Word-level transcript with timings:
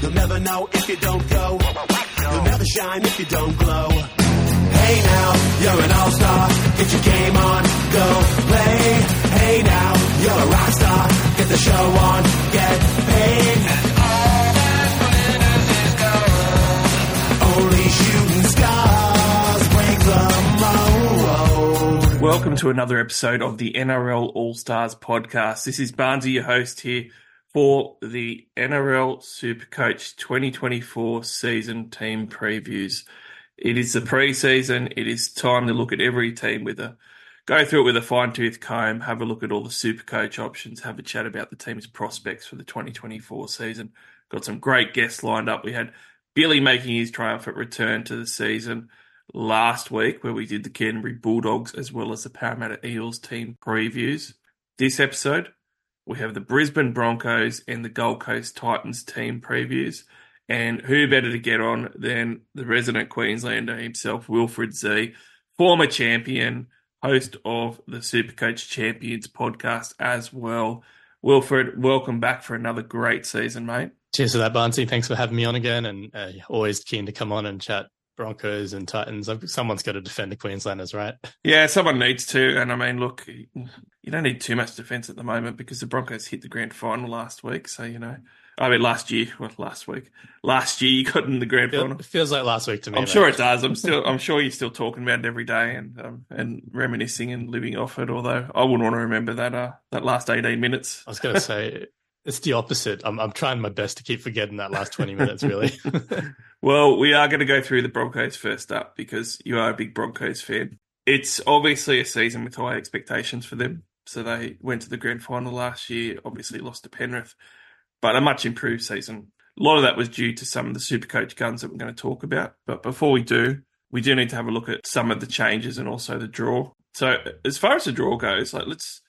You'll 0.00 0.12
never 0.12 0.38
know 0.38 0.68
if 0.72 0.88
you 0.88 0.96
don't 0.96 1.28
go. 1.28 1.58
You'll 2.20 2.44
never 2.44 2.64
shine 2.64 3.02
if 3.04 3.18
you 3.18 3.24
don't 3.26 3.58
glow. 3.58 3.88
Hey 3.88 5.02
now, 5.02 5.32
you're 5.60 5.82
an 5.82 5.90
all-star. 5.90 6.48
Get 6.78 6.92
your 6.92 7.02
game 7.02 7.36
on, 7.36 7.62
go 7.90 8.06
play. 8.46 8.78
Hey 9.38 9.62
now, 9.64 9.94
you're 10.22 10.30
a 10.30 10.46
rock 10.46 10.70
star. 10.70 11.08
Get 11.36 11.48
the 11.48 11.56
show 11.56 11.72
on, 11.72 12.22
get 12.52 12.78
paid. 13.10 13.58
All 13.98 14.52
that 14.54 14.88
glitters 15.02 15.66
is 15.82 15.94
gold. 16.04 17.58
Only 17.58 17.88
shooting 17.98 18.46
stars 18.54 19.62
break 19.74 19.98
the 20.06 20.22
mold. 22.12 22.22
Welcome 22.22 22.54
to 22.58 22.70
another 22.70 23.00
episode 23.00 23.42
of 23.42 23.58
the 23.58 23.72
NRL 23.72 24.30
All 24.32 24.54
Stars 24.54 24.94
podcast. 24.94 25.64
This 25.64 25.80
is 25.80 25.90
Barnesy, 25.90 26.34
your 26.34 26.44
host 26.44 26.82
here 26.82 27.06
for 27.52 27.96
the 28.02 28.46
NRL 28.56 29.18
Supercoach 29.22 30.16
2024 30.16 31.24
season 31.24 31.90
team 31.90 32.26
previews. 32.26 33.04
It 33.56 33.76
is 33.76 33.92
the 33.92 34.00
preseason. 34.00 34.92
It 34.96 35.08
is 35.08 35.32
time 35.32 35.66
to 35.66 35.74
look 35.74 35.92
at 35.92 36.00
every 36.00 36.32
team 36.32 36.64
with 36.64 36.78
a 36.78 36.96
go 37.46 37.64
through 37.64 37.80
it 37.80 37.84
with 37.84 37.96
a 37.96 38.02
fine 38.02 38.32
tooth 38.32 38.60
comb, 38.60 39.00
have 39.00 39.22
a 39.22 39.24
look 39.24 39.42
at 39.42 39.50
all 39.50 39.64
the 39.64 39.70
Supercoach 39.70 40.38
options, 40.38 40.80
have 40.80 40.98
a 40.98 41.02
chat 41.02 41.24
about 41.26 41.48
the 41.48 41.56
team's 41.56 41.86
prospects 41.86 42.46
for 42.46 42.56
the 42.56 42.64
2024 42.64 43.48
season. 43.48 43.90
Got 44.28 44.44
some 44.44 44.58
great 44.58 44.92
guests 44.92 45.24
lined 45.24 45.48
up. 45.48 45.64
We 45.64 45.72
had 45.72 45.92
Billy 46.34 46.60
making 46.60 46.94
his 46.94 47.10
triumphant 47.10 47.56
return 47.56 48.04
to 48.04 48.16
the 48.16 48.26
season 48.26 48.90
last 49.32 49.90
week, 49.90 50.22
where 50.22 50.34
we 50.34 50.46
did 50.46 50.62
the 50.62 50.70
Canterbury 50.70 51.14
Bulldogs 51.14 51.74
as 51.74 51.90
well 51.90 52.12
as 52.12 52.22
the 52.22 52.30
Parramatta 52.30 52.86
Eels 52.86 53.18
team 53.18 53.56
previews. 53.64 54.34
This 54.76 55.00
episode, 55.00 55.48
we 56.08 56.18
have 56.18 56.32
the 56.32 56.40
Brisbane 56.40 56.92
Broncos 56.92 57.62
and 57.68 57.84
the 57.84 57.90
Gold 57.90 58.20
Coast 58.20 58.56
Titans 58.56 59.04
team 59.04 59.42
previews. 59.42 60.04
And 60.48 60.80
who 60.80 61.06
better 61.06 61.30
to 61.30 61.38
get 61.38 61.60
on 61.60 61.92
than 61.94 62.40
the 62.54 62.64
resident 62.64 63.10
Queenslander 63.10 63.76
himself, 63.76 64.26
Wilfred 64.26 64.74
Zee, 64.74 65.12
former 65.58 65.86
champion, 65.86 66.68
host 67.02 67.36
of 67.44 67.82
the 67.86 67.98
Supercoach 67.98 68.70
Champions 68.70 69.28
podcast 69.28 69.92
as 70.00 70.32
well. 70.32 70.82
Wilfred, 71.20 71.82
welcome 71.82 72.20
back 72.20 72.42
for 72.42 72.54
another 72.54 72.80
great 72.80 73.26
season, 73.26 73.66
mate. 73.66 73.90
Cheers 74.16 74.32
for 74.32 74.38
that, 74.38 74.54
Barnesy. 74.54 74.88
Thanks 74.88 75.08
for 75.08 75.14
having 75.14 75.36
me 75.36 75.44
on 75.44 75.56
again, 75.56 75.84
and 75.84 76.10
uh, 76.14 76.30
always 76.48 76.80
keen 76.80 77.04
to 77.04 77.12
come 77.12 77.30
on 77.32 77.44
and 77.44 77.60
chat 77.60 77.88
Broncos 78.18 78.72
and 78.72 78.86
Titans. 78.86 79.30
Someone's 79.50 79.84
got 79.84 79.92
to 79.92 80.00
defend 80.00 80.32
the 80.32 80.36
Queenslanders, 80.36 80.92
right? 80.92 81.14
Yeah, 81.44 81.66
someone 81.66 82.00
needs 82.00 82.26
to. 82.26 82.60
And 82.60 82.72
I 82.72 82.76
mean, 82.76 82.98
look, 82.98 83.24
you 83.28 84.10
don't 84.10 84.24
need 84.24 84.40
too 84.40 84.56
much 84.56 84.74
defence 84.74 85.08
at 85.08 85.14
the 85.14 85.22
moment 85.22 85.56
because 85.56 85.78
the 85.78 85.86
Broncos 85.86 86.26
hit 86.26 86.42
the 86.42 86.48
grand 86.48 86.74
final 86.74 87.08
last 87.08 87.44
week. 87.44 87.68
So, 87.68 87.84
you 87.84 88.00
know, 88.00 88.16
I 88.58 88.68
mean, 88.68 88.82
last 88.82 89.12
year, 89.12 89.28
well, 89.38 89.52
last 89.56 89.86
week, 89.86 90.10
last 90.42 90.82
year 90.82 90.90
you 90.90 91.04
got 91.04 91.24
in 91.24 91.38
the 91.38 91.46
grand 91.46 91.70
final. 91.70 91.92
It 91.92 92.04
feels 92.04 92.32
like 92.32 92.42
last 92.42 92.66
week 92.66 92.82
to 92.82 92.90
me. 92.90 92.96
I'm 92.98 93.02
mate. 93.02 93.08
sure 93.08 93.28
it 93.28 93.36
does. 93.36 93.62
I'm 93.62 93.76
still, 93.76 94.04
I'm 94.04 94.18
sure 94.18 94.42
you're 94.42 94.50
still 94.50 94.72
talking 94.72 95.04
about 95.04 95.20
it 95.20 95.24
every 95.24 95.44
day 95.44 95.76
and 95.76 96.00
um, 96.00 96.24
and 96.28 96.62
reminiscing 96.72 97.32
and 97.32 97.48
living 97.48 97.76
off 97.76 98.00
it. 98.00 98.10
Although 98.10 98.50
I 98.52 98.64
wouldn't 98.64 98.82
want 98.82 98.94
to 98.94 99.02
remember 99.02 99.34
that 99.34 99.54
uh, 99.54 99.72
that 99.92 100.04
last 100.04 100.28
18 100.28 100.58
minutes. 100.58 101.04
I 101.06 101.10
was 101.12 101.20
going 101.20 101.36
to 101.36 101.40
say 101.40 101.86
it's 102.28 102.40
the 102.40 102.52
opposite. 102.52 103.00
I'm 103.04 103.18
I'm 103.18 103.32
trying 103.32 103.60
my 103.60 103.70
best 103.70 103.96
to 103.96 104.04
keep 104.04 104.20
forgetting 104.20 104.58
that 104.58 104.70
last 104.70 104.92
20 104.92 105.14
minutes. 105.14 105.42
Really. 105.42 105.72
Well, 106.60 106.98
we 106.98 107.14
are 107.14 107.28
going 107.28 107.38
to 107.38 107.46
go 107.46 107.62
through 107.62 107.82
the 107.82 107.88
Broncos 107.88 108.34
first 108.34 108.72
up 108.72 108.96
because 108.96 109.40
you 109.44 109.58
are 109.58 109.70
a 109.70 109.76
big 109.76 109.94
Broncos 109.94 110.40
fan. 110.40 110.78
It's 111.06 111.40
obviously 111.46 112.00
a 112.00 112.04
season 112.04 112.42
with 112.42 112.56
high 112.56 112.74
expectations 112.74 113.46
for 113.46 113.54
them. 113.54 113.84
So 114.06 114.22
they 114.22 114.56
went 114.60 114.82
to 114.82 114.90
the 114.90 114.96
grand 114.96 115.22
final 115.22 115.52
last 115.52 115.88
year, 115.88 116.18
obviously 116.24 116.58
lost 116.58 116.82
to 116.82 116.90
Penrith, 116.90 117.34
but 118.02 118.16
a 118.16 118.20
much 118.20 118.44
improved 118.44 118.82
season. 118.82 119.30
A 119.58 119.62
lot 119.62 119.76
of 119.76 119.82
that 119.82 119.96
was 119.96 120.08
due 120.08 120.32
to 120.32 120.44
some 120.44 120.66
of 120.66 120.74
the 120.74 120.80
super 120.80 121.06
coach 121.06 121.36
guns 121.36 121.60
that 121.60 121.70
we're 121.70 121.78
going 121.78 121.94
to 121.94 122.02
talk 122.02 122.24
about. 122.24 122.54
But 122.66 122.82
before 122.82 123.12
we 123.12 123.22
do, 123.22 123.60
we 123.92 124.00
do 124.00 124.16
need 124.16 124.30
to 124.30 124.36
have 124.36 124.48
a 124.48 124.52
look 124.52 124.68
at 124.68 124.86
some 124.86 125.12
of 125.12 125.20
the 125.20 125.26
changes 125.26 125.78
and 125.78 125.88
also 125.88 126.18
the 126.18 126.26
draw. 126.26 126.72
So 126.94 127.18
as 127.44 127.56
far 127.56 127.76
as 127.76 127.84
the 127.84 127.92
draw 127.92 128.16
goes, 128.16 128.52
like 128.52 128.66
let's 128.66 129.00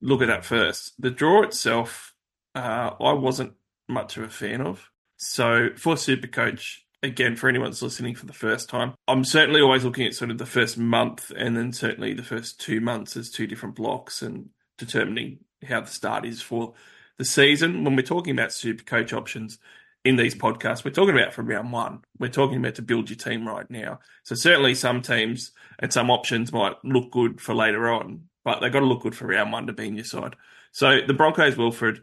look 0.00 0.22
at 0.22 0.28
that 0.28 0.44
first. 0.44 0.92
The 0.98 1.10
draw 1.10 1.42
itself, 1.42 2.14
uh, 2.56 2.94
I 2.98 3.12
wasn't 3.12 3.52
much 3.88 4.16
of 4.16 4.24
a 4.24 4.28
fan 4.28 4.62
of. 4.62 4.90
So 5.18 5.68
for 5.76 5.94
Supercoach, 5.94 6.78
again, 7.02 7.36
for 7.36 7.48
anyone 7.48 7.70
that's 7.70 7.82
listening 7.82 8.14
for 8.14 8.26
the 8.26 8.32
first 8.32 8.68
time, 8.68 8.94
I'm 9.06 9.24
certainly 9.24 9.60
always 9.60 9.84
looking 9.84 10.06
at 10.06 10.14
sort 10.14 10.30
of 10.30 10.38
the 10.38 10.46
first 10.46 10.78
month 10.78 11.30
and 11.36 11.56
then 11.56 11.72
certainly 11.72 12.14
the 12.14 12.22
first 12.22 12.60
two 12.60 12.80
months 12.80 13.16
as 13.16 13.30
two 13.30 13.46
different 13.46 13.76
blocks 13.76 14.22
and 14.22 14.48
determining 14.78 15.38
how 15.66 15.82
the 15.82 15.86
start 15.86 16.24
is 16.24 16.42
for 16.42 16.74
the 17.18 17.24
season. 17.24 17.84
When 17.84 17.94
we're 17.94 18.02
talking 18.02 18.32
about 18.32 18.50
Supercoach 18.50 19.12
options 19.12 19.58
in 20.04 20.16
these 20.16 20.34
podcasts, 20.34 20.84
we're 20.84 20.90
talking 20.90 21.14
about 21.14 21.34
from 21.34 21.46
round 21.46 21.72
one. 21.72 22.00
We're 22.18 22.28
talking 22.28 22.58
about 22.58 22.76
to 22.76 22.82
build 22.82 23.10
your 23.10 23.18
team 23.18 23.46
right 23.46 23.70
now. 23.70 24.00
So 24.24 24.34
certainly 24.34 24.74
some 24.74 25.02
teams 25.02 25.52
and 25.78 25.92
some 25.92 26.10
options 26.10 26.52
might 26.52 26.76
look 26.84 27.10
good 27.10 27.40
for 27.40 27.54
later 27.54 27.90
on, 27.90 28.28
but 28.44 28.60
they've 28.60 28.72
got 28.72 28.80
to 28.80 28.86
look 28.86 29.02
good 29.02 29.14
for 29.14 29.26
round 29.26 29.52
one 29.52 29.66
to 29.66 29.72
be 29.72 29.88
in 29.88 29.96
your 29.96 30.04
side. 30.04 30.36
So 30.72 31.00
the 31.06 31.14
Broncos, 31.14 31.56
Wilfred, 31.56 32.02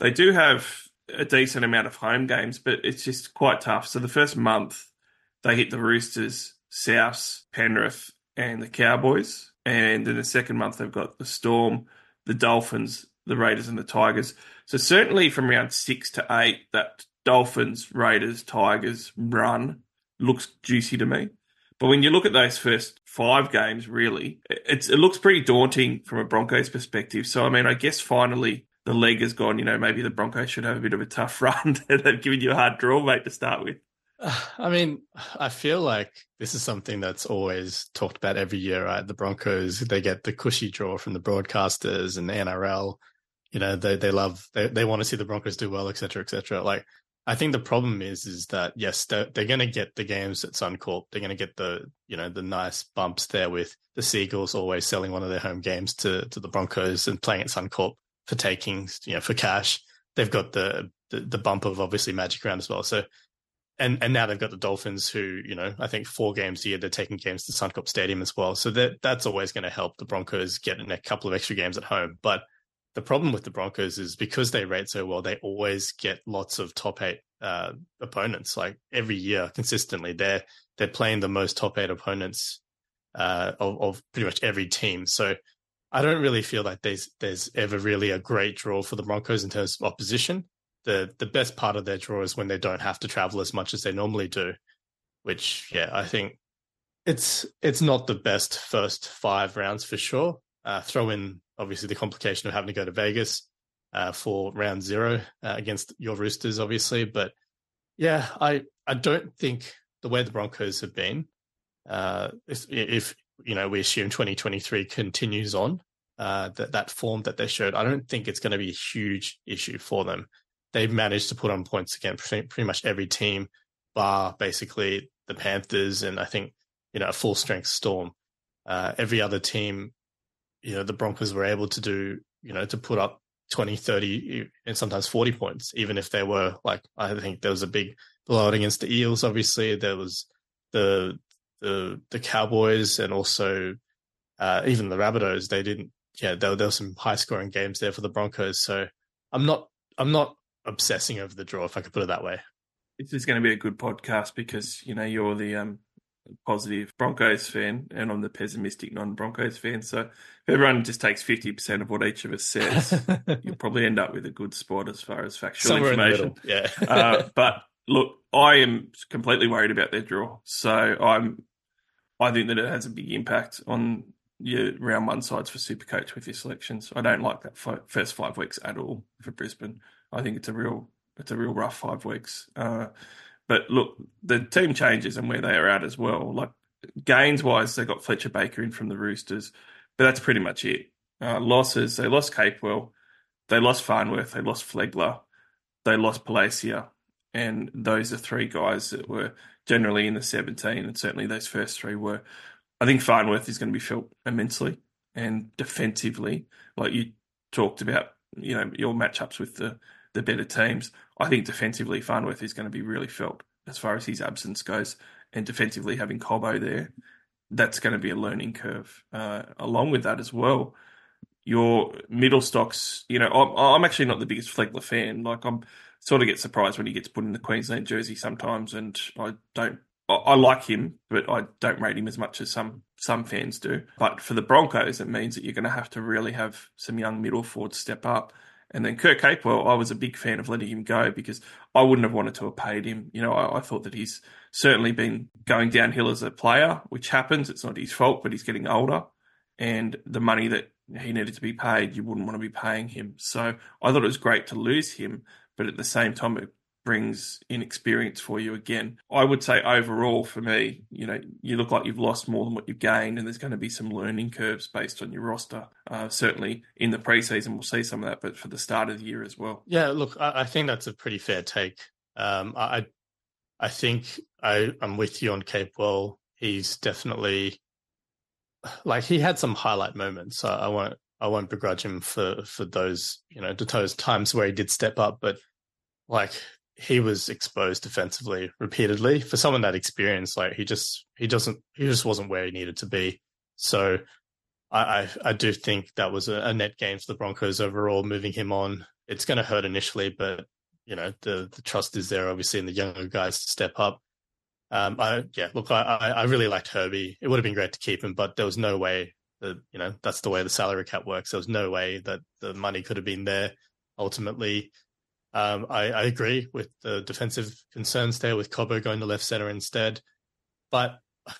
they 0.00 0.10
do 0.10 0.32
have 0.32 0.66
a 1.14 1.24
decent 1.24 1.64
amount 1.64 1.86
of 1.86 1.96
home 1.96 2.26
games, 2.26 2.58
but 2.58 2.80
it's 2.84 3.04
just 3.04 3.34
quite 3.34 3.60
tough. 3.60 3.86
So 3.86 3.98
the 3.98 4.08
first 4.08 4.36
month, 4.36 4.86
they 5.42 5.56
hit 5.56 5.70
the 5.70 5.78
Roosters, 5.78 6.54
Souths, 6.72 7.42
Penrith, 7.52 8.10
and 8.36 8.62
the 8.62 8.68
Cowboys. 8.68 9.52
And 9.64 10.06
in 10.06 10.16
the 10.16 10.24
second 10.24 10.56
month, 10.56 10.78
they've 10.78 10.90
got 10.90 11.18
the 11.18 11.24
Storm, 11.24 11.86
the 12.26 12.34
Dolphins, 12.34 13.06
the 13.26 13.36
Raiders, 13.36 13.68
and 13.68 13.78
the 13.78 13.84
Tigers. 13.84 14.34
So 14.66 14.78
certainly 14.78 15.30
from 15.30 15.50
round 15.50 15.72
six 15.72 16.10
to 16.12 16.26
eight, 16.30 16.60
that 16.72 17.04
Dolphins, 17.24 17.92
Raiders, 17.92 18.42
Tigers 18.42 19.12
run 19.16 19.80
looks 20.18 20.48
juicy 20.62 20.96
to 20.98 21.06
me. 21.06 21.28
But 21.78 21.88
when 21.88 22.02
you 22.02 22.10
look 22.10 22.26
at 22.26 22.32
those 22.32 22.58
first 22.58 23.00
five 23.04 23.50
games, 23.50 23.88
really, 23.88 24.40
it 24.50 24.88
looks 24.90 25.18
pretty 25.18 25.40
daunting 25.40 26.00
from 26.04 26.18
a 26.18 26.24
Broncos 26.24 26.68
perspective. 26.68 27.26
So, 27.26 27.44
I 27.44 27.48
mean, 27.48 27.66
I 27.66 27.74
guess 27.74 28.00
finally 28.00 28.66
the 28.90 28.96
league 28.96 29.20
has 29.20 29.34
gone, 29.34 29.60
you 29.60 29.64
know, 29.64 29.78
maybe 29.78 30.02
the 30.02 30.10
Broncos 30.10 30.50
should 30.50 30.64
have 30.64 30.76
a 30.76 30.80
bit 30.80 30.92
of 30.92 31.00
a 31.00 31.06
tough 31.06 31.40
run. 31.42 31.76
They've 31.88 32.20
given 32.20 32.40
you 32.40 32.50
a 32.50 32.56
hard 32.56 32.78
draw, 32.78 33.00
mate, 33.00 33.22
to 33.24 33.30
start 33.30 33.62
with. 33.62 33.76
I 34.58 34.68
mean, 34.68 35.02
I 35.38 35.48
feel 35.48 35.80
like 35.80 36.12
this 36.40 36.54
is 36.56 36.62
something 36.62 36.98
that's 36.98 37.24
always 37.24 37.88
talked 37.94 38.16
about 38.16 38.36
every 38.36 38.58
year, 38.58 38.84
right? 38.84 39.06
The 39.06 39.14
Broncos, 39.14 39.78
they 39.78 40.00
get 40.00 40.24
the 40.24 40.32
cushy 40.32 40.72
draw 40.72 40.98
from 40.98 41.12
the 41.12 41.20
broadcasters 41.20 42.18
and 42.18 42.28
the 42.28 42.34
NRL. 42.34 42.96
You 43.52 43.60
know, 43.60 43.76
they, 43.76 43.94
they 43.94 44.10
love, 44.10 44.48
they, 44.54 44.66
they 44.66 44.84
want 44.84 45.00
to 45.00 45.04
see 45.04 45.16
the 45.16 45.24
Broncos 45.24 45.56
do 45.56 45.70
well, 45.70 45.88
et 45.88 45.96
cetera, 45.96 46.22
et 46.22 46.30
cetera. 46.30 46.62
Like, 46.62 46.84
I 47.26 47.36
think 47.36 47.52
the 47.52 47.60
problem 47.60 48.02
is, 48.02 48.26
is 48.26 48.46
that 48.46 48.72
yes, 48.74 49.04
they're, 49.04 49.26
they're 49.26 49.44
going 49.44 49.60
to 49.60 49.66
get 49.66 49.94
the 49.94 50.04
games 50.04 50.42
at 50.42 50.54
Suncorp. 50.54 51.04
They're 51.12 51.20
going 51.20 51.30
to 51.30 51.36
get 51.36 51.54
the, 51.56 51.84
you 52.08 52.16
know, 52.16 52.28
the 52.28 52.42
nice 52.42 52.86
bumps 52.96 53.26
there 53.26 53.50
with 53.50 53.76
the 53.94 54.02
Seagulls 54.02 54.56
always 54.56 54.84
selling 54.84 55.12
one 55.12 55.22
of 55.22 55.28
their 55.28 55.38
home 55.38 55.60
games 55.60 55.94
to, 55.96 56.28
to 56.30 56.40
the 56.40 56.48
Broncos 56.48 57.06
and 57.06 57.22
playing 57.22 57.42
at 57.42 57.48
Suncorp 57.48 57.94
for 58.30 58.36
taking, 58.36 58.88
you 59.04 59.14
know, 59.14 59.20
for 59.20 59.34
cash. 59.34 59.82
They've 60.14 60.30
got 60.30 60.52
the, 60.52 60.88
the, 61.10 61.20
the 61.20 61.38
bump 61.38 61.64
of 61.64 61.80
obviously 61.80 62.12
Magic 62.12 62.44
Round 62.44 62.60
as 62.60 62.68
well. 62.68 62.84
So, 62.84 63.02
and 63.80 63.98
and 64.02 64.12
now 64.12 64.26
they've 64.26 64.38
got 64.38 64.50
the 64.50 64.56
Dolphins, 64.56 65.08
who 65.08 65.40
you 65.44 65.56
know 65.56 65.74
I 65.78 65.88
think 65.88 66.06
four 66.06 66.32
games 66.32 66.64
a 66.64 66.68
year 66.68 66.78
they're 66.78 66.90
taking 66.90 67.16
games 67.16 67.44
to 67.46 67.52
Suncorp 67.52 67.88
Stadium 67.88 68.22
as 68.22 68.36
well. 68.36 68.54
So 68.54 68.70
that 68.70 69.02
that's 69.02 69.26
always 69.26 69.52
going 69.52 69.64
to 69.64 69.70
help 69.70 69.96
the 69.96 70.04
Broncos 70.04 70.58
get 70.58 70.78
in 70.78 70.90
a 70.92 71.00
couple 71.00 71.28
of 71.28 71.34
extra 71.34 71.56
games 71.56 71.76
at 71.76 71.84
home. 71.84 72.18
But 72.22 72.42
the 72.94 73.02
problem 73.02 73.32
with 73.32 73.42
the 73.42 73.50
Broncos 73.50 73.98
is 73.98 74.16
because 74.16 74.50
they 74.50 74.64
rate 74.64 74.90
so 74.90 75.06
well, 75.06 75.22
they 75.22 75.36
always 75.42 75.92
get 75.92 76.20
lots 76.26 76.58
of 76.58 76.74
top 76.74 77.00
eight 77.02 77.20
uh, 77.40 77.72
opponents. 78.00 78.56
Like 78.56 78.78
every 78.92 79.16
year, 79.16 79.50
consistently, 79.54 80.12
they're 80.12 80.44
they're 80.76 80.86
playing 80.86 81.20
the 81.20 81.28
most 81.28 81.56
top 81.56 81.78
eight 81.78 81.90
opponents 81.90 82.60
uh, 83.14 83.52
of, 83.58 83.80
of 83.80 84.02
pretty 84.12 84.26
much 84.26 84.42
every 84.42 84.66
team. 84.66 85.06
So 85.06 85.34
I 85.92 86.02
don't 86.02 86.22
really 86.22 86.42
feel 86.42 86.62
like 86.62 86.82
there's 86.82 87.10
there's 87.20 87.50
ever 87.54 87.78
really 87.78 88.10
a 88.10 88.18
great 88.18 88.56
draw 88.56 88.82
for 88.82 88.96
the 88.96 89.02
Broncos 89.02 89.44
in 89.44 89.50
terms 89.50 89.76
of 89.80 89.86
opposition. 89.86 90.44
The 90.84 91.10
the 91.18 91.26
best 91.26 91.56
part 91.56 91.76
of 91.76 91.84
their 91.84 91.98
draw 91.98 92.22
is 92.22 92.36
when 92.36 92.48
they 92.48 92.58
don't 92.58 92.80
have 92.80 92.98
to 93.00 93.08
travel 93.08 93.40
as 93.40 93.52
much 93.52 93.74
as 93.74 93.82
they 93.82 93.92
normally 93.92 94.28
do, 94.28 94.54
which 95.22 95.70
yeah, 95.72 95.90
I 95.92 96.04
think 96.04 96.38
it's 97.06 97.44
it's 97.62 97.82
not 97.82 98.06
the 98.06 98.14
best 98.14 98.58
first 98.58 99.08
five 99.08 99.56
rounds 99.56 99.84
for 99.84 99.96
sure. 99.96 100.38
Uh, 100.64 100.80
throw 100.80 101.10
in 101.10 101.40
obviously 101.58 101.88
the 101.88 101.94
complication 101.94 102.48
of 102.48 102.54
having 102.54 102.68
to 102.68 102.72
go 102.72 102.84
to 102.84 102.90
Vegas 102.90 103.48
uh, 103.92 104.12
for 104.12 104.52
round 104.52 104.82
zero 104.82 105.20
uh, 105.42 105.54
against 105.56 105.92
your 105.98 106.16
Roosters, 106.16 106.58
obviously. 106.60 107.04
But 107.04 107.32
yeah, 107.96 108.26
I 108.40 108.62
I 108.86 108.94
don't 108.94 109.34
think 109.36 109.74
the 110.02 110.08
way 110.08 110.22
the 110.22 110.30
Broncos 110.30 110.80
have 110.80 110.94
been, 110.94 111.26
uh, 111.88 112.28
if, 112.48 112.66
if 112.70 113.14
you 113.44 113.54
know 113.54 113.68
we 113.68 113.80
assume 113.80 114.10
2023 114.10 114.84
continues 114.84 115.54
on 115.54 115.80
uh, 116.18 116.50
that 116.50 116.72
that 116.72 116.90
form 116.90 117.22
that 117.22 117.36
they 117.36 117.46
showed, 117.46 117.74
I 117.74 117.82
don't 117.82 118.06
think 118.06 118.28
it's 118.28 118.40
going 118.40 118.50
to 118.52 118.58
be 118.58 118.70
a 118.70 118.72
huge 118.92 119.38
issue 119.46 119.78
for 119.78 120.04
them. 120.04 120.26
They've 120.72 120.92
managed 120.92 121.30
to 121.30 121.34
put 121.34 121.50
on 121.50 121.64
points 121.64 121.96
against 121.96 122.28
pretty, 122.28 122.46
pretty 122.46 122.66
much 122.66 122.84
every 122.84 123.06
team, 123.06 123.48
bar 123.94 124.36
basically 124.38 125.10
the 125.26 125.34
Panthers 125.34 126.02
and 126.02 126.20
I 126.20 126.24
think 126.24 126.52
you 126.92 127.00
know 127.00 127.08
a 127.08 127.12
full 127.12 127.34
strength 127.34 127.68
Storm. 127.68 128.10
Uh, 128.66 128.92
every 128.98 129.20
other 129.20 129.38
team, 129.38 129.92
you 130.62 130.74
know, 130.74 130.82
the 130.82 130.92
Broncos 130.92 131.32
were 131.32 131.44
able 131.44 131.68
to 131.68 131.80
do, 131.80 132.18
you 132.42 132.52
know, 132.52 132.66
to 132.66 132.76
put 132.76 132.98
up 132.98 133.20
20, 133.52 133.76
30, 133.76 134.48
and 134.66 134.76
sometimes 134.76 135.06
40 135.06 135.32
points, 135.32 135.72
even 135.74 135.98
if 135.98 136.10
they 136.10 136.22
were 136.22 136.56
like, 136.62 136.82
I 136.96 137.18
think 137.18 137.40
there 137.40 137.50
was 137.50 137.62
a 137.62 137.66
big 137.66 137.96
blowout 138.26 138.54
against 138.54 138.80
the 138.80 138.94
Eels. 138.94 139.24
Obviously, 139.24 139.76
there 139.76 139.96
was 139.96 140.26
the, 140.72 141.18
the, 141.60 142.00
the 142.10 142.18
Cowboys 142.18 142.98
and 142.98 143.12
also, 143.12 143.76
uh, 144.38 144.62
even 144.66 144.88
the 144.88 144.96
Rabbitohs. 144.96 145.48
They 145.48 145.62
didn't, 145.62 145.90
yeah, 146.20 146.34
there, 146.34 146.56
there 146.56 146.68
were 146.68 146.72
some 146.72 146.94
high 146.96 147.16
scoring 147.16 147.50
games 147.50 147.78
there 147.80 147.92
for 147.92 148.00
the 148.00 148.08
Broncos. 148.08 148.60
So 148.60 148.86
I'm 149.32 149.46
not, 149.46 149.68
I'm 149.98 150.12
not 150.12 150.36
obsessing 150.64 151.20
over 151.20 151.34
the 151.34 151.44
draw, 151.44 151.64
if 151.64 151.76
I 151.76 151.80
could 151.80 151.92
put 151.92 152.02
it 152.02 152.08
that 152.08 152.24
way. 152.24 152.40
This 152.98 153.12
is 153.12 153.24
going 153.24 153.42
to 153.42 153.46
be 153.46 153.52
a 153.52 153.56
good 153.56 153.78
podcast 153.78 154.34
because, 154.34 154.82
you 154.84 154.94
know, 154.94 155.04
you're 155.04 155.34
the, 155.34 155.56
um, 155.56 155.78
positive 156.46 156.92
Broncos 156.98 157.48
fan 157.48 157.88
and 157.90 158.10
I'm 158.10 158.20
the 158.20 158.28
pessimistic 158.28 158.92
non 158.92 159.14
Broncos 159.14 159.58
fan. 159.58 159.82
So 159.82 160.00
if 160.00 160.10
everyone 160.48 160.84
just 160.84 161.00
takes 161.00 161.22
50% 161.22 161.82
of 161.82 161.90
what 161.90 162.04
each 162.04 162.24
of 162.24 162.32
us 162.32 162.44
says, 162.44 163.02
you'll 163.42 163.56
probably 163.56 163.86
end 163.86 163.98
up 163.98 164.14
with 164.14 164.26
a 164.26 164.30
good 164.30 164.54
spot 164.54 164.88
as 164.88 165.00
far 165.00 165.24
as 165.24 165.36
factual 165.36 165.70
Somewhere 165.70 165.92
information. 165.92 166.34
Yeah. 166.44 166.68
uh, 166.86 167.28
but 167.34 167.62
look, 167.88 168.16
I 168.32 168.56
am 168.56 168.92
completely 169.10 169.46
worried 169.46 169.70
about 169.70 169.90
their 169.90 170.02
draw. 170.02 170.38
So 170.44 170.70
I'm, 170.70 171.42
I 172.20 172.30
think 172.30 172.48
that 172.48 172.58
it 172.58 172.68
has 172.68 172.86
a 172.86 172.90
big 172.90 173.10
impact 173.10 173.62
on 173.66 174.04
your 174.38 174.72
round 174.78 175.06
one 175.06 175.22
sides 175.22 175.50
for 175.50 175.58
Supercoach 175.58 176.14
with 176.14 176.26
your 176.26 176.34
selections. 176.34 176.92
I 176.94 177.00
don't 177.00 177.22
like 177.22 177.42
that 177.42 177.56
first 177.56 178.14
five 178.14 178.36
weeks 178.36 178.58
at 178.64 178.78
all 178.78 179.04
for 179.20 179.30
Brisbane. 179.30 179.80
I 180.12 180.22
think 180.22 180.36
it's 180.36 180.48
a 180.48 180.52
real, 180.52 180.88
it's 181.18 181.30
a 181.30 181.36
real 181.36 181.54
rough 181.54 181.78
five 181.78 182.04
weeks. 182.04 182.48
Uh, 182.54 182.88
but 183.48 183.70
look, 183.70 183.96
the 184.22 184.40
team 184.44 184.74
changes 184.74 185.16
and 185.16 185.28
where 185.28 185.40
they 185.40 185.56
are 185.56 185.68
at 185.68 185.82
as 185.82 185.98
well. 185.98 186.32
Like 186.32 186.50
gains 187.04 187.42
wise, 187.42 187.74
they 187.74 187.84
got 187.84 188.04
Fletcher 188.04 188.28
Baker 188.28 188.62
in 188.62 188.70
from 188.70 188.88
the 188.88 188.96
Roosters, 188.96 189.52
but 189.96 190.04
that's 190.04 190.20
pretty 190.20 190.40
much 190.40 190.64
it. 190.64 190.90
Uh, 191.20 191.40
losses, 191.40 191.96
they 191.96 192.06
lost 192.06 192.32
Capewell, 192.32 192.90
they 193.48 193.60
lost 193.60 193.82
Farnworth, 193.82 194.32
they 194.32 194.40
lost 194.40 194.66
Flegler, 194.66 195.20
they 195.84 195.96
lost 195.96 196.24
Palasia, 196.24 196.88
and 197.34 197.70
those 197.74 198.12
are 198.12 198.16
three 198.16 198.46
guys 198.46 198.90
that 198.90 199.08
were 199.08 199.34
generally 199.70 200.08
in 200.08 200.14
the 200.14 200.22
17, 200.22 200.84
and 200.84 200.98
certainly 200.98 201.26
those 201.26 201.46
first 201.46 201.78
three 201.78 201.94
were. 201.94 202.22
I 202.80 202.86
think 202.86 203.00
Farnworth 203.02 203.48
is 203.48 203.56
going 203.56 203.68
to 203.68 203.72
be 203.72 203.78
felt 203.78 204.10
immensely, 204.26 204.78
and 205.14 205.56
defensively, 205.56 206.46
like 206.76 206.92
you 206.92 207.12
talked 207.52 207.80
about, 207.80 208.06
you 208.36 208.56
know, 208.56 208.72
your 208.76 208.94
matchups 208.94 209.38
with 209.38 209.54
the 209.54 209.78
the 210.12 210.24
better 210.24 210.42
teams. 210.42 210.90
I 211.20 211.28
think 211.28 211.44
defensively, 211.44 212.00
Farnworth 212.00 212.42
is 212.42 212.52
going 212.52 212.64
to 212.64 212.70
be 212.70 212.82
really 212.82 213.06
felt 213.06 213.44
as 213.68 213.78
far 213.78 213.94
as 213.94 214.06
his 214.06 214.20
absence 214.20 214.62
goes, 214.62 214.96
and 215.32 215.46
defensively 215.46 215.94
having 215.94 216.18
Cobbo 216.18 216.60
there, 216.60 216.92
that's 217.52 217.78
going 217.78 217.92
to 217.92 217.98
be 218.00 218.10
a 218.10 218.16
learning 218.16 218.54
curve. 218.54 219.04
Uh, 219.12 219.42
along 219.60 219.92
with 219.92 220.02
that 220.02 220.18
as 220.18 220.32
well, 220.32 220.74
your 221.44 221.94
middle 222.08 222.40
stocks. 222.40 223.04
You 223.08 223.20
know, 223.20 223.28
I'm, 223.28 223.56
I'm 223.56 223.84
actually 223.84 224.06
not 224.06 224.18
the 224.18 224.26
biggest 224.26 224.50
Flegler 224.50 224.82
fan. 224.82 225.22
Like 225.22 225.44
I'm 225.44 225.62
sort 226.00 226.22
of 226.22 226.28
get 226.28 226.40
surprised 226.40 226.78
when 226.78 226.86
he 226.86 226.92
gets 226.92 227.08
put 227.08 227.24
in 227.24 227.32
the 227.32 227.38
Queensland 227.38 227.86
jersey 227.86 228.14
sometimes, 228.14 228.74
and 228.74 228.98
I 229.18 229.34
don't. 229.54 229.78
I 230.08 230.34
like 230.34 230.64
him, 230.64 230.96
but 231.08 231.30
I 231.30 231.44
don't 231.60 231.80
rate 231.80 231.96
him 231.96 232.08
as 232.08 232.18
much 232.18 232.40
as 232.40 232.50
some 232.50 232.82
some 232.96 233.22
fans 233.22 233.60
do. 233.60 233.82
But 233.96 234.20
for 234.20 234.34
the 234.34 234.42
Broncos, 234.42 235.00
it 235.00 235.06
means 235.06 235.36
that 235.36 235.44
you're 235.44 235.54
going 235.54 235.64
to 235.64 235.70
have 235.70 235.88
to 235.90 236.02
really 236.02 236.32
have 236.32 236.68
some 236.76 236.98
young 236.98 237.22
middle 237.22 237.44
forwards 237.44 237.78
step 237.78 238.04
up. 238.04 238.32
And 238.72 238.84
then 238.84 238.96
Kurt 238.96 239.20
Capewell, 239.20 239.66
I 239.66 239.74
was 239.74 239.90
a 239.90 239.96
big 239.96 240.16
fan 240.16 240.38
of 240.38 240.48
letting 240.48 240.68
him 240.68 240.84
go 240.84 241.10
because 241.10 241.40
I 241.74 241.82
wouldn't 241.82 242.04
have 242.04 242.12
wanted 242.12 242.34
to 242.36 242.44
have 242.46 242.56
paid 242.56 242.84
him. 242.84 243.10
You 243.12 243.22
know, 243.22 243.32
I, 243.32 243.58
I, 243.58 243.60
thought 243.60 243.82
that 243.82 243.94
he's 243.94 244.20
certainly 244.52 244.92
been 244.92 245.28
going 245.44 245.70
downhill 245.70 246.08
as 246.08 246.22
a 246.22 246.30
player, 246.30 246.80
which 246.88 247.08
happens. 247.08 247.50
It's 247.50 247.64
not 247.64 247.76
his 247.76 247.92
fault, 247.92 248.22
but 248.22 248.30
he's 248.30 248.44
getting 248.44 248.68
older. 248.68 249.04
And 249.58 249.96
the 250.06 250.20
money 250.20 250.46
that 250.48 250.70
he 251.00 251.12
needed 251.12 251.34
to 251.34 251.40
be 251.40 251.52
paid, 251.52 251.96
you 251.96 252.04
wouldn't 252.04 252.26
want 252.26 252.36
to 252.36 252.40
be 252.40 252.48
paying 252.48 252.88
him. 252.88 253.14
So 253.16 253.54
I 253.82 253.92
thought 253.92 254.04
it 254.04 254.06
was 254.06 254.16
great 254.16 254.46
to 254.48 254.54
lose 254.54 254.92
him. 254.92 255.22
But 255.60 255.68
at 255.68 255.76
the 255.76 255.84
same 255.84 256.14
time, 256.14 256.38
it 256.38 256.48
brings 256.86 257.38
inexperience 257.50 258.18
for 258.18 258.40
you 258.40 258.54
again. 258.54 258.96
I 259.12 259.24
would 259.24 259.42
say 259.42 259.60
overall 259.60 260.24
for 260.24 260.40
me, 260.40 260.84
you 260.88 261.06
know, 261.06 261.20
you 261.42 261.58
look 261.58 261.70
like 261.70 261.84
you've 261.84 261.98
lost 261.98 262.30
more 262.30 262.46
than 262.46 262.54
what 262.54 262.66
you've 262.66 262.78
gained, 262.78 263.18
and 263.18 263.26
there's 263.26 263.36
going 263.36 263.50
to 263.50 263.58
be 263.58 263.68
some 263.68 263.90
learning 263.90 264.30
curves 264.30 264.68
based 264.68 265.02
on 265.02 265.12
your 265.12 265.20
roster. 265.20 265.66
Uh, 265.90 266.08
certainly 266.08 266.62
in 266.78 266.92
the 266.92 266.98
preseason, 266.98 267.48
we'll 267.48 267.62
see 267.62 267.82
some 267.82 268.02
of 268.02 268.08
that, 268.08 268.22
but 268.22 268.38
for 268.38 268.48
the 268.48 268.56
start 268.56 268.88
of 268.88 269.00
the 269.00 269.04
year 269.04 269.22
as 269.22 269.36
well. 269.36 269.62
Yeah, 269.66 269.88
look, 269.88 270.16
I, 270.18 270.32
I 270.34 270.44
think 270.44 270.66
that's 270.66 270.86
a 270.86 270.94
pretty 270.94 271.18
fair 271.18 271.42
take. 271.42 271.78
Um, 272.16 272.54
I, 272.56 272.86
I 273.60 273.68
think 273.68 274.18
I, 274.42 274.72
I'm 274.80 274.96
with 274.96 275.20
you 275.22 275.32
on 275.32 275.42
Capewell. 275.42 276.16
He's 276.36 276.78
definitely 276.78 277.60
like 278.86 279.04
he 279.04 279.18
had 279.18 279.38
some 279.38 279.54
highlight 279.54 279.94
moments. 279.94 280.38
So 280.38 280.48
I 280.48 280.68
won't 280.68 280.96
I 281.20 281.28
won't 281.28 281.50
begrudge 281.50 281.82
him 281.82 282.00
for 282.00 282.42
for 282.44 282.64
those 282.64 283.18
you 283.28 283.42
know 283.42 283.52
those 283.52 283.94
times 283.94 284.34
where 284.34 284.46
he 284.46 284.52
did 284.52 284.70
step 284.70 284.98
up, 284.98 285.18
but 285.20 285.36
like 286.08 286.32
he 286.76 286.98
was 286.98 287.28
exposed 287.28 287.82
defensively 287.82 288.50
repeatedly. 288.58 289.20
For 289.20 289.36
someone 289.36 289.60
that 289.62 289.74
experienced, 289.74 290.36
like 290.36 290.54
he 290.54 290.64
just 290.64 291.04
he 291.16 291.26
doesn't 291.26 291.58
he 291.74 291.84
just 291.84 292.04
wasn't 292.04 292.30
where 292.30 292.46
he 292.46 292.50
needed 292.50 292.78
to 292.78 292.86
be. 292.86 293.20
So 293.56 293.98
I 294.70 294.80
I, 294.80 295.08
I 295.26 295.32
do 295.34 295.52
think 295.52 295.90
that 295.96 296.12
was 296.12 296.28
a, 296.28 296.40
a, 296.40 296.54
net 296.54 296.78
gain 296.78 296.98
for 296.98 297.12
the 297.12 297.18
Broncos 297.18 297.60
overall. 297.60 298.02
Moving 298.02 298.32
him 298.32 298.50
on, 298.50 298.86
it's 299.08 299.26
going 299.26 299.36
to 299.36 299.44
hurt 299.44 299.66
initially, 299.66 300.08
but 300.08 300.46
you 300.86 300.96
know 300.96 301.12
the 301.20 301.50
the 301.54 301.62
trust 301.62 301.96
is 301.96 302.08
there 302.08 302.30
obviously 302.30 302.60
in 302.60 302.66
the 302.66 302.72
younger 302.72 303.06
guys 303.06 303.44
to 303.44 303.50
step 303.50 303.72
up. 303.76 304.00
Um, 304.70 304.96
I 304.98 305.24
yeah, 305.36 305.48
look, 305.52 305.70
I 305.70 305.82
I 305.82 306.24
really 306.24 306.48
liked 306.48 306.68
Herbie. 306.68 307.18
It 307.20 307.28
would 307.28 307.36
have 307.36 307.44
been 307.44 307.54
great 307.54 307.72
to 307.72 307.78
keep 307.78 308.02
him, 308.02 308.14
but 308.14 308.36
there 308.36 308.46
was 308.46 308.56
no 308.56 308.78
way 308.78 309.14
that 309.40 309.58
you 309.72 309.78
know 309.78 309.94
that's 310.02 310.20
the 310.20 310.30
way 310.30 310.42
the 310.42 310.48
salary 310.48 310.84
cap 310.84 311.06
works. 311.06 311.30
There 311.30 311.38
was 311.38 311.48
no 311.48 311.70
way 311.70 311.98
that 311.98 312.20
the 312.40 312.54
money 312.54 312.82
could 312.82 312.96
have 312.96 313.04
been 313.04 313.24
there 313.24 313.52
ultimately. 313.98 314.72
Um, 315.32 315.66
I, 315.70 315.92
I, 315.92 316.02
agree 316.04 316.48
with 316.52 316.68
the 316.82 317.02
defensive 317.02 317.54
concerns 317.72 318.18
there 318.18 318.34
with 318.34 318.50
Cobbo 318.50 318.82
going 318.82 318.98
to 318.98 319.06
left 319.06 319.22
center 319.22 319.48
instead. 319.48 320.00
But 320.72 320.98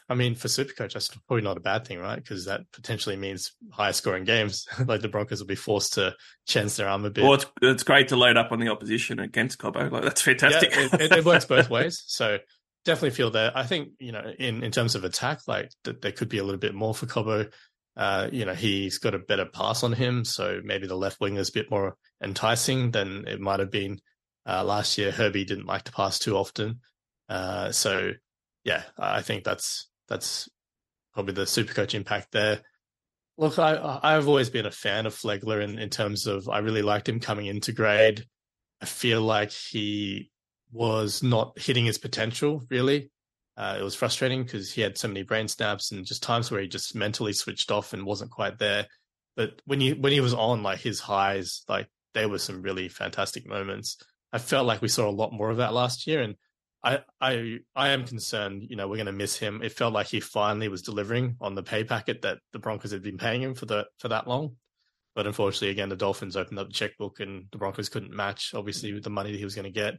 I 0.08 0.14
mean, 0.14 0.34
for 0.34 0.48
Supercoach, 0.48 0.92
that's 0.92 1.08
probably 1.08 1.42
not 1.42 1.56
a 1.56 1.60
bad 1.60 1.86
thing, 1.86 1.98
right? 1.98 2.16
Because 2.16 2.44
that 2.44 2.70
potentially 2.72 3.16
means 3.16 3.52
higher 3.72 3.92
scoring 3.92 4.24
games. 4.24 4.66
like 4.86 5.00
the 5.00 5.08
Broncos 5.08 5.40
will 5.40 5.46
be 5.46 5.54
forced 5.54 5.94
to 5.94 6.14
chance 6.46 6.76
their 6.76 6.88
arm 6.88 7.04
a 7.04 7.10
bit. 7.10 7.24
Well, 7.24 7.34
it's, 7.34 7.46
it's 7.62 7.82
great 7.82 8.08
to 8.08 8.16
load 8.16 8.36
up 8.36 8.52
on 8.52 8.60
the 8.60 8.68
opposition 8.68 9.18
against 9.18 9.58
Cobbo. 9.58 9.90
Like 9.90 10.02
that's 10.04 10.22
fantastic. 10.22 10.74
Yeah, 10.74 10.88
it, 10.92 11.12
it, 11.12 11.24
works 11.24 11.46
both 11.46 11.70
ways. 11.70 12.02
So 12.06 12.38
definitely 12.84 13.10
feel 13.10 13.30
that. 13.32 13.56
I 13.56 13.64
think 13.64 13.90
you 13.98 14.12
know, 14.12 14.32
in 14.38 14.62
in 14.62 14.70
terms 14.70 14.94
of 14.94 15.04
attack, 15.04 15.40
like 15.46 15.70
that 15.84 16.02
there 16.02 16.12
could 16.12 16.28
be 16.28 16.38
a 16.38 16.44
little 16.44 16.60
bit 16.60 16.74
more 16.74 16.94
for 16.94 17.06
Cobbo. 17.06 17.52
Uh, 17.96 18.28
you 18.32 18.44
know, 18.44 18.54
he's 18.54 18.98
got 18.98 19.14
a 19.14 19.18
better 19.18 19.44
pass 19.44 19.82
on 19.82 19.92
him, 19.92 20.24
so 20.24 20.60
maybe 20.64 20.86
the 20.86 20.96
left 20.96 21.20
wing 21.20 21.36
is 21.36 21.48
a 21.48 21.52
bit 21.52 21.70
more 21.70 21.96
enticing 22.22 22.90
than 22.90 23.26
it 23.26 23.40
might 23.40 23.60
have 23.60 23.70
been 23.70 23.98
uh, 24.46 24.64
last 24.64 24.96
year. 24.96 25.10
Herbie 25.10 25.44
didn't 25.44 25.66
like 25.66 25.82
to 25.84 25.92
pass 25.92 26.18
too 26.18 26.36
often, 26.36 26.80
uh, 27.28 27.72
so 27.72 28.12
yeah, 28.64 28.82
I 28.98 29.22
think 29.22 29.44
that's 29.44 29.88
that's 30.08 30.48
probably 31.14 31.34
the 31.34 31.46
super 31.46 31.74
coach 31.74 31.94
impact 31.94 32.32
there. 32.32 32.60
Look, 33.36 33.58
I 33.58 34.00
I've 34.02 34.28
always 34.28 34.50
been 34.50 34.66
a 34.66 34.70
fan 34.70 35.06
of 35.06 35.14
Flegler 35.14 35.62
in, 35.62 35.78
in 35.78 35.90
terms 35.90 36.26
of 36.26 36.48
I 36.48 36.58
really 36.58 36.82
liked 36.82 37.08
him 37.08 37.20
coming 37.20 37.46
into 37.46 37.72
grade. 37.72 38.24
I 38.80 38.86
feel 38.86 39.20
like 39.20 39.50
he 39.50 40.30
was 40.72 41.22
not 41.22 41.58
hitting 41.58 41.84
his 41.84 41.98
potential 41.98 42.62
really. 42.70 43.10
Uh, 43.56 43.76
it 43.78 43.82
was 43.82 43.94
frustrating 43.94 44.42
because 44.42 44.72
he 44.72 44.80
had 44.80 44.96
so 44.96 45.08
many 45.08 45.22
brain 45.22 45.48
snaps 45.48 45.92
and 45.92 46.06
just 46.06 46.22
times 46.22 46.50
where 46.50 46.60
he 46.60 46.68
just 46.68 46.94
mentally 46.94 47.32
switched 47.32 47.70
off 47.70 47.92
and 47.92 48.06
wasn't 48.06 48.30
quite 48.30 48.58
there. 48.58 48.86
But 49.36 49.60
when 49.64 49.80
he 49.80 49.92
when 49.92 50.12
he 50.12 50.20
was 50.20 50.34
on, 50.34 50.62
like 50.62 50.80
his 50.80 51.00
highs, 51.00 51.62
like 51.68 51.88
there 52.14 52.28
were 52.28 52.38
some 52.38 52.62
really 52.62 52.88
fantastic 52.88 53.46
moments. 53.46 53.96
I 54.32 54.38
felt 54.38 54.66
like 54.66 54.82
we 54.82 54.88
saw 54.88 55.08
a 55.08 55.10
lot 55.10 55.32
more 55.32 55.50
of 55.50 55.58
that 55.58 55.74
last 55.74 56.06
year, 56.06 56.22
and 56.22 56.36
I 56.82 57.00
I 57.20 57.58
I 57.74 57.88
am 57.90 58.06
concerned. 58.06 58.64
You 58.68 58.76
know, 58.76 58.88
we're 58.88 58.96
going 58.96 59.06
to 59.06 59.12
miss 59.12 59.36
him. 59.36 59.62
It 59.62 59.72
felt 59.72 59.92
like 59.92 60.06
he 60.06 60.20
finally 60.20 60.68
was 60.68 60.82
delivering 60.82 61.36
on 61.40 61.54
the 61.54 61.62
pay 61.62 61.84
packet 61.84 62.22
that 62.22 62.38
the 62.52 62.58
Broncos 62.58 62.92
had 62.92 63.02
been 63.02 63.18
paying 63.18 63.42
him 63.42 63.54
for 63.54 63.66
the 63.66 63.86
for 63.98 64.08
that 64.08 64.26
long. 64.26 64.56
But 65.14 65.26
unfortunately, 65.26 65.70
again, 65.70 65.88
the 65.88 65.96
Dolphins 65.96 66.36
opened 66.36 66.58
up 66.58 66.68
the 66.68 66.72
checkbook, 66.72 67.20
and 67.20 67.46
the 67.52 67.58
Broncos 67.58 67.88
couldn't 67.88 68.12
match 68.12 68.52
obviously 68.54 68.92
with 68.92 69.04
the 69.04 69.10
money 69.10 69.32
that 69.32 69.38
he 69.38 69.44
was 69.44 69.54
going 69.54 69.64
to 69.64 69.70
get. 69.70 69.94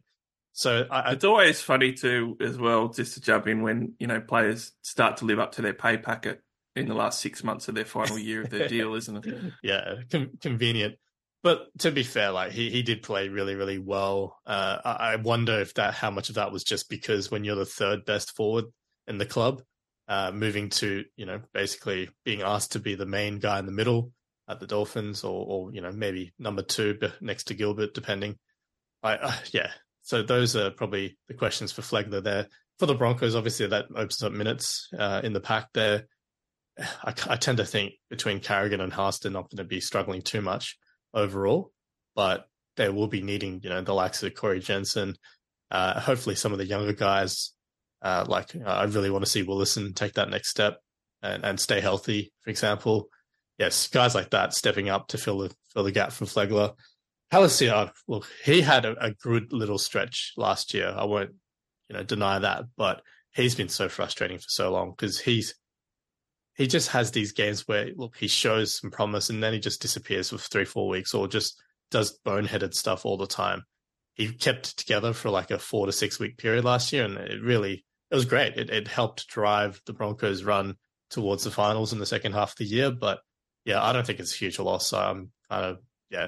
So 0.54 0.86
I, 0.92 1.14
it's 1.14 1.24
always 1.24 1.62
funny 1.62 1.94
too, 1.94 2.38
as 2.42 2.58
well, 2.58 2.90
just 2.90 3.14
to 3.14 3.22
jump 3.22 3.48
in 3.48 3.62
when 3.62 3.94
you 4.00 4.08
know 4.08 4.20
players 4.20 4.74
start 4.82 5.18
to 5.18 5.26
live 5.26 5.40
up 5.40 5.54
to 5.54 5.62
their 5.62 5.74
pay 5.74 5.98
packet 5.98 6.42
in 6.76 6.88
the 6.88 6.94
last 6.94 7.20
six 7.20 7.44
months 7.44 7.68
of 7.68 7.76
their 7.76 7.86
final 7.86 8.18
year 8.18 8.44
of 8.44 8.50
their 8.50 8.68
deal, 8.68 8.94
isn't 8.96 9.26
it? 9.26 9.54
Yeah, 9.64 9.96
com- 10.10 10.38
convenient. 10.42 10.96
But 11.44 11.68
to 11.80 11.92
be 11.92 12.04
fair, 12.04 12.32
like 12.32 12.52
he, 12.52 12.70
he 12.70 12.84
did 12.84 13.02
play 13.02 13.28
really, 13.28 13.56
really 13.56 13.80
well. 13.80 14.38
Uh, 14.46 14.78
I, 14.86 15.14
I 15.14 15.16
wonder 15.16 15.60
if 15.60 15.74
that 15.76 15.96
how 15.96 16.12
much 16.12 16.30
of 16.30 16.36
that 16.36 16.52
was 16.52 16.64
just 16.64 16.90
because 16.90 17.32
when 17.32 17.44
you're 17.44 17.56
the 17.56 17.66
third 17.66 18.06
best 18.06 18.36
forward 18.36 18.66
in 19.08 19.18
the 19.18 19.26
club, 19.26 19.64
uh, 20.08 20.32
moving 20.32 20.70
to 20.70 21.06
you 21.16 21.26
know 21.26 21.42
basically 21.54 22.10
being 22.26 22.42
asked 22.42 22.74
to 22.74 22.80
be 22.80 22.96
the 22.96 23.06
main 23.06 23.40
guy 23.40 23.58
in 23.60 23.66
the 23.66 23.72
middle 23.72 24.12
at 24.48 24.60
the 24.60 24.68
Dolphins, 24.68 25.24
or, 25.24 25.46
or 25.48 25.74
you 25.74 25.82
know 25.82 25.92
maybe 25.92 26.34
number 26.38 26.62
two 26.62 27.00
next 27.22 27.46
to 27.46 27.54
Gilbert, 27.54 27.94
depending. 27.94 28.38
I 29.02 29.16
uh, 29.16 29.34
yeah, 29.52 29.72
so 30.12 30.22
those 30.22 30.58
are 30.58 30.72
probably 30.72 31.18
the 31.30 31.34
questions 31.34 31.72
for 31.72 31.84
Flegler 31.84 32.22
there. 32.22 32.48
For 32.80 32.86
the 32.86 32.94
Broncos, 32.94 33.34
obviously 33.34 33.68
that 33.68 33.86
opens 33.96 34.22
up 34.22 34.34
minutes 34.34 34.90
uh, 35.00 35.22
in 35.24 35.32
the 35.32 35.40
pack 35.40 35.70
there. 35.74 36.08
I, 36.78 37.14
I, 37.30 37.38
tend 37.38 37.60
to 37.60 37.66
think 37.66 37.94
between 38.10 38.42
Carrigan 38.42 38.82
and 38.82 38.92
Haas, 38.92 39.20
they're 39.20 39.32
not 39.32 39.50
going 39.50 39.60
to 39.60 39.64
be 39.64 39.80
struggling 39.80 40.22
too 40.22 40.42
much 40.42 40.78
overall. 41.14 41.72
but 42.14 42.46
they 42.76 42.90
will 42.90 43.08
be 43.08 43.22
needing, 43.22 43.62
you 43.64 43.70
know, 43.70 43.80
the 43.80 43.94
likes 43.94 44.22
of 44.22 44.36
Corey 44.36 44.60
Jensen, 44.60 45.16
uh, 45.72 45.98
hopefully 45.98 46.36
some 46.36 46.52
of 46.52 46.58
the 46.58 46.66
younger 46.66 46.92
guys. 46.92 47.54
Uh, 48.02 48.26
like 48.28 48.54
uh, 48.54 48.68
I 48.68 48.84
really 48.84 49.12
want 49.12 49.24
to 49.24 49.32
see 49.32 49.44
Willison 49.44 49.94
take 49.94 50.16
that 50.16 50.30
next 50.30 50.50
step 50.50 50.82
and, 51.22 51.46
and 51.46 51.58
stay 51.58 51.80
healthy, 51.80 52.34
for 52.42 52.50
example. 52.50 53.08
Yes, 53.58 53.88
guys 53.88 54.14
like 54.14 54.32
that 54.32 54.54
stepping 54.54 54.90
up 54.90 55.08
to 55.10 55.18
fill 55.18 55.38
the 55.38 55.56
fill 55.72 55.86
the 55.86 55.94
gap 55.94 56.12
from 56.12 56.28
Flegler. 56.28 56.74
Palasia, 57.32 57.72
uh, 57.72 57.90
look, 58.08 58.28
he 58.44 58.62
had 58.62 58.86
a, 58.86 58.96
a 59.04 59.12
good 59.12 59.54
little 59.54 59.78
stretch 59.78 60.34
last 60.36 60.74
year. 60.74 60.94
I 60.96 61.06
won't, 61.06 61.32
you 61.90 61.96
know, 61.96 62.04
deny 62.04 62.40
that, 62.40 62.66
but 62.76 63.02
he's 63.34 63.56
been 63.56 63.70
so 63.70 63.88
frustrating 63.88 64.38
for 64.38 64.50
so 64.50 64.72
long 64.72 64.92
because 64.92 65.20
he's 65.20 65.56
he 66.56 66.68
just 66.68 66.90
has 66.90 67.12
these 67.12 67.32
games 67.32 67.68
where 67.68 67.90
look 67.96 68.18
he 68.18 68.28
shows 68.28 68.80
some 68.80 68.92
promise 68.92 69.30
and 69.30 69.42
then 69.42 69.54
he 69.54 69.60
just 69.60 69.82
disappears 69.82 70.30
for 70.30 70.38
three 70.38 70.66
four 70.66 70.90
weeks 70.90 71.14
or 71.14 71.28
just 71.28 71.62
does 71.90 72.20
boneheaded 72.26 72.74
stuff 72.74 73.06
all 73.06 73.18
the 73.18 73.28
time. 73.28 73.64
He 74.16 74.34
kept 74.34 74.70
it 74.70 74.78
together 74.78 75.14
for 75.14 75.30
like 75.30 75.52
a 75.52 75.60
four 75.60 75.86
to 75.86 75.92
six 75.92 76.20
week 76.20 76.38
period 76.38 76.66
last 76.66 76.92
year, 76.92 77.06
and 77.06 77.18
it 77.18 77.42
really 77.42 77.86
it 78.10 78.16
was 78.16 78.26
great. 78.26 78.58
It 78.58 78.70
it 78.70 78.88
helped 78.88 79.28
drive 79.28 79.82
the 79.86 79.94
Broncos' 79.94 80.44
run 80.44 80.76
towards 81.10 81.46
the 81.46 81.52
finals 81.52 81.94
in 81.94 82.00
the 82.00 82.06
second 82.06 82.34
half 82.34 82.52
of 82.52 82.58
the 82.58 82.66
year. 82.66 82.92
But 82.92 83.20
yeah, 83.64 83.82
I 83.82 83.94
don't 83.94 84.06
think 84.06 84.20
it's 84.20 84.34
a 84.34 84.38
huge 84.38 84.60
loss. 84.60 84.88
So 84.88 85.00
I'm 85.00 85.32
kind 85.50 85.66
of 85.66 85.78
yeah, 86.10 86.28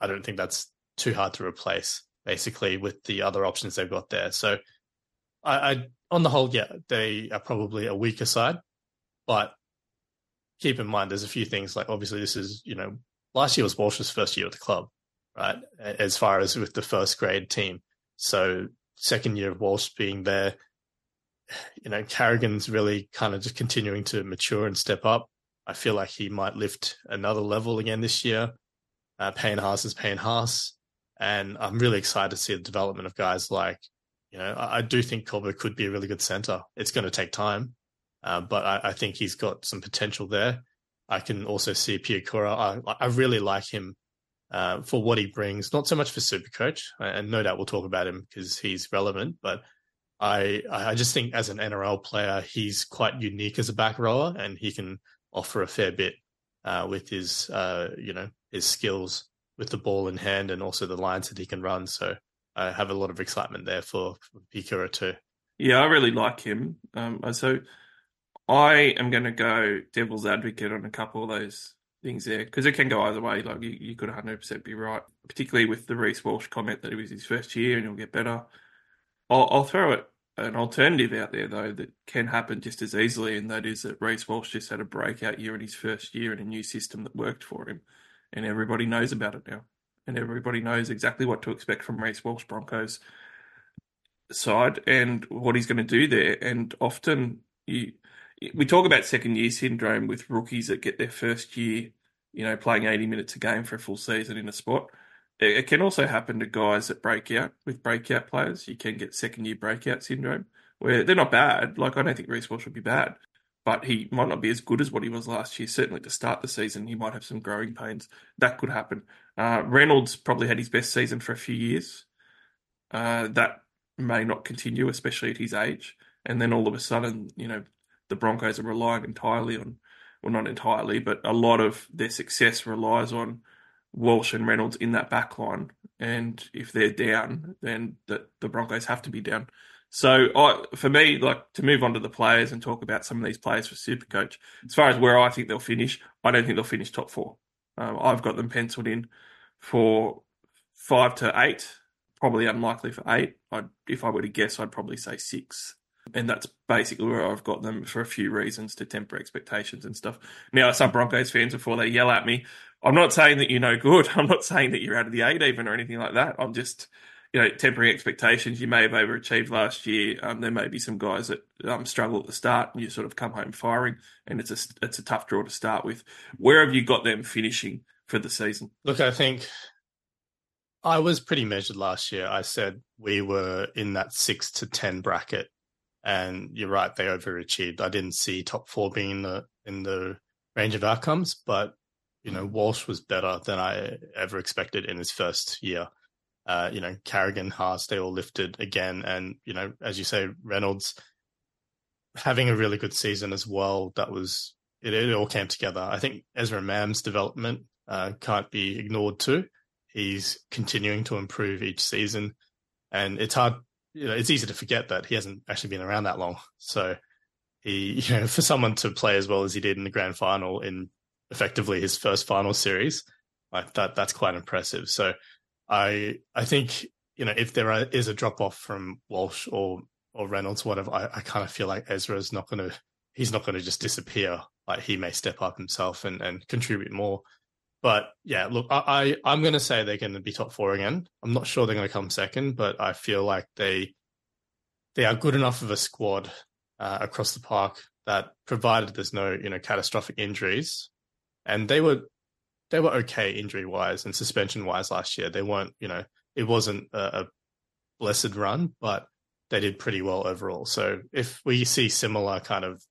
I 0.00 0.06
don't 0.06 0.24
think 0.24 0.36
that's 0.36 0.70
too 0.96 1.14
hard 1.14 1.34
to 1.34 1.44
replace 1.44 2.02
basically 2.24 2.76
with 2.76 3.02
the 3.04 3.22
other 3.22 3.46
options 3.46 3.76
they've 3.76 3.88
got 3.88 4.10
there. 4.10 4.32
So 4.32 4.58
I, 5.44 5.70
I 5.70 5.86
on 6.10 6.22
the 6.22 6.28
whole, 6.28 6.50
yeah, 6.50 6.66
they 6.88 7.30
are 7.30 7.40
probably 7.40 7.86
a 7.86 7.94
weaker 7.94 8.24
side, 8.24 8.58
but 9.26 9.52
keep 10.60 10.78
in 10.78 10.86
mind 10.86 11.10
there's 11.10 11.22
a 11.22 11.28
few 11.28 11.44
things 11.44 11.76
like 11.76 11.88
obviously 11.88 12.18
this 12.18 12.34
is 12.34 12.62
you 12.64 12.74
know 12.74 12.96
last 13.34 13.56
year 13.56 13.64
was 13.64 13.76
Walsh's 13.76 14.10
first 14.10 14.36
year 14.36 14.46
at 14.46 14.52
the 14.52 14.58
club, 14.58 14.88
right? 15.36 15.56
As 15.78 16.16
far 16.16 16.40
as 16.40 16.56
with 16.56 16.74
the 16.74 16.82
first 16.82 17.18
grade 17.18 17.48
team, 17.48 17.80
so 18.16 18.68
second 18.96 19.36
year 19.36 19.52
of 19.52 19.60
Walsh 19.60 19.90
being 19.96 20.24
there, 20.24 20.54
you 21.82 21.90
know 21.90 22.02
Carrigan's 22.02 22.68
really 22.68 23.08
kind 23.12 23.34
of 23.34 23.42
just 23.42 23.56
continuing 23.56 24.04
to 24.04 24.24
mature 24.24 24.66
and 24.66 24.76
step 24.76 25.04
up. 25.04 25.28
I 25.66 25.72
feel 25.72 25.94
like 25.94 26.10
he 26.10 26.28
might 26.28 26.56
lift 26.56 26.96
another 27.06 27.40
level 27.40 27.78
again 27.78 28.00
this 28.00 28.24
year. 28.24 28.52
Uh, 29.18 29.30
Payne 29.30 29.58
Haas 29.58 29.84
is 29.84 29.94
Payne 29.94 30.18
Haas, 30.18 30.74
and 31.18 31.56
I'm 31.58 31.78
really 31.78 31.98
excited 31.98 32.30
to 32.30 32.36
see 32.36 32.54
the 32.54 32.60
development 32.60 33.06
of 33.06 33.14
guys 33.14 33.50
like 33.50 33.78
you 34.30 34.38
know, 34.38 34.52
I, 34.52 34.78
I 34.78 34.82
do 34.82 35.02
think 35.02 35.26
Cobbo 35.26 35.56
could 35.56 35.76
be 35.76 35.86
a 35.86 35.90
really 35.90 36.08
good 36.08 36.20
center. 36.20 36.62
It's 36.76 36.90
going 36.90 37.04
to 37.04 37.10
take 37.10 37.32
time, 37.32 37.74
uh, 38.22 38.40
but 38.40 38.64
I, 38.64 38.80
I, 38.90 38.92
think 38.92 39.16
he's 39.16 39.34
got 39.34 39.64
some 39.64 39.80
potential 39.80 40.26
there. 40.26 40.62
I 41.08 41.20
can 41.20 41.44
also 41.44 41.72
see 41.72 41.98
Piakura. 41.98 42.82
I, 42.86 42.96
I 43.00 43.06
really 43.06 43.38
like 43.38 43.66
him 43.72 43.96
uh, 44.50 44.82
for 44.82 45.02
what 45.02 45.18
he 45.18 45.26
brings, 45.26 45.72
not 45.72 45.86
so 45.86 45.96
much 45.96 46.10
for 46.10 46.20
Super 46.20 46.50
Coach, 46.50 46.92
and 46.98 47.30
no 47.30 47.42
doubt 47.42 47.56
we'll 47.56 47.66
talk 47.66 47.86
about 47.86 48.06
him 48.06 48.26
because 48.28 48.58
he's 48.58 48.92
relevant, 48.92 49.36
but 49.42 49.62
I 50.18 50.62
I 50.70 50.94
just 50.94 51.12
think 51.12 51.34
as 51.34 51.48
an 51.48 51.58
NRL 51.58 52.02
player, 52.02 52.40
he's 52.40 52.84
quite 52.84 53.20
unique 53.20 53.58
as 53.58 53.68
a 53.68 53.74
back 53.74 53.98
rower, 53.98 54.34
and 54.36 54.56
he 54.56 54.72
can 54.72 54.98
offer 55.32 55.62
a 55.62 55.66
fair 55.66 55.92
bit 55.92 56.14
uh, 56.64 56.86
with 56.88 57.08
his 57.08 57.50
uh, 57.50 57.90
you 57.98 58.12
know 58.12 58.28
his 58.52 58.66
skills 58.66 59.24
with 59.58 59.70
the 59.70 59.76
ball 59.76 60.08
in 60.08 60.16
hand 60.16 60.50
and 60.50 60.62
also 60.62 60.86
the 60.86 60.96
lines 60.96 61.28
that 61.28 61.38
he 61.38 61.46
can 61.46 61.62
run. 61.62 61.86
So 61.86 62.14
I 62.54 62.72
have 62.72 62.90
a 62.90 62.94
lot 62.94 63.10
of 63.10 63.20
excitement 63.20 63.66
there 63.66 63.82
for, 63.82 64.16
for 64.20 64.40
Piakura 64.54 64.90
too. 64.90 65.14
Yeah, 65.58 65.80
I 65.80 65.86
really 65.86 66.10
like 66.10 66.40
him. 66.40 66.76
Um, 66.94 67.20
so 67.32 67.60
I 68.48 68.94
am 68.98 69.10
going 69.10 69.24
to 69.24 69.32
go 69.32 69.80
devil's 69.92 70.26
advocate 70.26 70.72
on 70.72 70.84
a 70.84 70.90
couple 70.90 71.22
of 71.22 71.30
those 71.30 71.74
things 72.02 72.24
there 72.24 72.44
because 72.44 72.66
it 72.66 72.72
can 72.72 72.88
go 72.88 73.02
either 73.02 73.20
way. 73.20 73.42
Like 73.42 73.62
you, 73.62 73.76
you 73.80 73.96
could 73.96 74.10
100% 74.10 74.64
be 74.64 74.74
right, 74.74 75.02
particularly 75.28 75.68
with 75.68 75.86
the 75.86 75.96
Reece 75.96 76.24
Walsh 76.24 76.46
comment 76.48 76.82
that 76.82 76.92
it 76.92 76.96
was 76.96 77.10
his 77.10 77.24
first 77.24 77.56
year 77.56 77.76
and 77.76 77.86
he'll 77.86 77.94
get 77.94 78.12
better. 78.12 78.42
I'll, 79.30 79.48
I'll 79.50 79.64
throw 79.64 79.92
it 79.92 80.06
an 80.38 80.56
alternative 80.56 81.18
out 81.18 81.32
there 81.32 81.48
though 81.48 81.72
that 81.72 81.92
can 82.06 82.26
happen 82.26 82.60
just 82.60 82.82
as 82.82 82.94
easily, 82.94 83.36
and 83.36 83.50
that 83.50 83.66
is 83.66 83.82
that 83.82 84.00
Reece 84.00 84.28
Walsh 84.28 84.50
just 84.50 84.70
had 84.70 84.80
a 84.80 84.84
breakout 84.84 85.40
year 85.40 85.54
in 85.54 85.60
his 85.60 85.74
first 85.74 86.14
year 86.14 86.32
in 86.32 86.38
a 86.38 86.44
new 86.44 86.62
system 86.62 87.04
that 87.04 87.16
worked 87.16 87.42
for 87.42 87.68
him, 87.68 87.80
and 88.32 88.44
everybody 88.44 88.86
knows 88.86 89.12
about 89.12 89.34
it 89.34 89.46
now 89.48 89.62
and 90.06 90.18
everybody 90.18 90.60
knows 90.60 90.90
exactly 90.90 91.26
what 91.26 91.42
to 91.42 91.50
expect 91.50 91.82
from 91.82 92.02
Reece 92.02 92.24
Walsh 92.24 92.44
Broncos 92.44 93.00
side 94.30 94.80
and 94.86 95.24
what 95.28 95.54
he's 95.54 95.66
going 95.66 95.76
to 95.78 95.82
do 95.82 96.06
there. 96.06 96.36
And 96.42 96.74
often 96.80 97.40
you, 97.66 97.92
we 98.54 98.64
talk 98.64 98.86
about 98.86 99.04
second 99.04 99.36
year 99.36 99.50
syndrome 99.50 100.06
with 100.06 100.30
rookies 100.30 100.68
that 100.68 100.82
get 100.82 100.98
their 100.98 101.10
first 101.10 101.56
year, 101.56 101.90
you 102.32 102.44
know, 102.44 102.56
playing 102.56 102.84
80 102.84 103.06
minutes 103.06 103.36
a 103.36 103.38
game 103.38 103.64
for 103.64 103.76
a 103.76 103.80
full 103.80 103.96
season 103.96 104.36
in 104.36 104.48
a 104.48 104.52
spot. 104.52 104.90
It 105.38 105.66
can 105.66 105.82
also 105.82 106.06
happen 106.06 106.40
to 106.40 106.46
guys 106.46 106.88
that 106.88 107.02
break 107.02 107.30
out 107.30 107.52
with 107.66 107.82
breakout 107.82 108.28
players. 108.28 108.68
You 108.68 108.76
can 108.76 108.96
get 108.96 109.14
second 109.14 109.44
year 109.44 109.56
breakout 109.56 110.02
syndrome 110.02 110.46
where 110.78 111.04
they're 111.04 111.14
not 111.14 111.30
bad. 111.30 111.76
Like, 111.76 111.96
I 111.96 112.02
don't 112.02 112.16
think 112.16 112.28
Reece 112.28 112.48
Walsh 112.48 112.64
would 112.64 112.72
be 112.72 112.80
bad, 112.80 113.16
but 113.66 113.84
he 113.84 114.08
might 114.12 114.28
not 114.28 114.40
be 114.40 114.48
as 114.48 114.60
good 114.60 114.80
as 114.80 114.92
what 114.92 115.02
he 115.02 115.08
was 115.08 115.26
last 115.26 115.58
year. 115.58 115.66
Certainly 115.66 116.00
to 116.02 116.10
start 116.10 116.40
the 116.40 116.46
season, 116.46 116.86
he 116.86 116.94
might 116.94 117.14
have 117.14 117.24
some 117.24 117.40
growing 117.40 117.74
pains. 117.74 118.08
That 118.38 118.58
could 118.58 118.70
happen. 118.70 119.02
Uh, 119.36 119.64
Reynolds 119.66 120.14
probably 120.14 120.46
had 120.46 120.58
his 120.58 120.68
best 120.68 120.92
season 120.92 121.18
for 121.18 121.32
a 121.32 121.36
few 121.36 121.56
years. 121.56 122.04
Uh, 122.92 123.26
that 123.32 123.62
may 123.98 124.22
not 124.22 124.44
continue, 124.44 124.88
especially 124.88 125.32
at 125.32 125.38
his 125.38 125.52
age. 125.52 125.96
And 126.24 126.40
then 126.40 126.52
all 126.52 126.68
of 126.68 126.74
a 126.74 126.80
sudden, 126.80 127.28
you 127.34 127.48
know, 127.48 127.64
the 128.08 128.14
Broncos 128.14 128.60
are 128.60 128.62
relying 128.62 129.04
entirely 129.04 129.56
on, 129.56 129.78
well, 130.22 130.32
not 130.32 130.46
entirely, 130.46 131.00
but 131.00 131.20
a 131.24 131.32
lot 131.32 131.58
of 131.60 131.88
their 131.92 132.10
success 132.10 132.66
relies 132.66 133.12
on 133.12 133.40
Walsh 133.92 134.32
and 134.32 134.46
Reynolds 134.46 134.76
in 134.76 134.92
that 134.92 135.10
back 135.10 135.40
line. 135.40 135.72
And 135.98 136.48
if 136.54 136.70
they're 136.70 136.92
down, 136.92 137.56
then 137.62 137.96
the, 138.06 138.26
the 138.40 138.48
Broncos 138.48 138.84
have 138.84 139.02
to 139.02 139.10
be 139.10 139.20
down. 139.20 139.48
So 139.96 140.28
I, 140.36 140.62
for 140.74 140.90
me, 140.90 141.16
like 141.16 141.50
to 141.54 141.64
move 141.64 141.82
on 141.82 141.94
to 141.94 142.00
the 142.00 142.10
players 142.10 142.52
and 142.52 142.60
talk 142.60 142.82
about 142.82 143.06
some 143.06 143.16
of 143.16 143.24
these 143.24 143.38
players 143.38 143.66
for 143.66 143.76
Supercoach. 143.76 144.36
As 144.66 144.74
far 144.74 144.90
as 144.90 144.98
where 144.98 145.18
I 145.18 145.30
think 145.30 145.48
they'll 145.48 145.58
finish, 145.58 145.98
I 146.22 146.32
don't 146.32 146.44
think 146.44 146.56
they'll 146.56 146.64
finish 146.64 146.92
top 146.92 147.10
four. 147.10 147.38
Um, 147.78 147.96
I've 147.98 148.20
got 148.20 148.36
them 148.36 148.50
penciled 148.50 148.88
in 148.88 149.06
for 149.58 150.20
five 150.74 151.14
to 151.14 151.32
eight. 151.36 151.66
Probably 152.20 152.44
unlikely 152.44 152.92
for 152.92 153.04
eight. 153.08 153.36
I'd, 153.50 153.70
if 153.88 154.04
I 154.04 154.10
were 154.10 154.20
to 154.20 154.28
guess, 154.28 154.60
I'd 154.60 154.70
probably 154.70 154.98
say 154.98 155.16
six. 155.16 155.76
And 156.12 156.28
that's 156.28 156.46
basically 156.68 157.06
where 157.06 157.26
I've 157.26 157.42
got 157.42 157.62
them 157.62 157.86
for 157.86 158.02
a 158.02 158.06
few 158.06 158.30
reasons 158.30 158.74
to 158.74 158.84
temper 158.84 159.16
expectations 159.16 159.86
and 159.86 159.96
stuff. 159.96 160.18
Now, 160.52 160.72
some 160.72 160.90
Broncos 160.90 161.30
fans, 161.30 161.54
before 161.54 161.78
they 161.78 161.86
yell 161.86 162.10
at 162.10 162.26
me, 162.26 162.44
I'm 162.82 162.94
not 162.94 163.14
saying 163.14 163.38
that 163.38 163.50
you're 163.50 163.60
no 163.60 163.78
good. 163.78 164.10
I'm 164.14 164.26
not 164.26 164.44
saying 164.44 164.72
that 164.72 164.82
you're 164.82 164.98
out 164.98 165.06
of 165.06 165.12
the 165.12 165.22
eight 165.22 165.40
even 165.40 165.66
or 165.66 165.72
anything 165.72 165.98
like 165.98 166.12
that. 166.12 166.36
I'm 166.38 166.52
just 166.52 166.86
you 167.36 167.42
know, 167.42 167.50
tempering 167.50 167.92
expectations. 167.92 168.62
You 168.62 168.66
may 168.66 168.80
have 168.80 168.92
overachieved 168.92 169.50
last 169.50 169.86
year. 169.86 170.18
Um, 170.22 170.40
there 170.40 170.50
may 170.50 170.68
be 170.68 170.78
some 170.78 170.96
guys 170.96 171.28
that 171.28 171.40
um, 171.66 171.84
struggle 171.84 172.20
at 172.20 172.26
the 172.26 172.32
start, 172.32 172.70
and 172.72 172.82
you 172.82 172.88
sort 172.88 173.04
of 173.04 173.14
come 173.14 173.32
home 173.32 173.52
firing, 173.52 173.96
and 174.26 174.40
it's 174.40 174.50
a 174.50 174.56
it's 174.80 174.98
a 174.98 175.02
tough 175.02 175.26
draw 175.26 175.42
to 175.42 175.50
start 175.50 175.84
with. 175.84 176.02
Where 176.38 176.64
have 176.64 176.74
you 176.74 176.82
got 176.82 177.04
them 177.04 177.22
finishing 177.22 177.82
for 178.06 178.18
the 178.18 178.30
season? 178.30 178.70
Look, 178.86 179.00
I 179.00 179.10
think 179.10 179.46
I 180.82 180.98
was 181.00 181.20
pretty 181.20 181.44
measured 181.44 181.76
last 181.76 182.10
year. 182.10 182.26
I 182.26 182.40
said 182.40 182.80
we 182.96 183.20
were 183.20 183.68
in 183.76 183.92
that 183.92 184.14
six 184.14 184.50
to 184.52 184.66
ten 184.66 185.02
bracket, 185.02 185.48
and 186.02 186.48
you're 186.54 186.70
right, 186.70 186.96
they 186.96 187.04
overachieved. 187.04 187.82
I 187.82 187.90
didn't 187.90 188.14
see 188.14 188.44
top 188.44 188.70
four 188.70 188.90
being 188.90 189.10
in 189.10 189.20
the 189.20 189.44
in 189.66 189.82
the 189.82 190.16
range 190.54 190.74
of 190.74 190.84
outcomes, 190.84 191.34
but 191.34 191.74
you 192.24 192.32
know, 192.32 192.46
Walsh 192.46 192.86
was 192.86 193.02
better 193.02 193.40
than 193.44 193.58
I 193.58 193.98
ever 194.16 194.38
expected 194.38 194.86
in 194.86 194.96
his 194.96 195.10
first 195.10 195.62
year 195.62 195.88
uh, 196.46 196.70
you 196.72 196.80
know, 196.80 196.96
Carrigan, 197.04 197.50
Haas, 197.50 197.86
they 197.86 197.98
all 197.98 198.12
lifted 198.12 198.56
again. 198.60 199.02
And, 199.04 199.36
you 199.44 199.54
know, 199.54 199.72
as 199.82 199.98
you 199.98 200.04
say, 200.04 200.28
Reynolds 200.44 200.94
having 202.14 202.48
a 202.48 202.56
really 202.56 202.78
good 202.78 202.94
season 202.94 203.32
as 203.32 203.46
well. 203.46 203.92
That 203.96 204.10
was, 204.10 204.54
it, 204.82 204.94
it 204.94 205.12
all 205.12 205.26
came 205.26 205.48
together. 205.48 205.80
I 205.80 205.98
think 205.98 206.24
Ezra 206.34 206.62
Mam's 206.62 207.02
development 207.02 207.62
uh, 207.88 208.12
can't 208.20 208.50
be 208.50 208.78
ignored 208.78 209.18
too. 209.18 209.44
He's 209.92 210.38
continuing 210.50 211.04
to 211.04 211.16
improve 211.16 211.62
each 211.62 211.80
season. 211.80 212.34
And 212.92 213.20
it's 213.20 213.34
hard, 213.34 213.54
you 213.92 214.06
know, 214.06 214.14
it's 214.14 214.30
easy 214.30 214.46
to 214.46 214.54
forget 214.54 214.88
that 214.88 215.06
he 215.06 215.14
hasn't 215.16 215.42
actually 215.48 215.70
been 215.70 215.82
around 215.82 216.04
that 216.04 216.18
long. 216.18 216.36
So 216.58 216.96
he, 217.60 218.00
you 218.00 218.14
know, 218.14 218.26
for 218.26 218.42
someone 218.42 218.76
to 218.76 218.90
play 218.90 219.16
as 219.16 219.26
well 219.26 219.42
as 219.42 219.52
he 219.52 219.60
did 219.60 219.76
in 219.76 219.84
the 219.84 219.90
grand 219.90 220.16
final 220.16 220.60
in 220.60 220.90
effectively 221.30 221.80
his 221.80 221.96
first 221.96 222.26
final 222.26 222.54
series, 222.54 223.02
like 223.52 223.74
that, 223.74 223.94
that's 223.94 224.12
quite 224.12 224.34
impressive. 224.34 224.88
So, 224.88 225.12
I 225.68 226.20
I 226.34 226.44
think 226.44 226.86
you 227.16 227.24
know 227.24 227.34
if 227.36 227.52
there 227.52 227.70
are, 227.72 227.84
is 227.84 228.08
a 228.08 228.14
drop 228.14 228.40
off 228.40 228.56
from 228.56 229.00
Walsh 229.08 229.48
or 229.50 229.82
or 230.14 230.28
Reynolds, 230.28 230.64
whatever, 230.64 230.92
I, 230.92 231.04
I 231.04 231.20
kind 231.20 231.44
of 231.44 231.52
feel 231.52 231.66
like 231.66 231.86
Ezra 231.88 232.16
is 232.16 232.32
not 232.32 232.48
going 232.48 232.70
to 232.70 232.74
he's 233.12 233.32
not 233.32 233.44
going 233.44 233.54
to 233.54 233.64
just 233.64 233.80
disappear. 233.80 234.40
Like 234.66 234.80
he 234.80 234.96
may 234.96 235.10
step 235.10 235.42
up 235.42 235.56
himself 235.56 236.04
and 236.04 236.20
and 236.20 236.46
contribute 236.48 236.92
more. 236.92 237.22
But 237.82 238.08
yeah, 238.24 238.46
look, 238.46 238.66
I, 238.70 239.16
I 239.24 239.32
am 239.32 239.42
going 239.42 239.52
to 239.52 239.60
say 239.60 239.84
they're 239.84 239.96
going 239.96 240.14
to 240.14 240.20
be 240.20 240.32
top 240.32 240.52
four 240.52 240.72
again. 240.74 241.06
I'm 241.22 241.32
not 241.32 241.46
sure 241.46 241.66
they're 241.66 241.74
going 241.74 241.86
to 241.86 241.92
come 241.92 242.10
second, 242.10 242.56
but 242.56 242.80
I 242.80 242.92
feel 242.94 243.22
like 243.22 243.46
they 243.56 243.94
they 244.94 245.04
are 245.04 245.14
good 245.14 245.34
enough 245.34 245.62
of 245.62 245.70
a 245.70 245.76
squad 245.76 246.30
uh, 246.80 246.98
across 247.00 247.34
the 247.34 247.40
park 247.40 247.78
that 248.06 248.30
provided 248.46 248.94
there's 248.94 249.12
no 249.12 249.32
you 249.32 249.50
know 249.50 249.58
catastrophic 249.58 250.16
injuries, 250.18 250.90
and 251.44 251.68
they 251.68 251.80
were 251.80 252.02
they 252.70 252.80
were 252.80 252.94
okay 252.94 253.32
injury 253.32 253.64
wise 253.64 254.04
and 254.04 254.14
suspension 254.14 254.64
wise 254.64 254.90
last 254.90 255.18
year. 255.18 255.30
They 255.30 255.42
weren't, 255.42 255.74
you 255.78 255.88
know, 255.88 256.04
it 256.34 256.44
wasn't 256.44 256.88
a, 256.92 257.20
a 257.20 257.26
blessed 257.98 258.34
run, 258.34 258.74
but 258.80 259.06
they 259.50 259.60
did 259.60 259.78
pretty 259.78 260.02
well 260.02 260.26
overall. 260.26 260.66
So 260.66 261.00
if 261.12 261.40
we 261.44 261.64
see 261.64 261.88
similar 261.88 262.40
kind 262.40 262.64
of 262.64 262.82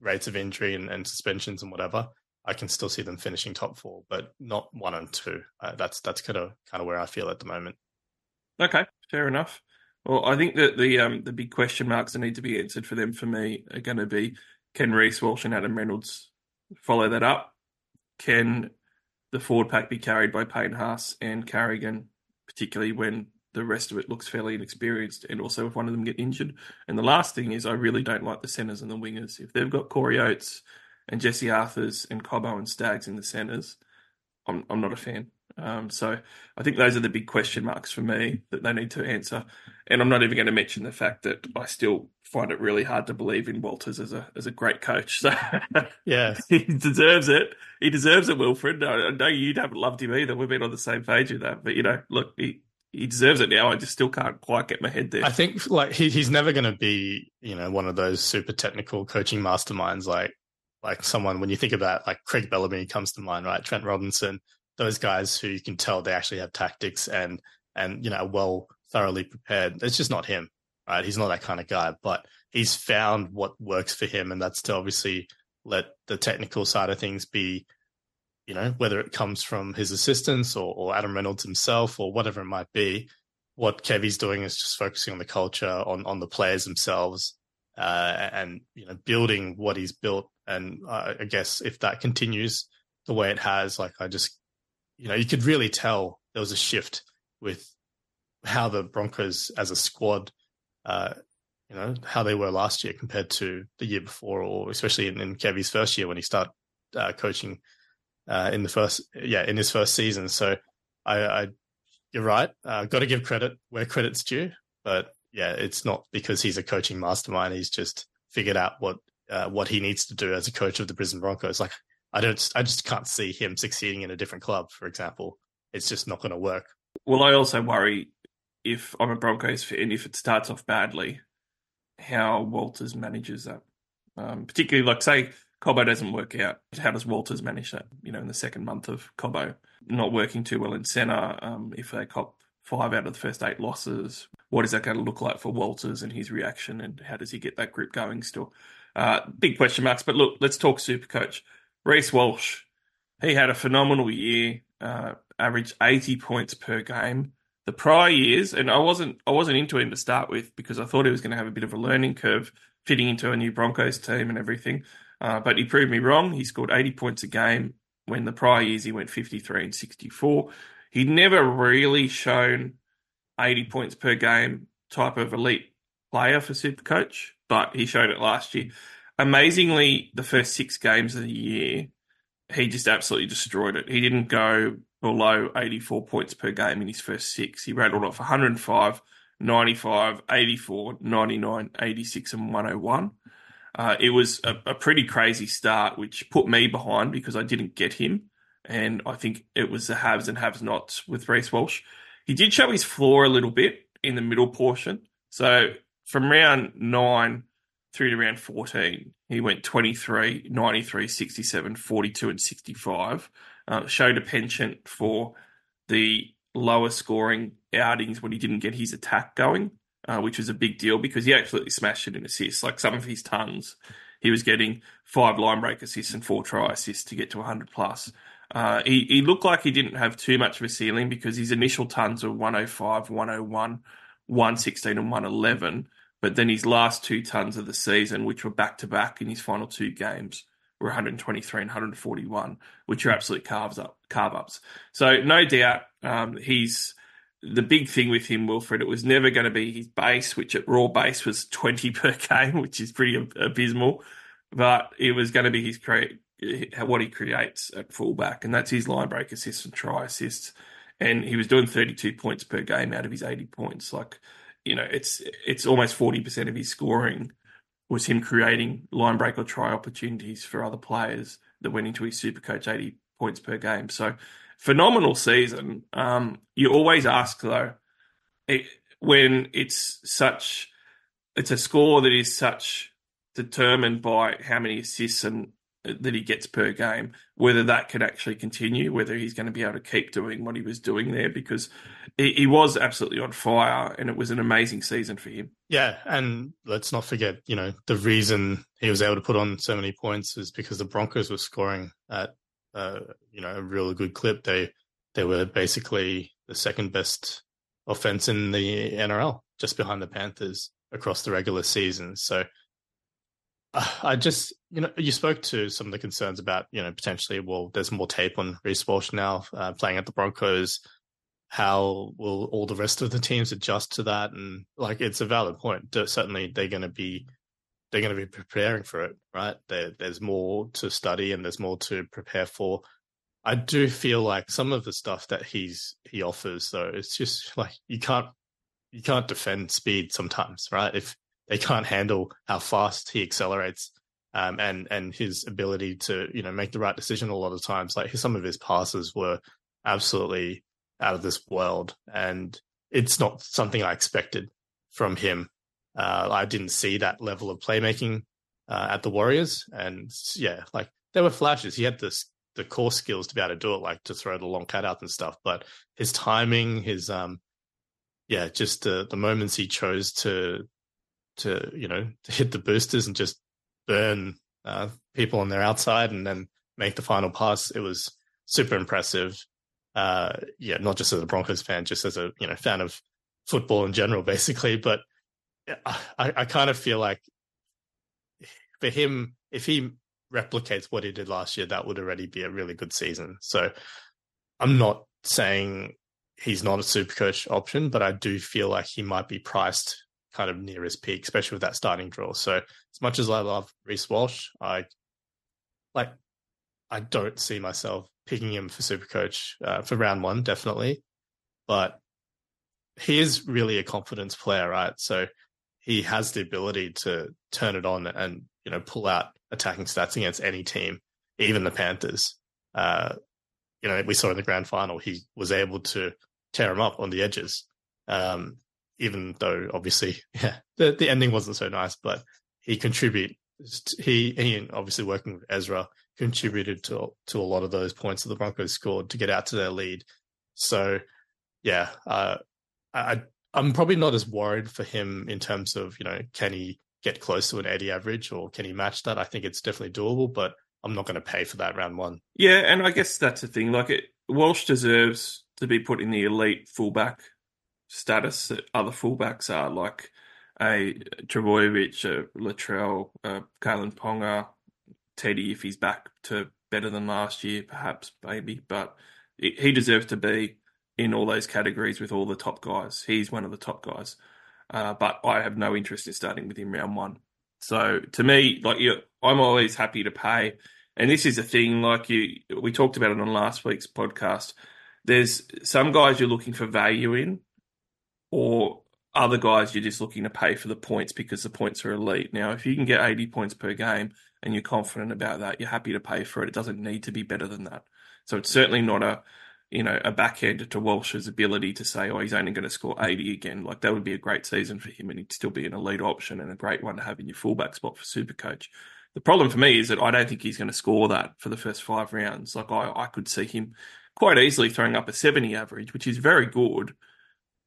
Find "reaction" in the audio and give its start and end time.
146.30-146.80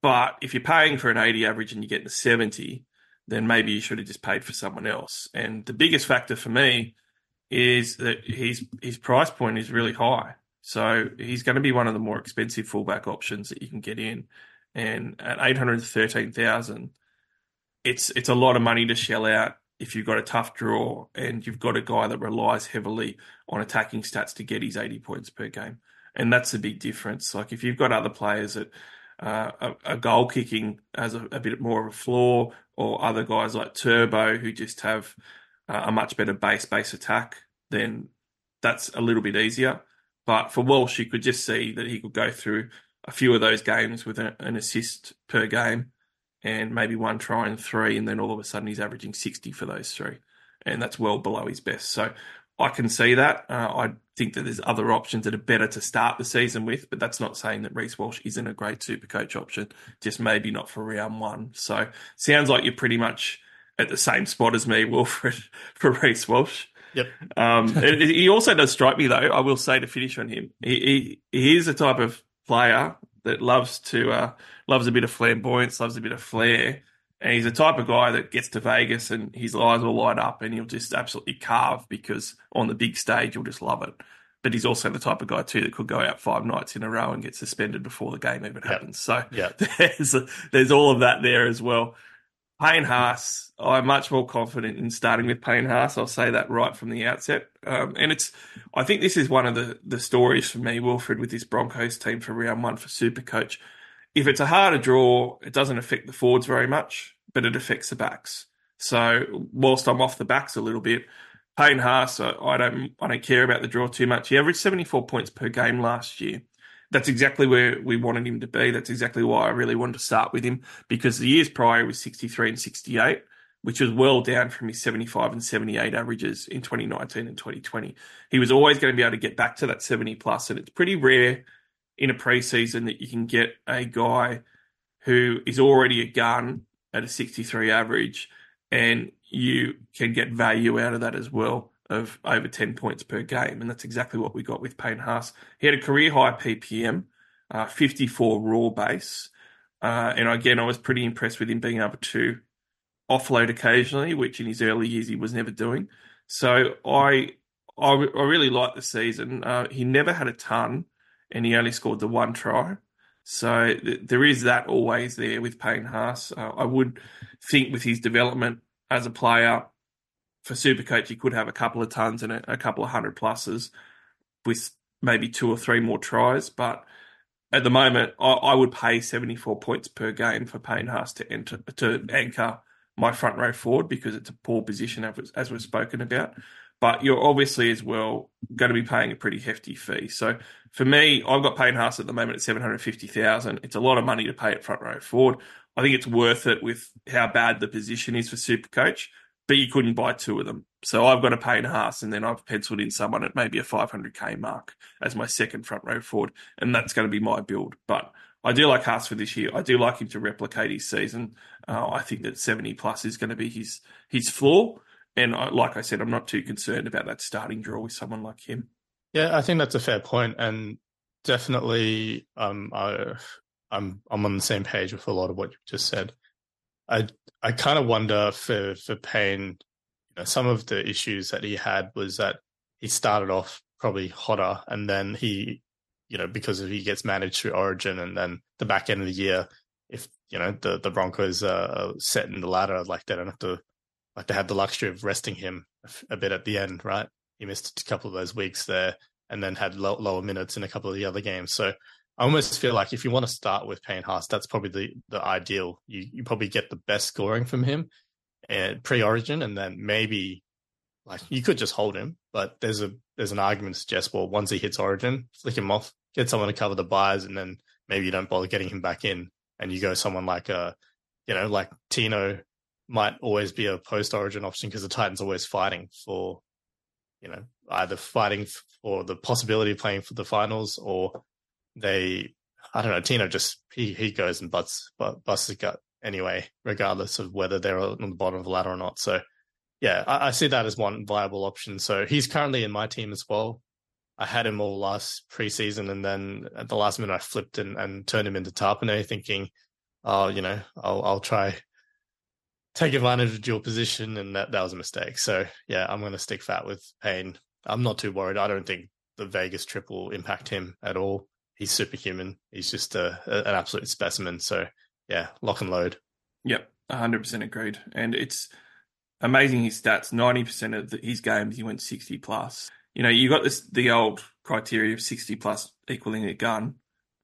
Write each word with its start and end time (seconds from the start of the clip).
but 0.01 0.35
if 0.41 0.53
you're 0.53 0.63
paying 0.63 0.97
for 0.97 1.09
an 1.09 1.17
80 1.17 1.45
average 1.45 1.73
and 1.73 1.83
you 1.83 1.89
get 1.89 2.03
the 2.03 2.09
70, 2.09 2.83
then 3.27 3.47
maybe 3.47 3.71
you 3.71 3.81
should 3.81 3.97
have 3.97 4.07
just 4.07 4.21
paid 4.21 4.43
for 4.43 4.53
someone 4.53 4.87
else. 4.87 5.27
And 5.33 5.65
the 5.65 5.73
biggest 5.73 6.05
factor 6.05 6.35
for 6.35 6.49
me 6.49 6.95
is 7.49 7.97
that 7.97 8.23
his 8.25 8.65
his 8.81 8.97
price 8.97 9.29
point 9.29 9.57
is 9.57 9.71
really 9.71 9.93
high. 9.93 10.35
So 10.61 11.09
he's 11.17 11.43
going 11.43 11.55
to 11.55 11.61
be 11.61 11.71
one 11.71 11.87
of 11.87 11.93
the 11.93 11.99
more 11.99 12.19
expensive 12.19 12.67
fullback 12.67 13.07
options 13.07 13.49
that 13.49 13.61
you 13.61 13.69
can 13.69 13.79
get 13.79 13.99
in. 13.99 14.25
And 14.75 15.15
at 15.19 15.37
813,000, 15.39 16.89
it's 17.83 18.09
it's 18.11 18.29
a 18.29 18.35
lot 18.35 18.55
of 18.55 18.61
money 18.61 18.85
to 18.85 18.95
shell 18.95 19.25
out 19.25 19.55
if 19.79 19.95
you've 19.95 20.05
got 20.05 20.17
a 20.17 20.23
tough 20.23 20.55
draw 20.55 21.05
and 21.15 21.45
you've 21.45 21.59
got 21.59 21.77
a 21.77 21.81
guy 21.81 22.07
that 22.07 22.19
relies 22.19 22.67
heavily 22.67 23.17
on 23.47 23.61
attacking 23.61 24.01
stats 24.01 24.33
to 24.35 24.43
get 24.43 24.63
his 24.63 24.75
80 24.75 24.99
points 24.99 25.29
per 25.29 25.49
game. 25.49 25.77
And 26.15 26.33
that's 26.33 26.53
a 26.53 26.59
big 26.59 26.79
difference. 26.79 27.35
Like 27.35 27.53
if 27.53 27.63
you've 27.63 27.77
got 27.77 27.91
other 27.91 28.09
players 28.09 28.55
that 28.55 28.71
uh, 29.19 29.51
a, 29.59 29.75
a, 29.85 29.97
goal 29.97 30.27
kicking 30.27 30.79
as 30.93 31.15
a, 31.15 31.27
a, 31.31 31.39
bit 31.39 31.59
more 31.59 31.87
of 31.87 31.93
a 31.93 31.97
floor, 31.97 32.53
or 32.75 33.03
other 33.03 33.23
guys 33.23 33.55
like 33.55 33.73
Turbo 33.73 34.37
who 34.37 34.51
just 34.51 34.81
have 34.81 35.15
uh, 35.67 35.83
a 35.85 35.91
much 35.91 36.15
better 36.15 36.33
base 36.33 36.65
base 36.65 36.93
attack, 36.93 37.35
then 37.71 38.09
that's 38.61 38.89
a 38.89 39.01
little 39.01 39.23
bit 39.23 39.35
easier. 39.35 39.81
But 40.25 40.51
for 40.51 40.61
Walsh, 40.61 40.99
you 40.99 41.05
could 41.05 41.23
just 41.23 41.45
see 41.45 41.71
that 41.73 41.87
he 41.87 41.99
could 41.99 42.13
go 42.13 42.29
through 42.29 42.69
a 43.05 43.11
few 43.11 43.33
of 43.33 43.41
those 43.41 43.61
games 43.61 44.05
with 44.05 44.19
a, 44.19 44.35
an 44.39 44.55
assist 44.55 45.13
per 45.27 45.47
game 45.47 45.91
and 46.43 46.75
maybe 46.75 46.95
one 46.95 47.17
try 47.17 47.47
and 47.47 47.59
three, 47.59 47.97
and 47.97 48.07
then 48.07 48.19
all 48.19 48.31
of 48.31 48.39
a 48.39 48.43
sudden 48.43 48.67
he's 48.67 48.79
averaging 48.79 49.13
60 49.13 49.51
for 49.51 49.65
those 49.65 49.93
three. 49.93 50.17
And 50.65 50.81
that's 50.81 50.99
well 50.99 51.17
below 51.17 51.47
his 51.47 51.61
best. 51.61 51.89
So 51.89 52.13
I 52.59 52.69
can 52.69 52.89
see 52.89 53.13
that. 53.15 53.45
Uh, 53.49 53.53
I 53.53 53.91
think 54.15 54.33
that 54.33 54.43
there's 54.43 54.61
other 54.63 54.91
options 54.91 55.25
that 55.25 55.35
are 55.35 55.39
better 55.39 55.67
to 55.67 55.81
start 55.81 56.17
the 56.17 56.25
season 56.25 56.65
with, 56.65 56.89
but 56.89 56.99
that's 56.99 57.19
not 57.19 57.37
saying 57.37 57.61
that 57.61 57.75
Reece 57.75 57.99
Walsh 57.99 58.19
isn't 58.25 58.47
a 58.47 58.53
great 58.53 58.81
super 58.81 59.05
coach 59.05 59.35
option, 59.35 59.69
just 60.01 60.19
maybe 60.19 60.49
not 60.49 60.69
for 60.69 60.83
round 60.83 61.19
one. 61.19 61.51
So 61.53 61.87
sounds 62.15 62.49
like 62.49 62.63
you're 62.63 62.73
pretty 62.73 62.97
much 62.97 63.39
at 63.77 63.89
the 63.89 63.97
same 63.97 64.25
spot 64.25 64.55
as 64.55 64.67
me, 64.67 64.85
Wilfred, 64.85 65.35
for 65.75 65.91
Reece 65.91 66.27
Walsh. 66.27 66.65
Yep. 66.93 67.07
Um, 67.35 67.73
he 67.75 68.27
also 68.27 68.55
does 68.55 68.71
strike 68.71 68.97
me, 68.97 69.07
though. 69.07 69.15
I 69.15 69.41
will 69.41 69.57
say 69.57 69.79
to 69.79 69.87
finish 69.87 70.17
on 70.17 70.29
him, 70.29 70.51
he 70.63 71.19
he, 71.31 71.39
he 71.39 71.57
is 71.57 71.67
the 71.67 71.73
type 71.75 71.99
of 71.99 72.23
player 72.47 72.95
that 73.23 73.41
loves 73.41 73.79
to 73.79 74.11
uh, 74.11 74.31
loves 74.67 74.87
a 74.87 74.91
bit 74.91 75.03
of 75.03 75.11
flamboyance, 75.11 75.79
loves 75.79 75.97
a 75.97 76.01
bit 76.01 76.11
of 76.11 76.23
flair, 76.23 76.81
and 77.19 77.33
he's 77.33 77.45
the 77.45 77.51
type 77.51 77.77
of 77.79 77.87
guy 77.87 78.11
that 78.11 78.31
gets 78.31 78.49
to 78.49 78.59
Vegas 78.59 79.09
and 79.11 79.33
his 79.35 79.55
eyes 79.55 79.81
will 79.81 79.95
light 79.95 80.19
up 80.19 80.41
and 80.41 80.53
he'll 80.53 80.65
just 80.65 80.93
absolutely 80.93 81.33
carve 81.33 81.87
because 81.89 82.35
on 82.51 82.67
the 82.67 82.75
big 82.75 82.95
stage 82.95 83.35
you'll 83.35 83.43
just 83.43 83.61
love 83.61 83.81
it. 83.83 83.93
But 84.43 84.53
he's 84.53 84.65
also 84.65 84.89
the 84.89 84.99
type 84.99 85.21
of 85.21 85.27
guy 85.27 85.41
too 85.41 85.61
that 85.61 85.73
could 85.73 85.87
go 85.87 85.99
out 85.99 86.19
five 86.19 86.45
nights 86.45 86.75
in 86.75 86.83
a 86.83 86.89
row 86.89 87.11
and 87.11 87.23
get 87.23 87.35
suspended 87.35 87.81
before 87.81 88.11
the 88.11 88.19
game 88.19 88.45
even 88.45 88.61
happens. 88.61 88.99
So 88.99 89.23
Yep. 89.31 89.57
there's 89.77 90.15
there's 90.51 90.71
all 90.71 90.91
of 90.91 90.99
that 90.99 91.21
there 91.23 91.47
as 91.47 91.61
well. 91.61 91.95
Payne 92.61 92.85
Haas, 92.85 93.51
I'm 93.59 93.85
much 93.85 94.09
more 94.09 94.25
confident 94.25 94.79
in 94.79 94.89
starting 94.89 95.27
with 95.27 95.41
Payne 95.41 95.65
Haas. 95.65 95.97
I'll 95.97 96.07
say 96.07 96.31
that 96.31 96.49
right 96.49 96.75
from 96.75 96.89
the 96.89 97.05
outset. 97.05 97.49
Um, 97.65 97.93
and 97.97 98.11
it's, 98.11 98.31
I 98.73 98.83
think 98.83 99.01
this 99.01 99.15
is 99.15 99.29
one 99.29 99.45
of 99.45 99.53
the, 99.53 99.77
the 99.85 99.99
stories 99.99 100.49
for 100.49 100.57
me, 100.57 100.79
Wilfred, 100.79 101.19
with 101.19 101.29
this 101.29 101.43
Broncos 101.43 101.99
team 101.99 102.19
for 102.19 102.33
round 102.33 102.63
one 102.63 102.77
for 102.77 102.87
Supercoach. 102.87 103.57
If 104.17 104.27
it's 104.27 104.39
a 104.39 104.47
harder 104.47 104.77
draw, 104.77 105.37
it 105.41 105.53
doesn't 105.53 105.77
affect 105.77 106.07
the 106.07 106.13
forwards 106.13 106.45
very 106.45 106.67
much, 106.67 107.15
but 107.33 107.45
it 107.45 107.55
affects 107.55 107.89
the 107.89 107.95
backs. 107.95 108.47
So 108.77 109.47
whilst 109.53 109.87
I'm 109.87 110.01
off 110.01 110.17
the 110.17 110.25
backs 110.25 110.55
a 110.55 110.61
little 110.61 110.81
bit, 110.81 111.05
Payne 111.55 111.79
Haas, 111.79 112.19
I 112.19 112.57
don't, 112.57 112.93
I 112.99 113.07
don't 113.07 113.23
care 113.23 113.43
about 113.43 113.61
the 113.61 113.67
draw 113.67 113.87
too 113.87 114.07
much. 114.07 114.29
He 114.29 114.37
averaged 114.37 114.59
74 114.59 115.05
points 115.07 115.29
per 115.29 115.49
game 115.49 115.79
last 115.79 116.21
year 116.21 116.41
that's 116.91 117.09
exactly 117.09 117.47
where 117.47 117.81
we 117.81 117.97
wanted 117.97 118.27
him 118.27 118.39
to 118.39 118.47
be. 118.47 118.71
That's 118.71 118.89
exactly 118.89 119.23
why 119.23 119.47
I 119.47 119.49
really 119.49 119.75
wanted 119.75 119.93
to 119.93 119.99
start 119.99 120.33
with 120.33 120.43
him 120.43 120.61
because 120.87 121.19
the 121.19 121.27
years 121.27 121.49
prior 121.49 121.85
was 121.85 122.01
63 122.01 122.49
and 122.49 122.59
68, 122.59 123.23
which 123.61 123.81
was 123.81 123.91
well 123.91 124.21
down 124.21 124.49
from 124.49 124.69
his 124.69 124.81
75 124.81 125.33
and 125.33 125.43
78 125.43 125.93
averages 125.93 126.47
in 126.47 126.61
2019 126.61 127.27
and 127.27 127.37
2020. 127.37 127.95
He 128.29 128.39
was 128.39 128.51
always 128.51 128.79
going 128.79 128.93
to 128.93 128.95
be 128.95 129.03
able 129.03 129.11
to 129.11 129.17
get 129.17 129.35
back 129.35 129.57
to 129.57 129.67
that 129.67 129.81
70 129.81 130.15
plus, 130.15 130.49
and 130.49 130.57
it's 130.57 130.69
pretty 130.69 130.95
rare 130.95 131.43
in 131.97 132.09
a 132.09 132.13
preseason 132.13 132.85
that 132.85 133.01
you 133.01 133.07
can 133.07 133.25
get 133.25 133.55
a 133.65 133.85
guy 133.85 134.41
who 135.01 135.39
is 135.45 135.59
already 135.59 136.01
a 136.01 136.07
gun 136.07 136.61
at 136.93 137.03
a 137.03 137.07
63 137.07 137.71
average 137.71 138.29
and 138.71 139.11
you 139.29 139.75
can 139.95 140.13
get 140.13 140.31
value 140.31 140.79
out 140.79 140.93
of 140.93 141.01
that 141.01 141.15
as 141.15 141.31
well 141.31 141.71
of 141.89 142.19
over 142.25 142.47
10 142.47 142.75
points 142.75 143.03
per 143.03 143.21
game. 143.21 143.61
And 143.61 143.69
that's 143.69 143.83
exactly 143.83 144.19
what 144.19 144.35
we 144.35 144.43
got 144.43 144.61
with 144.61 144.77
Payne 144.77 144.99
Haas. 144.99 145.33
He 145.59 145.67
had 145.67 145.75
a 145.75 145.81
career 145.81 146.11
high 146.11 146.31
PPM, 146.31 147.05
uh, 147.49 147.65
54 147.65 148.41
raw 148.41 148.69
base. 148.69 149.29
Uh, 149.81 150.13
and 150.15 150.27
again, 150.27 150.59
I 150.59 150.65
was 150.65 150.77
pretty 150.77 151.05
impressed 151.05 151.39
with 151.39 151.49
him 151.49 151.59
being 151.59 151.81
able 151.81 151.97
to 151.97 152.39
offload 153.09 153.49
occasionally, 153.49 154.13
which 154.13 154.39
in 154.39 154.47
his 154.47 154.61
early 154.61 154.87
years 154.87 155.07
he 155.07 155.15
was 155.15 155.33
never 155.33 155.51
doing. 155.51 155.87
So 156.27 156.73
I, 156.83 157.31
I, 157.77 157.91
I 157.91 158.23
really 158.23 158.49
liked 158.49 158.75
the 158.75 158.81
season. 158.81 159.43
Uh, 159.43 159.67
he 159.69 159.85
never 159.85 160.11
had 160.11 160.27
a 160.27 160.33
ton, 160.33 160.85
and 161.31 161.45
he 161.45 161.55
only 161.55 161.71
scored 161.71 161.99
the 161.99 162.07
one 162.07 162.33
try. 162.33 162.77
So 163.23 163.73
th- 163.73 164.01
there 164.05 164.23
is 164.23 164.43
that 164.43 164.67
always 164.67 165.15
there 165.15 165.41
with 165.41 165.59
Payne 165.59 165.85
Haas. 165.85 166.31
Uh, 166.31 166.51
I 166.55 166.65
would 166.65 166.99
think 167.51 167.73
with 167.73 167.83
his 167.83 167.99
development 167.99 168.59
as 168.89 169.05
a 169.05 169.09
player, 169.11 169.65
for 170.43 170.53
Supercoach, 170.53 171.07
he 171.07 171.17
could 171.17 171.33
have 171.33 171.49
a 171.49 171.53
couple 171.53 171.81
of 171.81 171.89
tons 171.89 172.23
and 172.23 172.31
a, 172.31 172.53
a 172.53 172.57
couple 172.57 172.83
of 172.83 172.89
hundred 172.89 173.17
pluses 173.17 173.69
with 174.45 174.71
maybe 175.01 175.27
two 175.27 175.51
or 175.51 175.57
three 175.57 175.81
more 175.81 175.99
tries. 175.99 176.49
But 176.49 176.85
at 177.51 177.65
the 177.65 177.69
moment, 177.69 178.13
I, 178.17 178.31
I 178.31 178.53
would 178.53 178.71
pay 178.71 179.01
74 179.01 179.59
points 179.59 179.89
per 179.89 180.11
game 180.11 180.45
for 180.45 180.57
Payne 180.57 180.87
Haas 180.87 181.13
to 181.13 181.31
enter 181.31 181.57
to 181.75 182.05
anchor 182.09 182.59
my 182.97 183.11
front 183.11 183.37
row 183.37 183.51
forward 183.51 183.89
because 183.89 184.15
it's 184.15 184.29
a 184.29 184.33
poor 184.33 184.61
position 184.61 185.03
as, 185.03 185.31
as 185.35 185.51
we've 185.51 185.61
spoken 185.61 186.01
about. 186.01 186.33
But 186.79 187.03
you're 187.03 187.23
obviously 187.23 187.71
as 187.71 187.83
well 187.83 188.29
going 188.55 188.69
to 188.69 188.81
be 188.81 188.87
paying 188.87 189.11
a 189.11 189.15
pretty 189.15 189.39
hefty 189.39 189.75
fee. 189.75 190.07
So 190.07 190.37
for 190.77 190.85
me, 190.85 191.23
I've 191.27 191.43
got 191.43 191.57
Payne 191.57 191.75
Haas 191.75 191.99
at 191.99 192.07
the 192.07 192.13
moment 192.13 192.35
at 192.35 192.41
750,000. 192.41 193.59
It's 193.63 193.75
a 193.75 193.79
lot 193.79 193.97
of 193.97 194.05
money 194.05 194.25
to 194.25 194.33
pay 194.33 194.51
at 194.51 194.63
front 194.63 194.81
row 194.81 194.99
forward. 194.99 195.37
I 195.75 195.81
think 195.81 195.95
it's 195.95 196.07
worth 196.07 196.47
it 196.47 196.63
with 196.63 196.89
how 197.09 197.27
bad 197.27 197.59
the 197.59 197.67
position 197.67 198.15
is 198.15 198.29
for 198.29 198.35
Supercoach 198.35 199.07
but 199.47 199.57
you 199.57 199.67
couldn't 199.67 199.93
buy 199.93 200.13
two 200.13 200.39
of 200.39 200.45
them. 200.45 200.65
So 200.83 201.05
I've 201.05 201.21
got 201.21 201.29
to 201.29 201.37
pay 201.37 201.57
in 201.57 201.63
Haas, 201.63 202.03
and 202.03 202.13
then 202.13 202.23
I've 202.23 202.45
penciled 202.45 202.81
in 202.81 202.91
someone 202.91 203.23
at 203.23 203.35
maybe 203.35 203.57
a 203.57 203.63
500k 203.63 204.37
mark 204.37 204.75
as 205.01 205.15
my 205.15 205.25
second 205.25 205.65
front 205.65 205.83
row 205.85 206.01
forward, 206.01 206.31
and 206.59 206.75
that's 206.75 206.93
going 206.93 207.07
to 207.07 207.11
be 207.11 207.19
my 207.19 207.41
build. 207.41 207.75
But 207.87 208.11
I 208.43 208.51
do 208.51 208.67
like 208.67 208.83
Haas 208.83 209.07
for 209.07 209.15
this 209.15 209.35
year. 209.35 209.49
I 209.53 209.61
do 209.61 209.77
like 209.77 209.99
him 209.99 210.09
to 210.09 210.19
replicate 210.19 210.71
his 210.71 210.87
season. 210.87 211.35
Uh, 211.67 211.87
I 211.89 212.01
think 212.01 212.23
that 212.23 212.37
70 212.37 212.73
plus 212.75 213.05
is 213.05 213.17
going 213.17 213.29
to 213.29 213.35
be 213.35 213.49
his 213.49 213.81
his 214.09 214.29
floor, 214.29 214.81
and 215.15 215.33
I, 215.33 215.49
like 215.49 215.77
I 215.77 215.81
said, 215.81 216.01
I'm 216.01 216.11
not 216.11 216.27
too 216.27 216.43
concerned 216.43 216.87
about 216.87 217.07
that 217.07 217.21
starting 217.21 217.61
draw 217.61 217.81
with 217.81 217.93
someone 217.93 218.23
like 218.23 218.41
him. 218.41 218.67
Yeah, 219.13 219.35
I 219.35 219.41
think 219.41 219.59
that's 219.59 219.75
a 219.75 219.79
fair 219.79 219.99
point, 219.99 220.35
and 220.37 220.77
definitely, 221.23 222.27
um, 222.35 222.71
I, 222.73 223.13
I'm 223.71 224.01
I'm 224.11 224.25
on 224.25 224.35
the 224.37 224.41
same 224.43 224.63
page 224.63 224.93
with 224.93 225.07
a 225.07 225.11
lot 225.13 225.29
of 225.29 225.37
what 225.37 225.51
you 225.51 225.57
just 225.67 225.87
said. 225.87 226.13
I 226.89 227.07
I 227.43 227.53
kind 227.53 227.79
of 227.79 227.87
wonder 227.87 228.31
for 228.33 228.75
for 228.75 228.95
Payne, 228.95 229.41
you 230.11 230.15
know, 230.17 230.23
some 230.25 230.47
of 230.47 230.67
the 230.67 230.87
issues 230.87 231.31
that 231.31 231.43
he 231.43 231.55
had 231.57 231.91
was 231.95 232.17
that 232.17 232.37
he 232.79 232.87
started 232.87 233.31
off 233.31 233.61
probably 233.79 234.09
hotter, 234.09 234.61
and 234.67 234.89
then 234.89 235.15
he, 235.15 235.61
you 236.09 236.17
know, 236.17 236.27
because 236.27 236.59
he 236.59 236.83
gets 236.83 237.05
managed 237.05 237.39
through 237.41 237.51
Origin, 237.53 237.99
and 237.99 238.17
then 238.17 238.41
the 238.59 238.65
back 238.65 238.89
end 238.89 239.01
of 239.01 239.07
the 239.07 239.13
year, 239.13 239.47
if 239.89 240.07
you 240.31 240.39
know 240.39 240.53
the 240.61 240.79
the 240.79 240.91
Broncos 240.91 241.43
are 241.43 241.93
set 241.99 242.27
in 242.27 242.41
the 242.41 242.49
ladder, 242.49 242.83
like 242.85 243.05
they 243.07 243.15
don't 243.15 243.27
have 243.27 243.39
to, 243.39 243.61
like 244.15 244.27
they 244.27 244.35
have 244.35 244.47
the 244.49 244.55
luxury 244.55 244.89
of 244.89 245.03
resting 245.03 245.35
him 245.35 245.65
a 246.09 246.17
bit 246.17 246.31
at 246.33 246.45
the 246.45 246.57
end, 246.59 246.85
right? 246.85 247.07
He 247.39 247.45
missed 247.45 247.79
a 247.79 247.83
couple 247.85 248.09
of 248.09 248.13
those 248.13 248.35
weeks 248.35 248.65
there, 248.65 248.95
and 249.29 249.43
then 249.43 249.55
had 249.55 249.75
low, 249.75 249.95
lower 249.95 250.21
minutes 250.21 250.57
in 250.57 250.63
a 250.63 250.67
couple 250.67 250.89
of 250.89 250.95
the 250.95 251.05
other 251.05 251.21
games, 251.21 251.53
so. 251.53 251.73
I 252.19 252.23
almost 252.23 252.57
feel 252.57 252.73
like 252.73 252.93
if 252.93 253.05
you 253.05 253.11
want 253.11 253.27
to 253.27 253.31
start 253.31 253.67
with 253.67 253.83
Payne 253.83 254.01
Haas, 254.01 254.25
that's 254.25 254.47
probably 254.47 254.69
the, 254.71 254.89
the 255.09 255.23
ideal. 255.23 255.79
You 255.85 256.03
you 256.11 256.23
probably 256.23 256.47
get 256.47 256.67
the 256.71 256.81
best 256.87 257.05
scoring 257.05 257.45
from 257.45 257.61
him 257.61 257.91
and 258.49 258.83
pre-origin, 258.83 259.43
and 259.43 259.55
then 259.55 259.77
maybe 259.79 260.41
like 261.07 261.21
you 261.29 261.41
could 261.41 261.57
just 261.57 261.73
hold 261.73 261.95
him, 261.95 262.17
but 262.33 262.57
there's 262.59 262.81
a 262.81 262.91
there's 263.15 263.31
an 263.31 263.39
argument 263.39 263.75
to 263.75 263.81
suggest 263.81 264.13
well 264.13 264.29
once 264.29 264.49
he 264.49 264.57
hits 264.57 264.79
origin, 264.79 265.27
flick 265.41 265.57
him 265.57 265.71
off, 265.71 265.93
get 266.15 266.29
someone 266.29 266.49
to 266.49 266.53
cover 266.53 266.75
the 266.75 266.83
buys, 266.83 267.23
and 267.23 267.37
then 267.37 267.57
maybe 267.87 268.05
you 268.05 268.11
don't 268.11 268.29
bother 268.29 268.47
getting 268.47 268.69
him 268.69 268.81
back 268.81 269.05
in, 269.05 269.29
and 269.59 269.71
you 269.71 269.79
go 269.79 269.93
someone 269.93 270.25
like 270.25 270.49
a 270.49 270.75
you 271.27 271.33
know 271.33 271.47
like 271.47 271.69
Tino 271.89 272.39
might 272.89 273.15
always 273.21 273.51
be 273.51 273.65
a 273.65 273.77
post 273.77 274.13
origin 274.13 274.45
option 274.45 274.69
because 274.69 274.81
the 274.81 274.89
Titans 274.89 275.21
always 275.21 275.45
fighting 275.45 275.89
for 276.05 276.41
you 277.21 277.29
know 277.29 277.43
either 277.69 277.95
fighting 277.95 278.45
for 278.81 279.03
the 279.03 279.15
possibility 279.15 279.71
of 279.71 279.77
playing 279.77 280.01
for 280.01 280.13
the 280.13 280.25
finals 280.25 280.79
or 280.81 281.23
they 281.75 282.33
I 282.73 282.81
don't 282.81 282.91
know, 282.91 283.01
Tino 283.01 283.27
just 283.27 283.57
he 283.73 283.93
he 283.93 284.11
goes 284.11 284.41
and 284.41 284.51
butts 284.51 284.91
but 284.97 285.23
busts 285.23 285.47
his 285.47 285.57
gut 285.57 285.79
anyway, 286.03 286.45
regardless 286.63 287.19
of 287.19 287.33
whether 287.33 287.59
they're 287.59 287.79
on 287.79 287.97
the 287.99 288.15
bottom 288.15 288.39
of 288.39 288.45
the 288.45 288.51
ladder 288.51 288.69
or 288.69 288.77
not. 288.77 288.99
So 288.99 289.21
yeah, 289.81 290.03
I, 290.07 290.27
I, 290.27 290.31
see 290.31 290.47
that 290.47 290.65
as 290.65 290.77
one 290.77 291.05
viable 291.05 291.45
option. 291.45 291.79
So 291.79 292.05
he's 292.05 292.27
currently 292.27 292.63
in 292.63 292.71
my 292.71 292.87
team 292.87 293.11
as 293.11 293.23
well. 293.29 293.61
I 294.17 294.25
had 294.25 294.47
him 294.47 294.59
all 294.59 294.79
last 294.79 295.25
preseason, 295.31 295.91
and 295.91 296.03
then 296.03 296.47
at 296.55 296.69
the 296.69 296.75
last 296.75 296.97
minute 296.97 297.13
I 297.13 297.19
flipped 297.19 297.59
and, 297.59 297.77
and 297.77 298.07
turned 298.07 298.27
him 298.27 298.35
into 298.35 298.51
Tapine, 298.51 299.05
thinking, 299.05 299.49
oh, 300.03 300.29
you 300.29 300.41
know, 300.41 300.59
I'll 300.75 301.03
I'll 301.03 301.19
try 301.19 301.55
take 302.77 302.93
advantage 302.93 303.33
of 303.33 303.41
dual 303.41 303.59
position, 303.59 304.17
and 304.17 304.35
that 304.35 304.51
that 304.51 304.61
was 304.61 304.73
a 304.73 304.77
mistake. 304.77 305.17
So 305.17 305.45
yeah, 305.67 305.85
I'm 305.89 305.99
going 305.99 306.11
to 306.13 306.19
stick 306.19 306.43
fat 306.43 306.65
with 306.65 306.83
Payne. 307.01 307.37
I'm 307.65 307.83
not 307.83 307.97
too 307.97 308.11
worried. 308.11 308.37
I 308.37 308.47
don't 308.47 308.65
think 308.65 308.89
the 309.17 309.25
Vegas 309.25 309.65
trip 309.65 309.89
will 309.89 310.11
impact 310.11 310.49
him 310.49 310.75
at 310.83 310.95
all 310.95 311.27
he's 311.57 311.71
superhuman. 311.71 312.37
He's 312.51 312.71
just 312.71 312.95
a, 312.95 313.19
a, 313.27 313.49
an 313.49 313.55
absolute 313.55 313.87
specimen. 313.87 314.39
So 314.39 314.65
yeah, 315.09 315.27
lock 315.41 315.61
and 315.61 315.69
load. 315.69 315.97
Yep, 316.45 316.69
hundred 316.89 317.19
percent 317.19 317.43
agreed. 317.43 317.79
And 317.93 318.15
it's 318.15 318.49
amazing 319.21 319.63
his 319.63 319.81
stats. 319.81 320.13
Ninety 320.13 320.43
percent 320.43 320.75
of 320.75 320.89
the, 320.89 320.99
his 321.01 321.21
games 321.21 321.57
he 321.57 321.63
went 321.63 321.81
sixty 321.81 322.17
plus. 322.17 322.69
You 322.93 323.03
know, 323.03 323.09
you 323.09 323.29
got 323.29 323.43
this 323.43 323.67
the 323.69 323.91
old 323.91 324.23
criteria 324.43 324.93
of 324.93 325.01
sixty 325.01 325.35
plus 325.35 325.71
equaling 325.89 326.25
a 326.25 326.33
gun. 326.33 326.75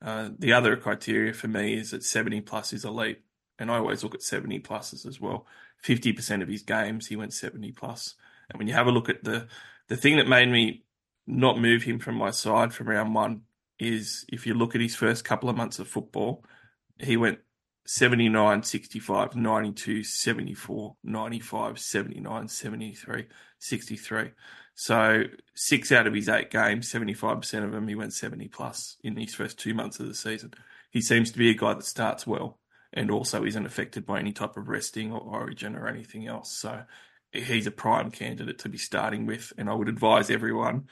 Uh, 0.04 0.30
the 0.38 0.54
other 0.54 0.76
criteria 0.76 1.34
for 1.34 1.48
me 1.48 1.76
is 1.76 1.92
that 1.92 2.04
seventy 2.04 2.42
plus 2.42 2.74
is 2.74 2.84
elite, 2.84 3.22
and 3.64 3.72
I 3.72 3.78
always 3.78 4.04
look 4.04 4.14
at 4.14 4.22
seventy 4.22 4.60
pluses 4.60 5.08
as 5.08 5.20
well. 5.20 5.48
Fifty 5.78 6.14
percent 6.14 6.44
of 6.44 6.50
his 6.50 6.62
games 6.62 7.08
he 7.08 7.16
went 7.16 7.34
seventy 7.34 7.72
plus. 7.72 8.16
And 8.50 8.60
when 8.60 8.68
you 8.68 8.74
have 8.74 8.88
a 8.88 8.92
look 8.92 9.10
at 9.10 9.24
the 9.24 9.48
the 9.88 9.98
thing 9.98 10.18
that 10.18 10.28
made 10.28 10.50
me 10.50 10.84
not 11.26 11.60
move 11.60 11.84
him 11.84 11.98
from 11.98 12.16
my 12.16 12.30
side 12.30 12.74
from 12.74 12.90
round 12.90 13.16
one 13.16 13.42
is 13.80 14.26
if 14.30 14.46
you 14.46 14.54
look 14.54 14.76
at 14.76 14.82
his 14.82 14.96
first 14.96 15.24
couple 15.24 15.50
of 15.50 15.56
months 15.56 15.80
of 15.80 15.88
football, 15.88 16.44
he 17.00 17.18
went 17.18 17.40
79, 17.86 18.64
65, 18.64 19.36
92, 19.36 20.04
74, 20.04 20.96
95, 21.04 21.80
79, 21.80 22.48
73, 22.48 23.28
63. 23.60 24.32
So 24.76 25.24
six 25.54 25.92
out 25.92 26.08
of 26.08 26.14
his 26.14 26.30
eight 26.30 26.50
games, 26.50 26.92
75% 26.92 27.64
of 27.64 27.72
them, 27.72 27.88
he 27.88 27.96
went 27.96 28.14
70 28.14 28.48
plus 28.50 28.98
in 29.04 29.16
his 29.16 29.36
first 29.36 29.60
two 29.60 29.74
months 29.74 30.00
of 30.00 30.08
the 30.08 30.16
season. 30.16 30.54
He 30.92 31.02
seems 31.02 31.32
to 31.32 31.38
be 31.38 31.50
a 31.50 31.56
guy 31.56 31.74
that 31.74 31.86
starts 31.86 32.26
well 32.26 32.60
and 32.94 33.10
also 33.10 33.44
isn't 33.44 33.66
affected 33.66 34.06
by 34.06 34.20
any 34.20 34.32
type 34.32 34.56
of 34.56 34.70
resting 34.70 35.12
or 35.12 35.20
origin 35.20 35.76
or 35.76 35.88
anything 35.88 36.28
else. 36.28 36.52
So 36.56 36.84
he's 37.32 37.68
a 37.68 37.72
prime 37.72 38.12
candidate 38.12 38.60
to 38.60 38.70
be 38.70 38.78
starting 38.78 39.26
with. 39.26 39.52
And 39.58 39.70
I 39.70 39.74
would 39.74 39.90
advise 39.90 40.30
everyone 40.30 40.88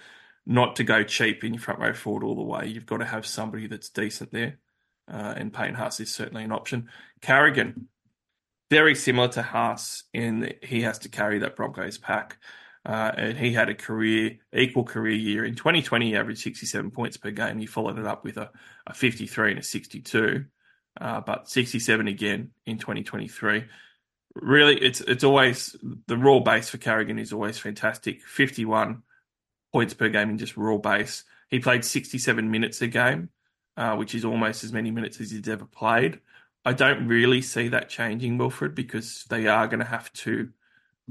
not 0.45 0.75
to 0.77 0.83
go 0.83 1.03
cheap 1.03 1.43
in 1.43 1.53
your 1.53 1.61
front 1.61 1.79
row 1.79 1.93
forward 1.93 2.23
all 2.23 2.35
the 2.35 2.41
way. 2.41 2.67
You've 2.67 2.87
got 2.87 2.97
to 2.97 3.05
have 3.05 3.25
somebody 3.25 3.67
that's 3.67 3.89
decent 3.89 4.31
there. 4.31 4.57
Uh, 5.11 5.33
and 5.37 5.53
Payne 5.53 5.75
Haas 5.75 5.99
is 5.99 6.13
certainly 6.13 6.43
an 6.43 6.51
option. 6.51 6.89
Carrigan, 7.21 7.87
very 8.69 8.95
similar 8.95 9.27
to 9.29 9.41
Haas 9.41 10.03
in 10.13 10.39
that 10.41 10.63
he 10.63 10.81
has 10.81 10.99
to 10.99 11.09
carry 11.09 11.39
that 11.39 11.55
Broncos 11.55 11.97
pack. 11.97 12.37
Uh, 12.83 13.11
and 13.15 13.37
he 13.37 13.53
had 13.53 13.69
a 13.69 13.75
career, 13.75 14.37
equal 14.53 14.83
career 14.83 15.13
year. 15.13 15.45
In 15.45 15.53
2020, 15.53 16.07
he 16.07 16.15
averaged 16.15 16.41
67 16.41 16.89
points 16.89 17.17
per 17.17 17.29
game. 17.29 17.59
He 17.59 17.67
followed 17.67 17.99
it 17.99 18.07
up 18.07 18.23
with 18.23 18.37
a, 18.37 18.49
a 18.87 18.93
53 18.93 19.51
and 19.51 19.59
a 19.59 19.63
62, 19.63 20.45
uh, 20.99 21.21
but 21.21 21.49
67 21.49 22.07
again 22.07 22.51
in 22.65 22.77
2023. 22.77 23.65
Really, 24.35 24.77
it's 24.81 25.01
it's 25.01 25.23
always 25.23 25.75
the 26.07 26.17
raw 26.17 26.39
base 26.39 26.69
for 26.69 26.77
Carrigan 26.77 27.19
is 27.19 27.33
always 27.33 27.57
fantastic. 27.57 28.23
51 28.23 29.03
points 29.73 29.93
per 29.93 30.09
game 30.09 30.29
in 30.29 30.37
just 30.37 30.57
raw 30.57 30.77
base. 30.77 31.23
He 31.49 31.59
played 31.59 31.83
67 31.83 32.49
minutes 32.49 32.81
a 32.81 32.87
game, 32.87 33.29
uh, 33.75 33.95
which 33.95 34.15
is 34.15 34.23
almost 34.23 34.63
as 34.63 34.71
many 34.71 34.89
minutes 34.89 35.19
as 35.19 35.31
he's 35.31 35.49
ever 35.49 35.65
played. 35.65 36.19
I 36.63 36.73
don't 36.73 37.07
really 37.07 37.41
see 37.41 37.67
that 37.69 37.89
changing, 37.89 38.37
Wilfred, 38.37 38.73
because 38.75 39.25
they 39.29 39.47
are 39.47 39.67
going 39.67 39.79
to 39.79 39.85
have 39.85 40.13
to 40.13 40.49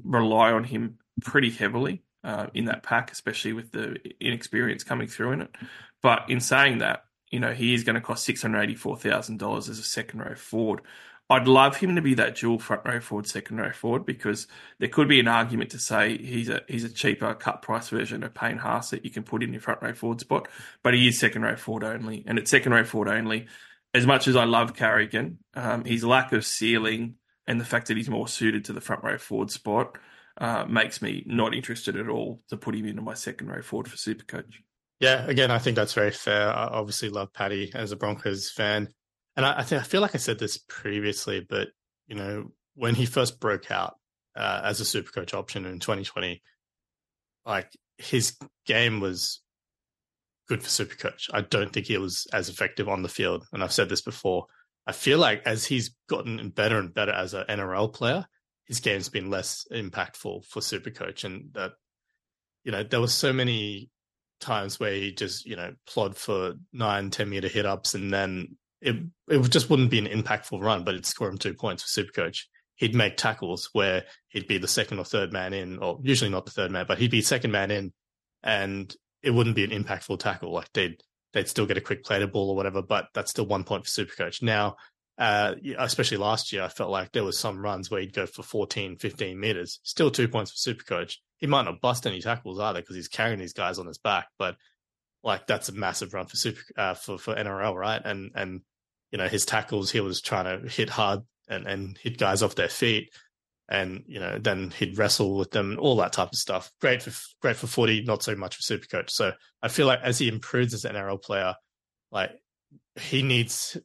rely 0.02 0.52
on 0.52 0.64
him 0.64 0.98
pretty 1.22 1.50
heavily 1.50 2.02
uh, 2.24 2.46
in 2.54 2.66
that 2.66 2.82
pack, 2.82 3.10
especially 3.12 3.52
with 3.52 3.72
the 3.72 3.96
inexperience 4.20 4.84
coming 4.84 5.08
through 5.08 5.32
in 5.32 5.40
it. 5.42 5.54
But 6.02 6.30
in 6.30 6.40
saying 6.40 6.78
that, 6.78 7.04
you 7.30 7.40
know, 7.40 7.52
he 7.52 7.74
is 7.74 7.84
going 7.84 7.94
to 7.94 8.00
cost 8.00 8.28
$684,000 8.28 9.58
as 9.58 9.78
a 9.78 9.82
second 9.82 10.20
row 10.20 10.34
forward. 10.34 10.80
I'd 11.30 11.46
love 11.46 11.76
him 11.76 11.94
to 11.94 12.02
be 12.02 12.14
that 12.14 12.34
dual 12.34 12.58
front 12.58 12.82
row 12.84 12.98
forward, 12.98 13.28
second 13.28 13.58
row 13.58 13.70
forward, 13.70 14.04
because 14.04 14.48
there 14.80 14.88
could 14.88 15.06
be 15.06 15.20
an 15.20 15.28
argument 15.28 15.70
to 15.70 15.78
say 15.78 16.18
he's 16.18 16.48
a 16.48 16.62
he's 16.66 16.82
a 16.82 16.88
cheaper 16.92 17.32
cut 17.34 17.62
price 17.62 17.88
version 17.88 18.24
of 18.24 18.34
Payne 18.34 18.58
Haas 18.58 18.90
that 18.90 19.04
you 19.04 19.12
can 19.12 19.22
put 19.22 19.44
in 19.44 19.52
your 19.52 19.62
front 19.62 19.80
row 19.80 19.94
forward 19.94 20.18
spot, 20.18 20.48
but 20.82 20.92
he 20.92 21.06
is 21.06 21.20
second 21.20 21.42
row 21.42 21.54
forward 21.54 21.84
only, 21.84 22.24
and 22.26 22.36
it's 22.36 22.50
second 22.50 22.72
row 22.72 22.82
forward 22.82 23.08
only. 23.08 23.46
As 23.94 24.06
much 24.06 24.26
as 24.26 24.34
I 24.34 24.44
love 24.44 24.74
Carrigan, 24.74 25.38
um, 25.54 25.84
his 25.84 26.04
lack 26.04 26.32
of 26.32 26.44
ceiling 26.44 27.14
and 27.46 27.60
the 27.60 27.64
fact 27.64 27.88
that 27.88 27.96
he's 27.96 28.10
more 28.10 28.28
suited 28.28 28.64
to 28.64 28.72
the 28.72 28.80
front 28.80 29.04
row 29.04 29.18
forward 29.18 29.50
spot 29.50 29.98
uh, 30.38 30.64
makes 30.68 31.00
me 31.00 31.22
not 31.26 31.54
interested 31.54 31.96
at 31.96 32.08
all 32.08 32.42
to 32.48 32.56
put 32.56 32.74
him 32.74 32.86
into 32.86 33.02
my 33.02 33.14
second 33.14 33.48
row 33.48 33.62
forward 33.62 33.88
for 33.88 33.96
Supercoach. 33.96 34.54
Yeah, 35.00 35.26
again, 35.26 35.50
I 35.50 35.58
think 35.58 35.76
that's 35.76 35.94
very 35.94 36.10
fair. 36.10 36.50
I 36.50 36.66
obviously 36.66 37.08
love 37.08 37.32
Paddy 37.32 37.72
as 37.74 37.90
a 37.90 37.96
Broncos 37.96 38.50
fan, 38.50 38.88
and 39.34 39.46
I, 39.46 39.60
I 39.60 39.62
think 39.62 39.80
I 39.80 39.84
feel 39.84 40.02
like 40.02 40.14
I 40.14 40.18
said 40.18 40.38
this 40.38 40.58
previously, 40.58 41.40
but 41.40 41.68
you 42.06 42.16
know, 42.16 42.52
when 42.74 42.94
he 42.94 43.06
first 43.06 43.40
broke 43.40 43.70
out 43.70 43.94
uh, 44.36 44.60
as 44.62 44.80
a 44.80 44.84
Supercoach 44.84 45.32
option 45.32 45.64
in 45.64 45.78
2020, 45.80 46.42
like 47.46 47.70
his 47.96 48.36
game 48.66 49.00
was 49.00 49.40
good 50.48 50.62
for 50.62 50.68
Supercoach. 50.68 51.30
I 51.32 51.40
don't 51.40 51.72
think 51.72 51.86
he 51.86 51.96
was 51.96 52.26
as 52.32 52.50
effective 52.50 52.88
on 52.88 53.02
the 53.02 53.08
field, 53.08 53.46
and 53.54 53.64
I've 53.64 53.72
said 53.72 53.88
this 53.88 54.02
before. 54.02 54.46
I 54.86 54.92
feel 54.92 55.18
like 55.18 55.42
as 55.46 55.64
he's 55.64 55.94
gotten 56.10 56.50
better 56.50 56.78
and 56.78 56.92
better 56.92 57.12
as 57.12 57.32
an 57.32 57.44
NRL 57.48 57.92
player, 57.94 58.26
his 58.66 58.80
game's 58.80 59.08
been 59.08 59.30
less 59.30 59.66
impactful 59.72 60.44
for 60.44 60.60
Supercoach, 60.60 61.24
and 61.24 61.54
that 61.54 61.72
you 62.64 62.72
know 62.72 62.82
there 62.82 63.00
were 63.00 63.08
so 63.08 63.32
many 63.32 63.88
times 64.40 64.80
where 64.80 64.92
he 64.92 65.12
just 65.12 65.46
you 65.46 65.56
know 65.56 65.74
plod 65.86 66.16
for 66.16 66.54
nine, 66.72 67.10
ten 67.10 67.28
meter 67.28 67.48
hit 67.48 67.66
ups, 67.66 67.94
and 67.94 68.12
then 68.12 68.56
it 68.80 68.96
it 69.28 69.38
just 69.50 69.70
wouldn't 69.70 69.90
be 69.90 69.98
an 69.98 70.06
impactful 70.06 70.62
run, 70.62 70.84
but 70.84 70.94
it'd 70.94 71.06
score 71.06 71.28
him 71.28 71.38
two 71.38 71.54
points 71.54 71.82
for 71.82 72.02
Supercoach. 72.02 72.44
He'd 72.76 72.94
make 72.94 73.16
tackles 73.16 73.68
where 73.72 74.04
he'd 74.28 74.48
be 74.48 74.58
the 74.58 74.68
second 74.68 74.98
or 74.98 75.04
third 75.04 75.32
man 75.32 75.52
in, 75.52 75.78
or 75.78 75.98
usually 76.02 76.30
not 76.30 76.46
the 76.46 76.52
third 76.52 76.70
man, 76.70 76.86
but 76.88 76.98
he'd 76.98 77.10
be 77.10 77.20
second 77.20 77.50
man 77.50 77.70
in, 77.70 77.92
and 78.42 78.94
it 79.22 79.30
wouldn't 79.30 79.56
be 79.56 79.64
an 79.64 79.70
impactful 79.70 80.18
tackle. 80.18 80.52
Like 80.52 80.72
they'd 80.72 81.02
they'd 81.32 81.48
still 81.48 81.66
get 81.66 81.78
a 81.78 81.82
quick 81.82 82.04
play 82.04 82.18
to 82.18 82.26
ball 82.26 82.50
or 82.50 82.56
whatever, 82.56 82.82
but 82.82 83.08
that's 83.14 83.30
still 83.30 83.46
one 83.46 83.64
point 83.64 83.86
for 83.86 84.04
Supercoach. 84.04 84.42
Now 84.42 84.76
uh, 85.20 85.54
especially 85.78 86.16
last 86.16 86.50
year, 86.50 86.62
I 86.62 86.68
felt 86.68 86.90
like 86.90 87.12
there 87.12 87.22
was 87.24 87.38
some 87.38 87.60
runs 87.60 87.90
where 87.90 88.00
he'd 88.00 88.14
go 88.14 88.24
for 88.24 88.42
14, 88.42 88.96
15 88.96 89.38
meters. 89.38 89.78
Still 89.82 90.10
two 90.10 90.28
points 90.28 90.50
for 90.50 90.72
Supercoach. 90.72 91.16
He 91.36 91.46
might 91.46 91.66
not 91.66 91.82
bust 91.82 92.06
any 92.06 92.22
tackles 92.22 92.58
either 92.58 92.80
because 92.80 92.96
he's 92.96 93.06
carrying 93.06 93.38
these 93.38 93.52
guys 93.52 93.78
on 93.78 93.86
his 93.86 93.98
back, 93.98 94.28
but 94.38 94.56
like 95.22 95.46
that's 95.46 95.68
a 95.68 95.72
massive 95.72 96.14
run 96.14 96.26
for 96.26 96.36
super 96.36 96.62
uh, 96.74 96.94
for 96.94 97.18
for 97.18 97.34
NRL, 97.34 97.74
right? 97.74 98.00
And 98.02 98.30
and 98.34 98.62
you 99.10 99.18
know 99.18 99.28
his 99.28 99.44
tackles, 99.44 99.90
he 99.90 100.00
was 100.00 100.22
trying 100.22 100.62
to 100.62 100.66
hit 100.66 100.88
hard 100.88 101.20
and 101.48 101.66
and 101.66 101.98
hit 101.98 102.16
guys 102.16 102.42
off 102.42 102.54
their 102.54 102.70
feet, 102.70 103.12
and 103.68 104.04
you 104.06 104.20
know 104.20 104.38
then 104.38 104.70
he'd 104.70 104.96
wrestle 104.96 105.36
with 105.36 105.50
them, 105.50 105.72
and 105.72 105.78
all 105.78 105.96
that 105.96 106.14
type 106.14 106.32
of 106.32 106.38
stuff. 106.38 106.72
Great 106.80 107.02
for 107.02 107.12
great 107.42 107.56
for 107.56 107.66
footy, 107.66 108.02
not 108.02 108.22
so 108.22 108.34
much 108.34 108.56
for 108.56 108.62
Supercoach. 108.62 109.10
So 109.10 109.32
I 109.62 109.68
feel 109.68 109.86
like 109.86 110.00
as 110.02 110.18
he 110.18 110.28
improves 110.28 110.72
as 110.72 110.86
an 110.86 110.94
NRL 110.94 111.22
player, 111.22 111.54
like 112.10 112.30
he 112.98 113.22
needs 113.22 113.76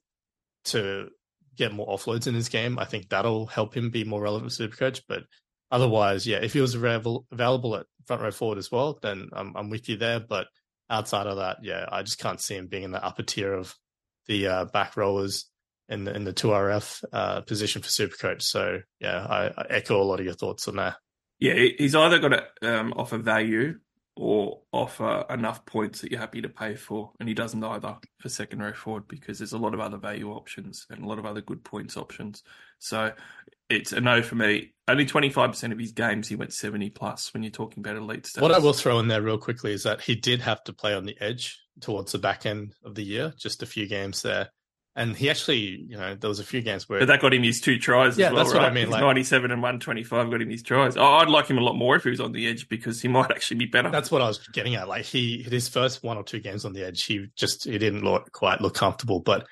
to 0.65 1.09
get 1.57 1.73
more 1.73 1.87
offloads 1.87 2.27
in 2.27 2.33
his 2.33 2.49
game. 2.49 2.79
I 2.79 2.85
think 2.85 3.09
that'll 3.09 3.47
help 3.47 3.75
him 3.75 3.89
be 3.89 4.03
more 4.03 4.21
relevant 4.21 4.51
for 4.51 4.67
Supercoach. 4.67 5.01
But 5.07 5.23
otherwise, 5.71 6.27
yeah, 6.27 6.37
if 6.37 6.53
he 6.53 6.61
was 6.61 6.75
available, 6.75 7.25
available 7.31 7.75
at 7.75 7.85
front 8.05 8.21
row 8.21 8.31
forward 8.31 8.57
as 8.57 8.71
well, 8.71 8.99
then 9.01 9.29
I'm, 9.33 9.55
I'm 9.55 9.69
with 9.69 9.89
you 9.89 9.97
there. 9.97 10.19
But 10.19 10.47
outside 10.89 11.27
of 11.27 11.37
that, 11.37 11.57
yeah, 11.63 11.85
I 11.91 12.03
just 12.03 12.19
can't 12.19 12.41
see 12.41 12.55
him 12.55 12.67
being 12.67 12.83
in 12.83 12.91
the 12.91 13.03
upper 13.03 13.23
tier 13.23 13.53
of 13.53 13.75
the 14.27 14.47
uh, 14.47 14.65
back 14.65 14.97
rowers 14.97 15.45
in 15.89 16.03
the 16.03 16.15
in 16.15 16.23
the 16.23 16.33
two 16.33 16.47
RF 16.47 17.03
uh, 17.13 17.41
position 17.41 17.81
for 17.81 17.89
Supercoach. 17.89 18.41
So 18.41 18.79
yeah, 18.99 19.25
I, 19.25 19.47
I, 19.47 19.65
echo 19.69 20.01
a 20.01 20.03
lot 20.03 20.19
of 20.19 20.25
your 20.25 20.35
thoughts 20.35 20.67
on 20.67 20.77
that. 20.77 20.97
Yeah, 21.39 21.53
he's 21.77 21.95
either 21.95 22.19
got 22.19 22.29
to 22.29 22.79
um, 22.79 22.93
offer 22.95 23.17
value 23.17 23.75
or 24.15 24.61
offer 24.71 25.25
enough 25.29 25.65
points 25.65 26.01
that 26.01 26.11
you're 26.11 26.19
happy 26.19 26.41
to 26.41 26.49
pay 26.49 26.75
for. 26.75 27.11
And 27.19 27.27
he 27.27 27.35
doesn't 27.35 27.63
either 27.63 27.97
for 28.19 28.29
second 28.29 28.61
row 28.61 28.73
forward 28.73 29.07
because 29.07 29.39
there's 29.39 29.53
a 29.53 29.57
lot 29.57 29.73
of 29.73 29.79
other 29.79 29.97
value 29.97 30.31
options 30.31 30.85
and 30.89 31.03
a 31.03 31.07
lot 31.07 31.19
of 31.19 31.25
other 31.25 31.41
good 31.41 31.63
points 31.63 31.97
options. 31.97 32.43
So 32.79 33.11
it's 33.69 33.91
a 33.91 33.99
no 33.99 34.21
for 34.21 34.35
me. 34.35 34.73
Only 34.87 35.05
25% 35.05 35.71
of 35.71 35.79
his 35.79 35.91
games 35.91 36.27
he 36.27 36.35
went 36.35 36.53
70 36.53 36.91
plus 36.91 37.33
when 37.33 37.43
you're 37.43 37.51
talking 37.51 37.81
about 37.81 37.97
elite 37.97 38.23
stats. 38.23 38.41
What 38.41 38.51
I 38.51 38.59
will 38.59 38.73
throw 38.73 38.99
in 38.99 39.07
there 39.07 39.21
real 39.21 39.37
quickly 39.37 39.73
is 39.73 39.83
that 39.83 40.01
he 40.01 40.15
did 40.15 40.41
have 40.41 40.63
to 40.65 40.73
play 40.73 40.93
on 40.93 41.05
the 41.05 41.17
edge 41.19 41.59
towards 41.81 42.11
the 42.11 42.19
back 42.19 42.45
end 42.45 42.73
of 42.85 42.95
the 42.95 43.03
year, 43.03 43.33
just 43.37 43.63
a 43.63 43.65
few 43.65 43.87
games 43.87 44.21
there. 44.21 44.49
And 44.97 45.13
he 45.13 45.29
actually, 45.29 45.85
you 45.89 45.97
know, 45.97 46.15
there 46.15 46.29
was 46.29 46.39
a 46.39 46.43
few 46.43 46.61
games 46.61 46.87
where. 46.87 46.99
But 46.99 47.07
that 47.07 47.19
got 47.19 47.33
him 47.33 47.43
his 47.43 47.59
two 47.59 47.77
tries. 47.77 48.17
Yeah, 48.17 48.29
well, 48.29 48.37
that's 48.37 48.53
right? 48.53 48.61
what 48.61 48.71
I 48.71 48.73
mean. 48.73 48.89
Like, 48.89 49.01
97 49.01 49.51
and 49.51 49.61
125 49.61 50.31
got 50.31 50.41
him 50.41 50.49
his 50.49 50.63
tries. 50.63 50.95
Oh, 50.95 51.03
I'd 51.03 51.27
like 51.27 51.47
him 51.47 51.57
a 51.57 51.61
lot 51.61 51.75
more 51.75 51.97
if 51.97 52.03
he 52.03 52.11
was 52.11 52.21
on 52.21 52.31
the 52.31 52.47
edge 52.47 52.69
because 52.69 53.01
he 53.01 53.07
might 53.09 53.29
actually 53.29 53.57
be 53.57 53.65
better. 53.65 53.89
That's 53.89 54.09
what 54.09 54.21
I 54.21 54.27
was 54.27 54.37
getting 54.53 54.75
at. 54.75 54.87
Like 54.87 55.03
he, 55.03 55.43
his 55.43 55.67
first 55.67 56.01
one 56.01 56.15
or 56.17 56.23
two 56.23 56.39
games 56.39 56.63
on 56.63 56.71
the 56.71 56.85
edge, 56.85 57.03
he 57.03 57.27
just 57.35 57.65
he 57.65 57.77
didn't 57.77 58.05
look 58.05 58.31
quite 58.31 58.61
look 58.61 58.73
comfortable. 58.73 59.19
But 59.19 59.45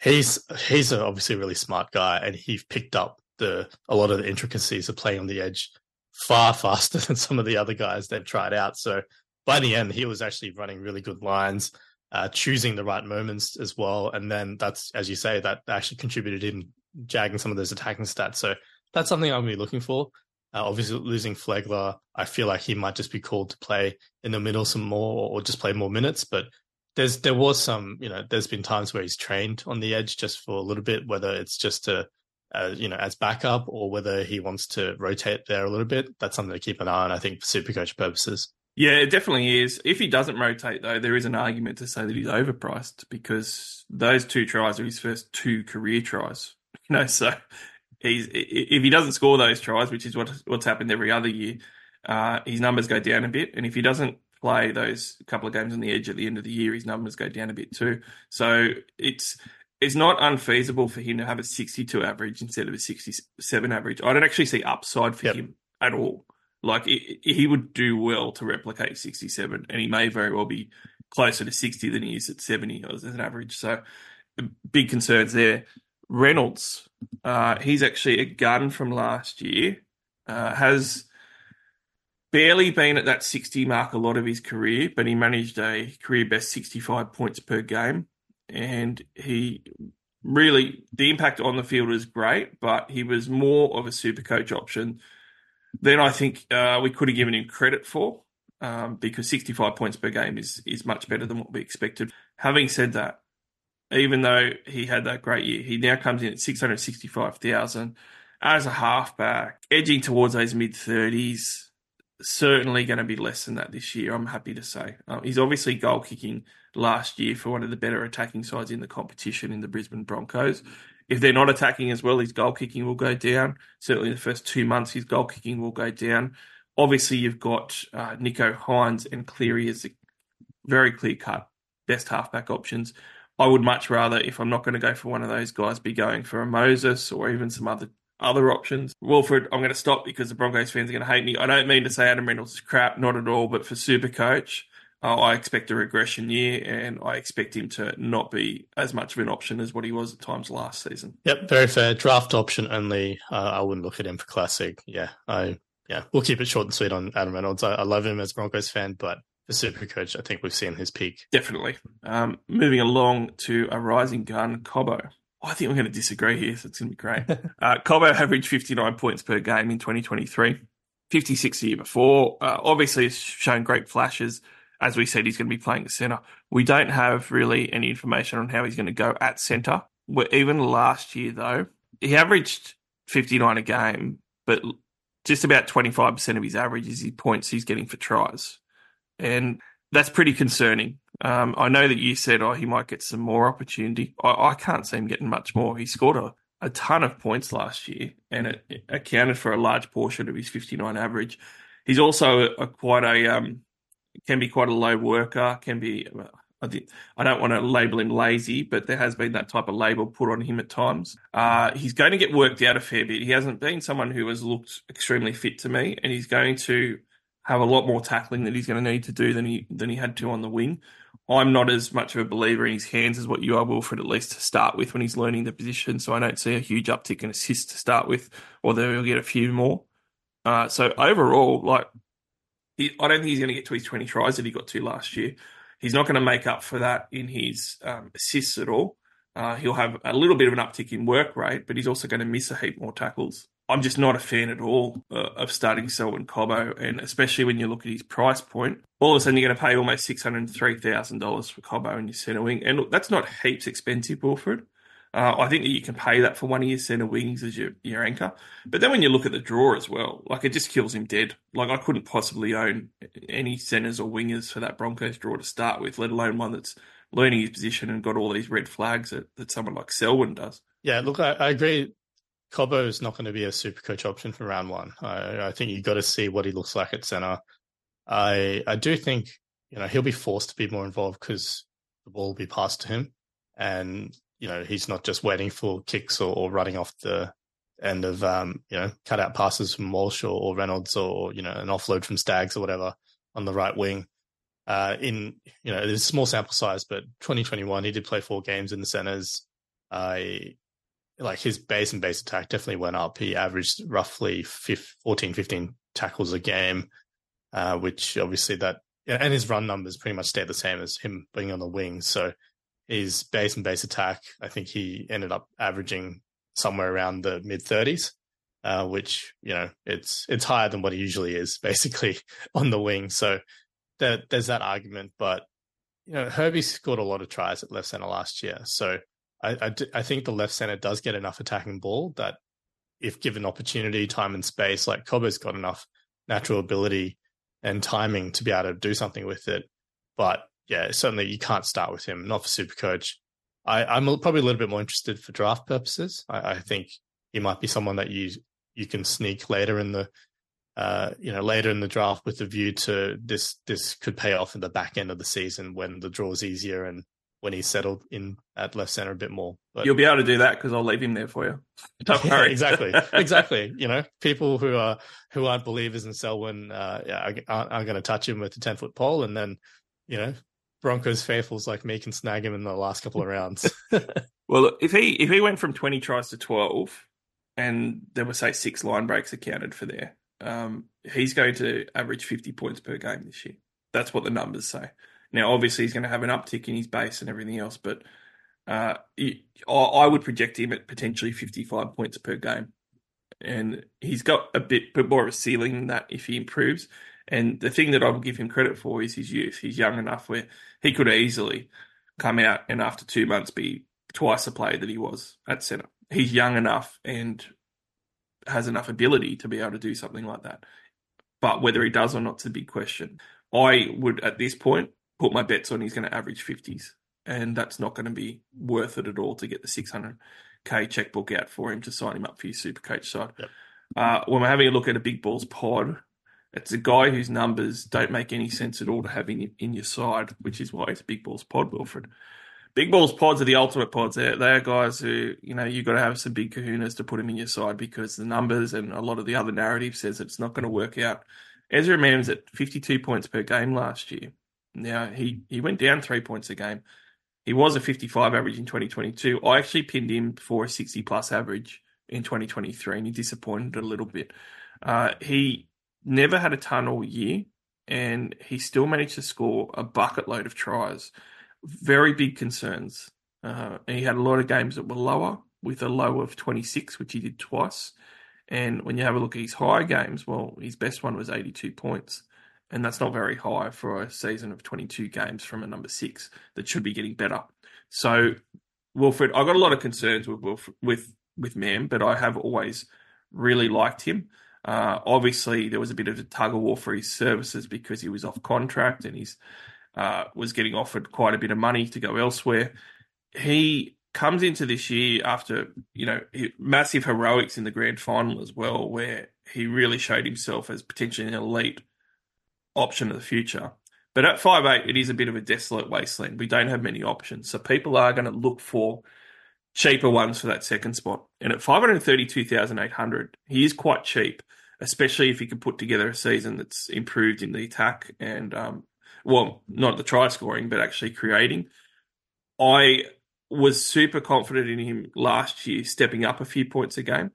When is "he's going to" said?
175.26-175.56, 178.64-178.92, 211.76-212.18, 216.12-216.98, 218.54-218.90, 233.30-233.54, 381.02-381.86, 385.82-386.08, 415.80-416.14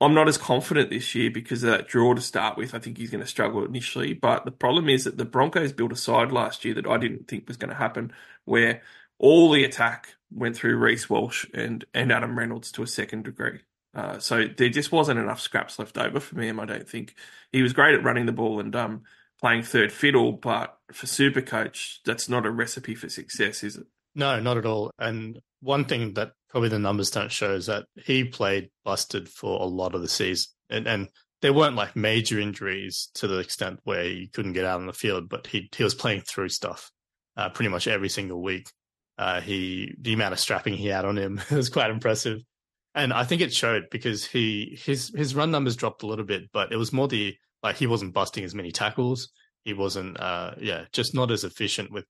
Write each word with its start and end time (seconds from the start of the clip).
I'm 0.00 0.14
not 0.14 0.28
as 0.28 0.38
confident 0.38 0.90
this 0.90 1.14
year 1.14 1.30
because 1.30 1.62
of 1.62 1.70
that 1.70 1.86
draw 1.86 2.14
to 2.14 2.20
start 2.20 2.56
with. 2.56 2.74
I 2.74 2.80
think 2.80 2.98
he's 2.98 3.10
going 3.10 3.22
to 3.22 3.30
struggle 3.30 3.64
initially. 3.64 4.14
But 4.14 4.44
the 4.44 4.50
problem 4.50 4.88
is 4.88 5.04
that 5.04 5.16
the 5.16 5.24
Broncos 5.24 5.72
built 5.72 5.92
a 5.92 5.96
side 5.96 6.32
last 6.32 6.64
year 6.64 6.74
that 6.74 6.88
I 6.88 6.96
didn't 6.96 7.28
think 7.28 7.46
was 7.46 7.56
going 7.56 7.70
to 7.70 7.76
happen, 7.76 8.12
where 8.44 8.82
all 9.18 9.52
the 9.52 9.62
attack 9.62 10.16
went 10.34 10.56
through 10.56 10.76
Reece 10.76 11.08
Walsh 11.08 11.46
and, 11.54 11.84
and 11.94 12.12
Adam 12.12 12.38
Reynolds 12.38 12.72
to 12.72 12.82
a 12.82 12.86
second 12.86 13.24
degree. 13.24 13.60
Uh, 13.94 14.18
so 14.18 14.46
there 14.46 14.70
just 14.70 14.92
wasn't 14.92 15.20
enough 15.20 15.40
scraps 15.40 15.78
left 15.78 15.98
over 15.98 16.20
for 16.20 16.36
me. 16.36 16.48
I 16.50 16.64
don't 16.64 16.88
think 16.88 17.14
he 17.52 17.62
was 17.62 17.72
great 17.72 17.94
at 17.94 18.04
running 18.04 18.26
the 18.26 18.32
ball 18.32 18.58
and 18.58 18.74
um, 18.74 19.02
playing 19.40 19.62
third 19.64 19.92
fiddle, 19.92 20.32
but 20.32 20.78
for 20.92 21.06
super 21.06 21.42
coach, 21.42 22.00
that's 22.04 22.28
not 22.28 22.46
a 22.46 22.50
recipe 22.50 22.94
for 22.94 23.08
success, 23.08 23.62
is 23.62 23.76
it? 23.76 23.86
No, 24.14 24.40
not 24.40 24.56
at 24.56 24.66
all. 24.66 24.90
And 24.98 25.40
one 25.60 25.84
thing 25.84 26.14
that 26.14 26.32
probably 26.48 26.68
the 26.68 26.78
numbers 26.78 27.10
don't 27.10 27.32
show 27.32 27.54
is 27.54 27.66
that 27.66 27.86
he 27.96 28.24
played 28.24 28.70
busted 28.84 29.28
for 29.28 29.60
a 29.60 29.66
lot 29.66 29.94
of 29.94 30.02
the 30.02 30.08
season, 30.08 30.50
and 30.70 30.86
and 30.86 31.08
there 31.40 31.52
weren't 31.52 31.76
like 31.76 31.96
major 31.96 32.38
injuries 32.38 33.10
to 33.14 33.26
the 33.26 33.38
extent 33.38 33.80
where 33.84 34.04
he 34.04 34.28
couldn't 34.28 34.52
get 34.52 34.64
out 34.64 34.80
on 34.80 34.86
the 34.86 34.92
field, 34.92 35.28
but 35.28 35.46
he 35.46 35.68
he 35.74 35.82
was 35.82 35.94
playing 35.94 36.22
through 36.22 36.50
stuff 36.50 36.90
uh, 37.36 37.48
pretty 37.48 37.70
much 37.70 37.88
every 37.88 38.08
single 38.08 38.42
week. 38.42 38.70
Uh, 39.18 39.40
he 39.40 39.94
the 40.00 40.14
amount 40.14 40.32
of 40.32 40.40
strapping 40.40 40.74
he 40.74 40.86
had 40.88 41.04
on 41.04 41.18
him 41.18 41.40
was 41.50 41.68
quite 41.68 41.90
impressive 41.90 42.40
and 42.94 43.12
I 43.12 43.24
think 43.24 43.40
it 43.40 43.52
showed 43.52 43.88
because 43.90 44.26
he 44.26 44.78
his 44.82 45.12
his 45.14 45.34
run 45.34 45.50
numbers 45.50 45.76
dropped 45.76 46.02
a 46.02 46.06
little 46.06 46.24
bit, 46.24 46.50
but 46.52 46.72
it 46.72 46.76
was 46.76 46.92
more 46.92 47.08
the 47.08 47.34
like 47.62 47.76
he 47.76 47.86
wasn't 47.86 48.14
busting 48.14 48.44
as 48.44 48.54
many 48.54 48.70
tackles. 48.70 49.30
He 49.64 49.72
wasn't, 49.72 50.18
uh, 50.18 50.52
yeah, 50.60 50.86
just 50.92 51.14
not 51.14 51.30
as 51.30 51.44
efficient 51.44 51.90
with 51.92 52.04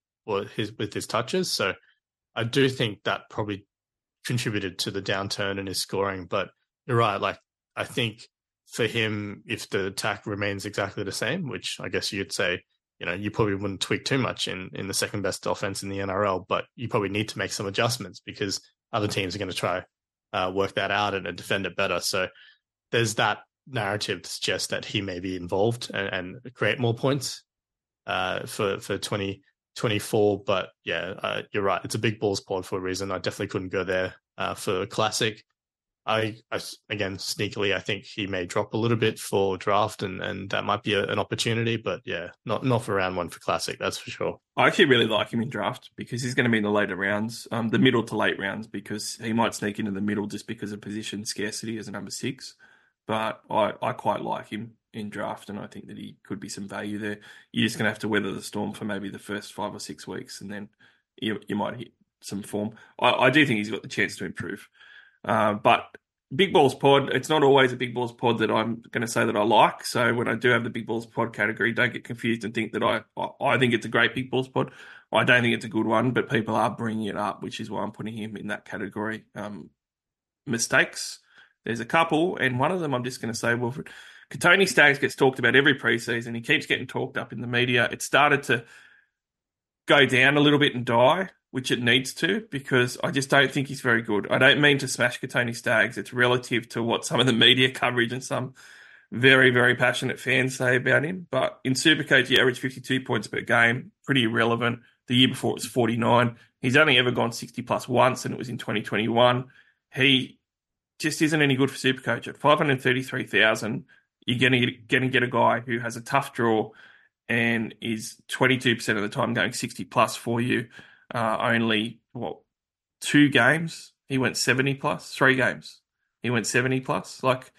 his 0.57 0.73
with 0.73 0.93
his 0.93 1.07
touches. 1.07 1.51
So 1.51 1.75
I 2.35 2.45
do 2.45 2.69
think 2.69 3.05
that 3.05 3.23
probably 3.31 3.67
contributed 4.25 4.79
to 4.81 4.91
the 4.91 5.03
downturn 5.03 5.59
in 5.59 5.67
his 5.67 5.81
scoring. 5.81 6.27
But 6.27 6.49
you're 6.87 6.97
right, 6.97 7.21
like 7.21 7.39
I 7.77 7.85
think 7.85 8.23
for 8.67 8.87
him, 8.87 9.43
if 9.47 9.69
the 9.69 9.87
attack 9.87 10.27
remains 10.27 10.67
exactly 10.67 11.05
the 11.05 11.13
same, 11.13 11.49
which 11.49 11.77
I 11.81 11.89
guess 11.91 12.13
you'd 12.13 12.33
say, 12.33 12.63
you 13.03 13.07
know, 13.07 13.15
you 13.15 13.33
probably 13.33 13.57
wouldn't 13.57 13.81
tweak 13.81 14.05
too 14.05 14.17
much 14.17 14.47
in 14.47 14.71
in 14.75 14.87
the 14.87 14.95
second 14.95 15.23
best 15.23 15.45
offense 15.45 15.83
in 15.83 15.89
the 15.89 15.99
NRL, 15.99 16.45
but 16.49 16.67
you 16.77 16.89
probably 16.89 17.09
need 17.09 17.29
to 17.31 17.39
make 17.39 17.51
some 17.51 17.67
adjustments 17.67 18.21
because 18.25 18.61
other 18.93 19.09
teams 19.09 19.35
are 19.35 19.41
going 19.41 19.51
to 19.51 19.57
try 19.57 19.83
uh, 20.33 20.53
work 20.55 20.77
that 20.77 20.93
out 20.93 21.13
and, 21.13 21.27
and, 21.27 21.37
defend 21.37 21.67
it 21.67 21.75
better. 21.75 21.99
So 21.99 22.29
there's 22.93 23.17
that 23.17 23.39
narrative 23.67 24.23
to 24.23 24.31
suggest 24.31 24.71
that 24.71 24.85
he 24.85 25.01
may 25.01 25.19
be 25.19 25.35
involved 25.35 25.91
and, 25.93 26.37
and 26.45 26.55
create 26.55 26.79
more 26.79 26.95
points 26.95 27.43
uh, 28.07 28.47
for 28.47 28.79
for 28.79 28.99
2024. 28.99 30.45
but 30.45 30.69
yeah, 30.85 31.15
uh, 31.25 31.43
you're 31.53 31.65
right. 31.65 31.85
It's 31.85 31.97
a 31.97 31.99
big 31.99 32.21
balls 32.21 32.41
pod 32.41 32.65
for 32.65 32.79
a 32.79 32.83
reason. 32.83 33.11
I 33.11 33.19
definitely 33.19 33.49
couldn't 33.49 33.73
go 33.73 33.83
there 33.83 34.15
uh, 34.39 34.55
for 34.55 34.87
classic. 34.87 35.43
I, 36.05 36.37
I, 36.51 36.61
again 36.91 37.17
sneakily 37.17 37.75
I 37.75 37.79
think 37.79 38.05
he 38.05 38.27
may 38.27 38.45
drop 38.45 38.75
a 38.75 38.77
little 38.77 38.97
bit 38.97 39.19
for 39.19 39.57
draft 39.57 40.03
and 40.03 40.21
and 40.21 40.51
that 40.51 40.65
might 40.65 40.83
be 40.83 40.95
a, 40.95 41.05
an 41.05 41.19
opportunity, 41.19 41.77
but 41.77 42.01
yeah, 42.05 42.31
not 42.45 42.65
not 42.65 42.83
for 42.83 42.95
round 42.95 43.17
one 43.17 43.29
for 43.29 43.39
classic, 43.41 43.79
that's 43.79 43.99
for 43.99 44.11
sure. 44.11 44.41
I 44.57 44.67
actually 44.67 44.87
really 44.87 45.07
like 45.07 45.31
him 45.31 45.43
in 45.43 45.49
draft 45.49 45.91
because 45.97 46.23
he's 46.23 46.35
going 46.35 46.45
to 46.45 46.51
be 46.51 46.59
in 46.59 46.65
the 46.65 46.71
later 46.71 46.97
rounds, 46.97 47.47
um, 47.53 47.69
the 47.69 47.79
middle 47.79 48.03
to 48.05 48.17
late 48.17 48.39
rounds, 48.39 48.67
because 48.67 49.17
he 49.17 49.33
might 49.33 49.55
sneak 49.55 49.79
into 49.79 49.93
the 49.93 50.01
middle 50.01 50.27
just 50.27 50.47
because 50.47 50.73
of 50.73 50.81
position 50.81 51.25
scarcity 51.25 51.79
as 51.79 51.89
a 51.89 51.93
number 51.93 52.11
six. 52.11 52.55
But 53.07 53.41
I 53.51 53.75
I 53.81 53.93
quite 53.93 54.23
like 54.23 54.49
him 54.49 54.73
in 54.93 55.09
draft, 55.09 55.51
and 55.51 55.59
I 55.59 55.67
think 55.67 55.87
that 55.87 55.99
he 55.99 56.17
could 56.25 56.41
be 56.41 56.49
some 56.49 56.69
value 56.69 56.99
there. 56.99 57.19
You're 57.53 57.67
just 57.67 57.79
going 57.79 57.87
to 57.87 57.91
have 57.91 58.01
to 58.01 58.09
weather 58.09 58.33
the 58.33 58.43
storm 58.43 58.73
for 58.73 58.85
maybe 58.85 59.09
the 59.09 59.19
first 59.19 59.53
five 59.53 59.75
or 59.75 59.81
six 59.81 60.07
weeks, 60.07 60.41
and 60.41 60.51
then 60.51 60.69
you 61.21 61.41
you 61.47 61.57
might 61.57 61.77
hit 61.77 61.93
some 62.21 62.43
form. 62.43 62.73
I, 62.99 63.13
I 63.13 63.31
do 63.31 63.47
think 63.47 63.59
he's 63.59 63.71
got 63.71 63.83
the 63.83 63.89
chance 63.89 64.17
to 64.17 64.25
improve. 64.25 64.69
Uh, 65.25 65.55
but 65.55 65.87
Big 66.35 66.53
Balls 66.53 66.75
Pod, 66.75 67.11
it's 67.13 67.29
not 67.29 67.43
always 67.43 67.73
a 67.73 67.77
Big 67.77 67.95
Balls 67.95 68.13
Pod 68.13 68.39
that 68.39 68.51
I'm 68.51 68.83
going 68.91 69.03
to 69.03 69.09
say 69.09 69.25
that 69.25 69.37
I 69.37 69.43
like. 69.43 69.85
So 69.85 70.15
when 70.15 70.29
I 70.29 70.35
do 70.35 70.49
have 70.49 70.65
the 70.65 70.71
Big 70.71 70.87
Balls 70.87 71.05
Pod 71.07 71.35
category, 71.35 71.73
don't 71.73 71.93
get 71.93 72.05
confused 72.05 72.45
and 72.45 72.55
think 72.55 72.73
that 72.73 72.83
I 72.83 73.03
I 73.41 73.59
think 73.59 73.75
it's 73.75 73.87
a 73.87 73.91
great 73.91 74.15
Big 74.15 74.31
Balls 74.31 74.49
Pod. 74.49 74.73
I 75.13 75.25
don't 75.25 75.43
think 75.43 75.55
it's 75.55 75.67
a 75.67 75.69
good 75.69 75.87
one, 75.87 76.13
but 76.13 76.31
people 76.31 76.55
are 76.55 76.71
bringing 76.71 77.07
it 77.07 77.17
up, 77.17 77.43
which 77.43 77.61
is 77.61 77.71
why 77.71 77.83
I'm 77.83 77.93
putting 77.93 78.17
him 78.17 78.37
in 78.37 78.47
that 78.47 78.65
category. 78.65 79.25
Um, 79.35 79.69
mistakes, 80.47 81.21
there's 81.67 81.81
a 81.81 81.85
couple, 81.85 82.39
and 82.39 82.59
one 82.59 82.73
of 82.73 82.81
them 82.81 82.95
I'm 82.95 83.05
just 83.05 83.21
going 83.21 83.33
to 83.33 83.39
say, 83.39 83.55
Wilfred. 83.55 83.89
Kotoni 84.31 84.67
Staggs 84.67 84.99
gets 84.99 85.15
talked 85.15 85.39
about 85.39 85.55
every 85.55 85.79
preseason. 85.79 86.35
He 86.35 86.41
keeps 86.41 86.65
getting 86.65 86.87
talked 86.87 87.19
up 87.19 87.35
in 87.35 87.43
the 87.43 87.47
media. 87.47 87.87
It 87.93 88.01
started 88.01 88.45
to 88.45 88.65
go 89.87 90.07
down 90.07 90.39
a 90.39 90.41
little 90.41 90.59
bit 90.59 90.75
and 90.75 90.87
die 90.87 91.29
which 91.53 91.71
it 91.71 91.81
needs 91.81 92.13
to, 92.15 92.45
because 92.51 92.99
I 93.05 93.11
just 93.13 93.31
don't 93.31 93.53
think 93.53 93.69
he's 93.69 93.81
very 93.83 94.03
good. 94.03 94.27
I 94.31 94.39
don't 94.39 94.61
mean 94.61 94.79
to 94.79 94.89
smash 94.89 95.21
Kotoni 95.21 95.55
Staggs. 95.55 95.97
It's 95.97 96.13
relative 96.13 96.69
to 96.71 96.83
what 96.83 97.05
some 97.05 97.21
of 97.21 97.27
the 97.27 97.33
media 97.33 97.71
coverage 97.71 98.13
and 98.13 98.25
some 98.25 98.55
very, 99.13 99.51
very 99.51 99.77
passionate 99.77 100.19
fans 100.19 100.57
say 100.57 100.77
about 100.77 101.05
him. 101.05 101.27
But 101.31 101.61
in 101.63 101.75
Supercoach, 101.75 102.29
he 102.29 102.41
averaged 102.41 102.59
52 102.61 103.03
points 103.03 103.29
per 103.29 103.43
game, 103.43 103.93
pretty 104.05 104.25
irrelevant. 104.25 104.81
The 105.09 105.17
year 105.17 105.29
before 105.29 105.51
it 105.51 105.55
was 105.55 105.67
49. 105.67 106.37
He's 106.61 106.77
only 106.77 106.97
ever 106.97 107.11
gone 107.11 107.33
60 107.33 107.61
plus 107.63 107.87
once, 107.87 108.25
and 108.25 108.33
it 108.33 108.39
was 108.39 108.49
in 108.49 108.57
2021. 108.57 109.45
He 109.95 110.39
just 110.99 111.21
isn't 111.21 111.43
any 111.43 111.57
good 111.57 111.71
for 111.71 111.77
Supercoach. 111.77 112.29
At 112.29 112.39
533,000, 112.39 113.85
you're 114.25 114.39
going 114.39 114.79
to 115.01 115.09
get 115.09 115.23
a 115.23 115.29
guy 115.29 115.61
who 115.61 115.81
has 115.81 115.97
a 115.97 116.01
tough 116.01 116.33
draw 116.33 116.71
and 117.29 117.75
is 117.83 118.17
22% 118.31 118.89
of 118.97 119.03
the 119.03 119.09
time 119.09 119.35
going 119.35 119.53
60 119.53 119.85
plus 119.85 120.17
for 120.17 120.41
you. 120.41 120.69
Uh, 121.13 121.37
only, 121.41 122.01
what, 122.13 122.39
two 123.01 123.29
games? 123.29 123.93
He 124.09 124.19
went 124.19 124.37
70 124.37 124.75
plus, 124.75 125.15
three 125.15 125.35
games. 125.35 125.81
He 126.23 126.31
went 126.31 126.47
70 126.47 126.81
plus. 126.81 127.23
Like, 127.23 127.53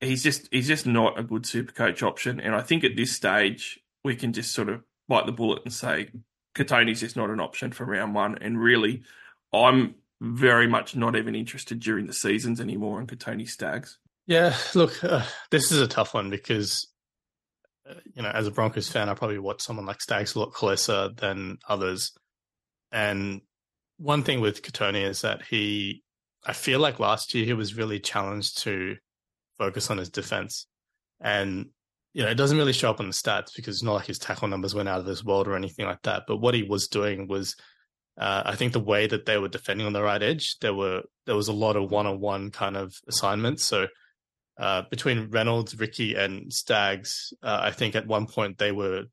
he's 0.00 0.22
just 0.22 0.48
he's 0.50 0.68
just 0.68 0.86
not 0.86 1.18
a 1.18 1.22
good 1.22 1.46
super 1.46 1.72
coach 1.72 2.02
option. 2.02 2.40
And 2.40 2.54
I 2.54 2.62
think 2.62 2.84
at 2.84 2.96
this 2.96 3.12
stage 3.12 3.80
we 4.04 4.16
can 4.16 4.32
just 4.32 4.52
sort 4.52 4.68
of 4.68 4.82
bite 5.08 5.26
the 5.26 5.32
bullet 5.32 5.62
and 5.64 5.72
say 5.72 6.10
Kotoni's 6.54 7.00
just 7.00 7.16
not 7.16 7.30
an 7.30 7.40
option 7.40 7.72
for 7.72 7.84
round 7.84 8.14
one. 8.14 8.38
And 8.38 8.60
really, 8.60 9.02
I'm 9.52 9.96
very 10.20 10.66
much 10.66 10.96
not 10.96 11.16
even 11.16 11.34
interested 11.34 11.80
during 11.80 12.06
the 12.06 12.12
seasons 12.12 12.60
anymore 12.60 13.00
in 13.00 13.06
Kotoni 13.06 13.48
Staggs. 13.48 13.98
Yeah, 14.26 14.56
look, 14.74 15.02
uh, 15.04 15.24
this 15.50 15.70
is 15.70 15.80
a 15.80 15.86
tough 15.86 16.14
one 16.14 16.30
because 16.30 16.88
uh, 17.88 17.94
you 18.14 18.22
know, 18.22 18.30
as 18.30 18.46
a 18.46 18.50
Broncos 18.50 18.88
fan, 18.88 19.08
I 19.08 19.14
probably 19.14 19.38
watch 19.38 19.62
someone 19.62 19.86
like 19.86 20.00
Staggs 20.00 20.34
a 20.34 20.40
lot 20.40 20.52
closer 20.52 21.10
than 21.10 21.58
others. 21.68 22.12
And 22.92 23.40
one 23.98 24.22
thing 24.22 24.40
with 24.40 24.62
Kotoni 24.62 25.02
is 25.04 25.22
that 25.22 25.42
he, 25.42 26.02
I 26.44 26.52
feel 26.52 26.80
like 26.80 27.00
last 27.00 27.34
year 27.34 27.44
he 27.44 27.52
was 27.52 27.76
really 27.76 28.00
challenged 28.00 28.62
to 28.62 28.96
focus 29.58 29.90
on 29.90 29.98
his 29.98 30.10
defense. 30.10 30.66
And, 31.20 31.70
you 32.12 32.22
know, 32.22 32.30
it 32.30 32.36
doesn't 32.36 32.58
really 32.58 32.72
show 32.72 32.90
up 32.90 33.00
on 33.00 33.06
the 33.06 33.12
stats 33.12 33.54
because 33.54 33.76
it's 33.76 33.82
not 33.82 33.94
like 33.94 34.06
his 34.06 34.18
tackle 34.18 34.48
numbers 34.48 34.74
went 34.74 34.88
out 34.88 35.00
of 35.00 35.06
this 35.06 35.24
world 35.24 35.48
or 35.48 35.56
anything 35.56 35.86
like 35.86 36.02
that. 36.02 36.24
But 36.26 36.38
what 36.38 36.54
he 36.54 36.62
was 36.62 36.88
doing 36.88 37.26
was, 37.26 37.56
uh, 38.18 38.42
I 38.46 38.54
think 38.54 38.72
the 38.72 38.80
way 38.80 39.06
that 39.06 39.26
they 39.26 39.38
were 39.38 39.48
defending 39.48 39.86
on 39.86 39.92
the 39.92 40.02
right 40.02 40.22
edge, 40.22 40.56
there 40.60 40.74
were 40.74 41.02
there 41.26 41.36
was 41.36 41.48
a 41.48 41.52
lot 41.52 41.76
of 41.76 41.90
one 41.90 42.06
on 42.06 42.20
one 42.20 42.50
kind 42.50 42.76
of 42.76 42.94
assignments. 43.08 43.64
So 43.64 43.88
uh, 44.58 44.82
between 44.90 45.28
Reynolds, 45.30 45.78
Riki, 45.78 46.14
and 46.14 46.50
Staggs, 46.50 47.34
uh, 47.42 47.58
I 47.62 47.72
think 47.72 47.94
at 47.94 48.06
one 48.06 48.26
point 48.26 48.56
they 48.56 48.72
were 48.72 49.04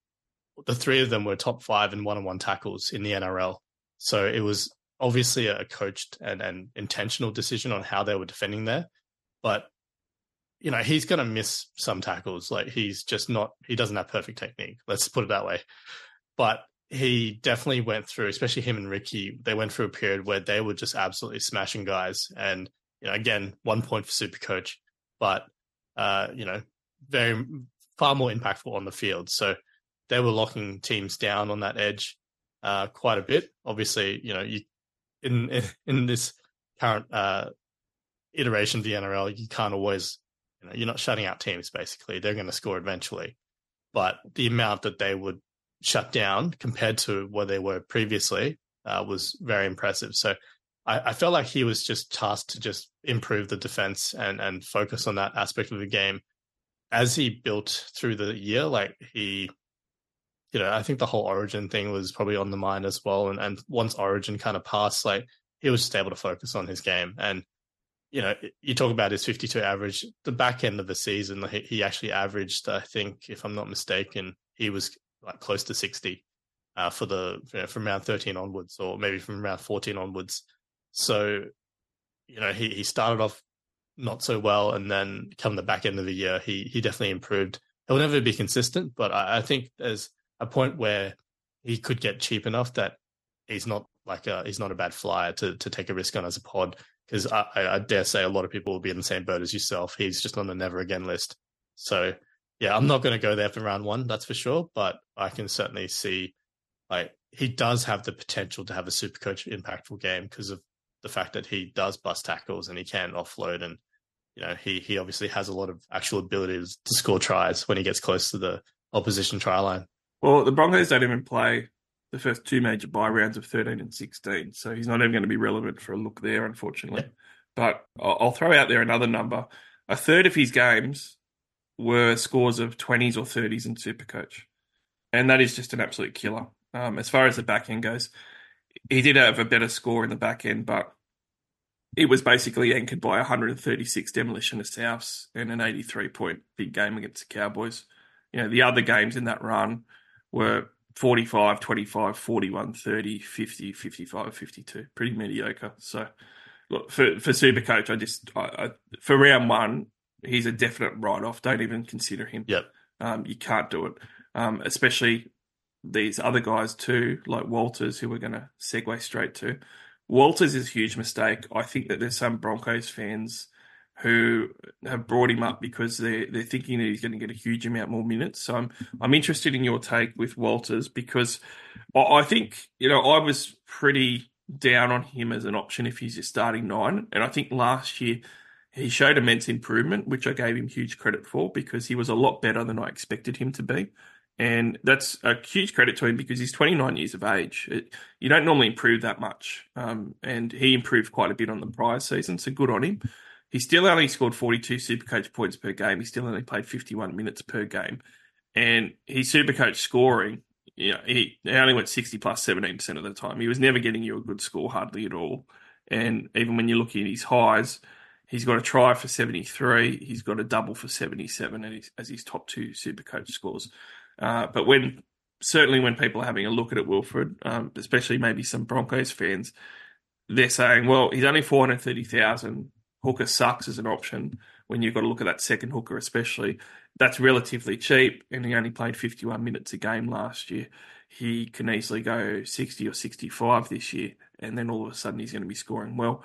the 0.65 0.75
three 0.75 1.01
of 1.01 1.09
them 1.09 1.25
were 1.25 1.35
top 1.35 1.63
five 1.63 1.93
in 1.93 2.03
one 2.03 2.17
on 2.17 2.23
one 2.23 2.39
tackles 2.39 2.91
in 2.91 3.03
the 3.03 3.11
NRL. 3.11 3.57
So 3.97 4.25
it 4.25 4.41
was 4.41 4.73
obviously 4.99 5.47
a 5.47 5.65
coached 5.65 6.17
and, 6.21 6.41
and 6.41 6.69
intentional 6.75 7.31
decision 7.31 7.71
on 7.71 7.83
how 7.83 8.03
they 8.03 8.15
were 8.15 8.25
defending 8.25 8.65
there. 8.65 8.87
But 9.41 9.65
you 10.63 10.71
know, 10.71 10.77
he's 10.77 11.05
going 11.05 11.19
to 11.19 11.25
miss 11.25 11.67
some 11.75 11.99
tackles. 11.99 12.49
Like 12.49 12.69
he's 12.69 13.03
just 13.03 13.29
not, 13.29 13.51
he 13.67 13.75
doesn't 13.75 13.97
have 13.97 14.07
perfect 14.07 14.39
technique. 14.39 14.77
Let's 14.87 15.09
put 15.09 15.25
it 15.25 15.27
that 15.27 15.45
way. 15.45 15.59
But 16.37 16.61
he 16.89 17.37
definitely 17.43 17.81
went 17.81 18.07
through, 18.07 18.27
especially 18.27 18.61
him 18.61 18.77
and 18.77 18.89
Riki, 18.89 19.37
they 19.41 19.53
went 19.53 19.73
through 19.73 19.87
a 19.87 19.89
period 19.89 20.25
where 20.25 20.39
they 20.39 20.61
were 20.61 20.73
just 20.73 20.95
absolutely 20.95 21.41
smashing 21.41 21.83
guys. 21.83 22.29
And, 22.37 22.69
you 23.01 23.09
know, 23.09 23.13
again, 23.13 23.55
one 23.63 23.81
point 23.81 24.05
for 24.05 24.11
super 24.13 24.37
coach, 24.37 24.79
but, 25.19 25.43
uh, 25.97 26.27
you 26.33 26.45
know, 26.45 26.61
very 27.09 27.45
far 27.97 28.15
more 28.15 28.31
impactful 28.31 28.73
on 28.73 28.85
the 28.85 28.91
field. 28.91 29.29
So 29.29 29.55
they 30.13 30.19
were 30.19 30.31
locking 30.31 30.79
teams 30.79 31.17
down 31.17 31.49
on 31.49 31.61
that 31.61 31.77
edge, 31.77 32.17
uh, 32.61 32.87
quite 32.87 33.17
a 33.17 33.23
bit. 33.23 33.49
Obviously, 33.65 34.21
you 34.23 34.33
know, 34.33 34.41
you, 34.41 34.61
in, 35.23 35.49
in, 35.49 35.63
in 35.87 36.05
this 36.05 36.33
current, 36.79 37.05
uh, 37.11 37.49
iteration 38.33 38.79
of 38.79 38.83
the 38.83 38.93
NRL, 38.93 39.35
you 39.35 39.47
can't 39.47 39.73
always 39.73 40.19
you 40.61 40.69
know, 40.69 40.75
you're 40.75 40.87
not 40.87 40.99
shutting 40.99 41.25
out 41.25 41.39
teams 41.39 41.71
basically. 41.71 42.19
They're 42.19 42.35
going 42.35 42.45
to 42.45 42.51
score 42.51 42.77
eventually. 42.77 43.37
But 43.91 44.17
the 44.35 44.47
amount 44.47 44.83
that 44.83 44.99
they 44.99 45.15
would 45.15 45.39
shut 45.81 46.11
down 46.11 46.51
compared 46.51 46.99
to 46.99 47.27
where 47.31 47.45
they 47.45 47.59
were 47.59 47.79
previously 47.79 48.59
uh, 48.85 49.03
was 49.07 49.37
very 49.41 49.65
impressive. 49.65 50.13
So 50.13 50.35
I, 50.85 51.13
felt 51.13 51.33
like 51.33 51.45
he 51.45 51.63
was 51.63 51.83
just 51.83 52.13
tasked 52.13 52.51
to 52.51 52.59
just 52.59 52.89
improve 53.03 53.47
the 53.47 53.55
defense 53.55 54.13
and 54.13 54.41
and 54.41 54.63
focus 54.63 55.07
on 55.07 55.15
that 55.15 55.31
aspect 55.35 55.71
of 55.71 55.79
the 55.79 55.87
game. 55.87 56.19
As 56.91 57.15
he 57.15 57.29
built 57.29 57.89
through 57.95 58.15
the 58.17 58.35
year, 58.35 58.65
like 58.65 58.95
he, 59.13 59.49
you 60.53 60.59
know, 60.59 60.71
I 60.71 60.83
think 60.83 60.99
the 60.99 61.07
whole 61.07 61.23
Origin 61.23 61.67
thing 61.67 61.91
was 61.91 62.11
probably 62.11 62.35
on 62.35 62.51
the 62.51 62.57
mind 62.57 62.85
as 62.85 63.01
well. 63.03 63.29
And 63.29 63.39
and 63.39 63.59
once 63.67 63.95
Origin 63.95 64.37
kind 64.37 64.55
of 64.55 64.63
passed, 64.63 65.03
like 65.03 65.27
he 65.59 65.69
was 65.69 65.81
just 65.81 65.95
able 65.95 66.11
to 66.11 66.15
focus 66.15 66.55
on 66.55 66.67
his 66.67 66.81
game. 66.81 67.15
And 67.17 67.43
you 68.11 68.21
know, 68.21 68.35
you 68.61 68.75
talk 68.75 68.91
about 68.91 69.11
his 69.11 69.25
52 69.25 69.59
average. 69.59 70.05
The 70.23 70.31
back 70.31 70.63
end 70.63 70.79
of 70.79 70.85
the 70.85 70.93
season, 70.93 71.43
he, 71.49 71.61
he 71.61 71.83
actually 71.83 72.11
averaged, 72.11 72.69
I 72.69 72.81
think, 72.81 73.27
if 73.27 73.43
I'm 73.43 73.55
not 73.55 73.67
mistaken, 73.67 74.35
he 74.53 74.69
was 74.69 74.95
like 75.23 75.39
close 75.39 75.63
to 75.63 75.73
60 75.73 76.23
uh, 76.77 76.91
for 76.91 77.07
the 77.07 77.39
you 77.51 77.61
know, 77.61 77.65
from 77.65 77.87
round 77.87 78.05
13 78.05 78.37
onwards, 78.37 78.77
or 78.79 78.99
maybe 78.99 79.17
from 79.17 79.41
round 79.41 79.61
14 79.61 79.97
onwards. 79.97 80.43
So, 80.91 81.45
you 82.27 82.39
know, 82.39 82.53
he 82.53 82.69
he 82.69 82.83
started 82.83 83.21
off 83.21 83.41
not 83.97 84.21
so 84.21 84.37
well, 84.37 84.73
and 84.73 84.91
then 84.91 85.31
come 85.39 85.55
the 85.55 85.63
back 85.63 85.87
end 85.87 85.97
of 85.97 86.05
the 86.05 86.13
year, 86.13 86.37
he 86.37 86.69
he 86.71 86.81
definitely 86.81 87.09
improved. 87.09 87.59
He'll 87.87 87.97
never 87.97 88.21
be 88.21 88.33
consistent, 88.33 88.93
but 88.95 89.11
I, 89.11 89.37
I 89.37 89.41
think 89.41 89.71
there's 89.79 90.11
a 90.39 90.45
point 90.45 90.77
where 90.77 91.15
he 91.63 91.77
could 91.77 92.01
get 92.01 92.19
cheap 92.19 92.45
enough 92.45 92.73
that 92.73 92.93
he's 93.47 93.67
not 93.67 93.85
like 94.05 94.27
a, 94.27 94.43
he's 94.45 94.59
not 94.59 94.71
a 94.71 94.75
bad 94.75 94.93
flyer 94.93 95.31
to 95.33 95.55
to 95.57 95.69
take 95.69 95.89
a 95.89 95.93
risk 95.93 96.15
on 96.15 96.25
as 96.25 96.37
a 96.37 96.41
pod 96.41 96.75
because 97.07 97.27
I, 97.27 97.45
I, 97.55 97.79
dare 97.79 98.05
say 98.05 98.23
a 98.23 98.29
lot 98.29 98.45
of 98.45 98.51
people 98.51 98.73
will 98.73 98.79
be 98.79 98.89
in 98.89 98.97
the 98.97 99.03
same 99.03 99.23
boat 99.23 99.41
as 99.41 99.53
yourself. 99.53 99.95
He's 99.97 100.21
just 100.21 100.37
on 100.37 100.47
the 100.47 100.55
never 100.55 100.79
again 100.79 101.05
list. 101.05 101.35
So 101.75 102.13
yeah, 102.59 102.75
I'm 102.75 102.87
not 102.87 103.01
going 103.01 103.13
to 103.13 103.21
go 103.21 103.35
there 103.35 103.49
for 103.49 103.61
round 103.61 103.83
one, 103.83 104.07
that's 104.07 104.25
for 104.25 104.33
sure. 104.33 104.69
But 104.73 104.95
I 105.17 105.29
can 105.29 105.47
certainly 105.47 105.87
see 105.87 106.33
like 106.89 107.11
he 107.31 107.47
does 107.47 107.83
have 107.85 108.03
the 108.03 108.11
potential 108.11 108.65
to 108.65 108.73
have 108.73 108.87
a 108.87 108.91
super 108.91 109.19
coach 109.19 109.45
impactful 109.45 109.99
game 109.99 110.23
because 110.23 110.49
of 110.49 110.61
the 111.01 111.09
fact 111.09 111.33
that 111.33 111.45
he 111.45 111.71
does 111.75 111.97
bust 111.97 112.25
tackles 112.25 112.69
and 112.69 112.77
he 112.77 112.83
can 112.83 113.11
offload 113.11 113.61
and 113.61 113.77
you 114.35 114.43
know 114.43 114.55
he 114.63 114.79
he 114.79 114.97
obviously 114.97 115.27
has 115.27 115.49
a 115.49 115.53
lot 115.53 115.69
of 115.69 115.83
actual 115.91 116.19
abilities 116.19 116.77
to 116.85 116.93
score 116.93 117.19
tries 117.19 117.67
when 117.67 117.77
he 117.77 117.83
gets 117.83 117.99
close 117.99 118.31
to 118.31 118.37
the 118.37 118.61
opposition 118.93 119.39
try 119.39 119.59
line. 119.59 119.85
Well, 120.23 120.45
the 120.45 120.53
Broncos 120.53 120.87
don't 120.87 121.03
even 121.03 121.25
play 121.25 121.67
the 122.13 122.17
first 122.17 122.45
two 122.45 122.61
major 122.61 122.87
buy 122.87 123.09
rounds 123.09 123.35
of 123.35 123.45
13 123.45 123.81
and 123.81 123.93
16. 123.93 124.53
So 124.53 124.73
he's 124.73 124.87
not 124.87 125.01
even 125.01 125.11
going 125.11 125.23
to 125.23 125.27
be 125.27 125.35
relevant 125.35 125.81
for 125.81 125.91
a 125.91 125.97
look 125.97 126.21
there, 126.21 126.45
unfortunately. 126.45 127.03
But 127.55 127.85
I'll 127.99 128.31
throw 128.31 128.51
out 128.51 128.67
there 128.67 128.81
another 128.81 129.05
number. 129.05 129.45
A 129.87 129.95
third 129.95 130.25
of 130.25 130.33
his 130.33 130.49
games 130.49 131.17
were 131.77 132.15
scores 132.15 132.57
of 132.57 132.77
20s 132.77 133.15
or 133.15 133.25
30s 133.25 133.67
in 133.67 133.75
Supercoach. 133.75 134.43
And 135.11 135.29
that 135.29 135.39
is 135.39 135.55
just 135.55 135.73
an 135.73 135.81
absolute 135.81 136.15
killer. 136.15 136.47
Um, 136.73 136.97
as 136.97 137.09
far 137.09 137.27
as 137.27 137.35
the 137.35 137.43
back 137.43 137.69
end 137.69 137.83
goes, 137.83 138.09
he 138.89 139.03
did 139.03 139.17
have 139.17 139.37
a 139.37 139.45
better 139.45 139.67
score 139.67 140.03
in 140.03 140.09
the 140.09 140.15
back 140.15 140.45
end, 140.45 140.65
but 140.65 140.95
it 141.95 142.05
was 142.05 142.23
basically 142.23 142.73
anchored 142.73 143.01
by 143.01 143.17
136 143.17 144.11
demolition 144.11 144.59
of 144.59 144.65
Souths 144.65 145.27
and 145.35 145.51
an 145.51 145.61
83 145.61 146.07
point 146.07 146.39
big 146.57 146.73
game 146.73 146.97
against 146.97 147.27
the 147.27 147.33
Cowboys. 147.33 147.83
You 148.31 148.41
know, 148.41 148.49
the 148.49 148.63
other 148.63 148.81
games 148.81 149.15
in 149.15 149.25
that 149.25 149.43
run 149.43 149.83
were 150.33 150.69
45, 150.95 151.61
25, 151.61 152.17
41, 152.17 152.73
30, 152.73 153.19
50, 153.19 153.73
55, 153.73 154.35
52. 154.35 154.85
Pretty 154.95 155.15
mediocre. 155.15 155.71
So, 155.77 156.07
look, 156.69 156.91
for, 156.91 157.19
for 157.19 157.31
Super 157.31 157.61
Coach, 157.61 157.89
I 157.89 157.95
just, 157.95 158.31
I, 158.35 158.41
I, 158.41 158.69
for 158.99 159.17
round 159.17 159.47
one, 159.47 159.87
he's 160.25 160.45
a 160.45 160.51
definite 160.51 160.93
write 160.97 161.23
off. 161.23 161.41
Don't 161.41 161.61
even 161.61 161.85
consider 161.85 162.25
him. 162.25 162.43
Yep. 162.47 162.65
Um, 162.99 163.25
you 163.25 163.35
can't 163.35 163.69
do 163.69 163.85
it. 163.85 163.93
Um, 164.35 164.61
especially 164.65 165.31
these 165.83 166.19
other 166.19 166.39
guys 166.39 166.73
too, 166.73 167.19
like 167.27 167.47
Walters, 167.47 167.99
who 167.99 168.09
we're 168.09 168.17
going 168.17 168.33
to 168.33 168.49
segue 168.59 169.01
straight 169.01 169.35
to. 169.35 169.59
Walters 170.07 170.55
is 170.55 170.67
a 170.67 170.71
huge 170.71 170.97
mistake. 170.97 171.45
I 171.53 171.63
think 171.63 171.87
that 171.89 171.99
there's 171.99 172.17
some 172.17 172.37
Broncos 172.37 172.89
fans 172.89 173.47
who 174.01 174.49
have 174.85 175.07
brought 175.07 175.31
him 175.31 175.43
up 175.43 175.61
because 175.61 175.97
they're 175.97 176.25
they're 176.29 176.43
thinking 176.43 176.79
that 176.79 176.85
he's 176.85 177.01
going 177.01 177.11
to 177.11 177.17
get 177.17 177.31
a 177.31 177.37
huge 177.37 177.65
amount 177.65 177.89
more 177.89 178.03
minutes. 178.03 178.41
So 178.41 178.55
I'm 178.55 178.69
I'm 178.99 179.13
interested 179.13 179.55
in 179.55 179.63
your 179.63 179.79
take 179.79 180.13
with 180.15 180.37
Walters 180.37 180.89
because 180.89 181.39
I 181.95 182.23
think 182.23 182.69
you 182.79 182.89
know 182.89 183.01
I 183.01 183.19
was 183.19 183.55
pretty 183.65 184.31
down 184.55 184.91
on 184.91 185.03
him 185.03 185.31
as 185.31 185.45
an 185.45 185.55
option 185.55 185.87
if 185.87 185.99
he's 185.99 186.15
just 186.15 186.29
starting 186.29 186.67
nine, 186.67 187.07
and 187.11 187.23
I 187.23 187.27
think 187.27 187.51
last 187.51 188.01
year 188.01 188.19
he 188.71 188.89
showed 188.89 189.19
immense 189.19 189.47
improvement, 189.47 190.07
which 190.07 190.25
I 190.25 190.33
gave 190.33 190.57
him 190.57 190.67
huge 190.67 190.97
credit 190.97 191.27
for 191.27 191.51
because 191.51 191.87
he 191.87 191.95
was 191.95 192.09
a 192.09 192.15
lot 192.15 192.41
better 192.41 192.63
than 192.63 192.79
I 192.79 192.87
expected 192.87 193.37
him 193.37 193.51
to 193.53 193.63
be. 193.63 193.89
And 194.39 194.79
that's 194.83 195.19
a 195.23 195.35
huge 195.45 195.75
credit 195.75 195.95
to 195.97 196.07
him 196.07 196.17
because 196.17 196.39
he's 196.39 196.51
29 196.51 196.97
years 196.97 197.13
of 197.13 197.23
age. 197.23 197.69
It, 197.71 197.93
you 198.19 198.29
don't 198.29 198.45
normally 198.45 198.65
improve 198.65 199.03
that 199.03 199.19
much. 199.19 199.67
Um, 199.75 200.15
and 200.23 200.51
he 200.51 200.73
improved 200.73 201.11
quite 201.11 201.29
a 201.29 201.35
bit 201.35 201.51
on 201.51 201.59
the 201.59 201.67
prior 201.67 201.99
season, 201.99 202.39
so 202.39 202.49
good 202.49 202.71
on 202.71 202.83
him. 202.83 203.01
He 203.53 203.59
still 203.59 203.87
only 203.87 204.09
scored 204.09 204.35
42 204.35 204.75
Supercoach 204.75 205.31
points 205.31 205.55
per 205.55 205.71
game. 205.71 205.99
He 205.99 206.05
still 206.05 206.27
only 206.27 206.41
played 206.41 206.65
51 206.65 207.15
minutes 207.15 207.41
per 207.41 207.63
game. 207.63 208.01
And 208.53 208.93
his 209.07 209.31
Supercoach 209.31 209.77
scoring, 209.77 210.41
you 210.75 210.91
know, 210.91 210.99
he, 211.05 211.37
only 211.47 211.73
went 211.73 211.87
60 211.87 212.17
plus 212.17 212.45
17% 212.45 212.97
of 212.97 213.03
the 213.03 213.13
time. 213.13 213.39
He 213.39 213.47
was 213.47 213.59
never 213.59 213.79
getting 213.79 214.03
you 214.03 214.17
a 214.17 214.21
good 214.21 214.41
score, 214.41 214.69
hardly 214.69 215.05
at 215.05 215.13
all. 215.13 215.45
And 215.87 216.27
even 216.35 216.57
when 216.57 216.67
you're 216.67 216.77
looking 216.77 217.03
at 217.03 217.09
his 217.09 217.23
highs, 217.23 217.79
He's 218.33 218.45
got 218.45 218.57
a 218.57 218.61
try 218.61 218.95
for 218.95 219.07
73. 219.07 220.03
He's 220.03 220.23
got 220.23 220.39
a 220.39 220.43
double 220.43 220.73
for 220.73 220.87
77 220.87 221.81
as 221.99 222.09
his 222.09 222.23
top 222.23 222.47
two 222.47 222.73
super 222.73 223.03
coach 223.03 223.29
scores. 223.29 223.69
Uh, 224.17 224.47
but 224.47 224.65
when 224.65 225.03
certainly 225.39 225.79
when 225.79 225.93
people 225.93 226.21
are 226.21 226.25
having 226.25 226.47
a 226.47 226.49
look 226.49 226.71
at 226.71 226.79
it, 226.79 226.87
Wilfred, 226.87 227.35
um, 227.43 227.71
especially 227.75 228.17
maybe 228.17 228.41
some 228.41 228.63
Broncos 228.63 229.11
fans, 229.11 229.53
they're 230.29 230.49
saying, 230.49 230.87
well, 230.87 231.11
he's 231.11 231.25
only 231.25 231.43
430,000. 231.43 232.71
Hooker 233.03 233.25
sucks 233.25 233.67
as 233.67 233.79
an 233.79 233.87
option 233.87 234.39
when 234.67 234.81
you've 234.81 234.93
got 234.93 235.01
to 235.01 235.07
look 235.07 235.21
at 235.21 235.25
that 235.25 235.41
second 235.41 235.71
hooker, 235.71 235.97
especially. 235.97 236.59
That's 236.97 237.19
relatively 237.19 237.77
cheap, 237.77 238.23
and 238.31 238.45
he 238.45 238.55
only 238.55 238.71
played 238.71 238.95
51 238.95 239.43
minutes 239.43 239.73
a 239.73 239.77
game 239.77 240.07
last 240.07 240.51
year. 240.51 240.67
He 241.07 241.45
can 241.45 241.69
easily 241.69 242.01
go 242.01 242.43
60 242.43 242.87
or 242.87 242.93
65 242.93 243.69
this 243.69 243.93
year, 243.93 244.13
and 244.39 244.57
then 244.57 244.69
all 244.69 244.85
of 244.85 244.93
a 244.93 244.95
sudden 244.95 245.19
he's 245.19 245.31
going 245.31 245.43
to 245.43 245.47
be 245.47 245.55
scoring 245.55 245.97
well. 245.97 246.23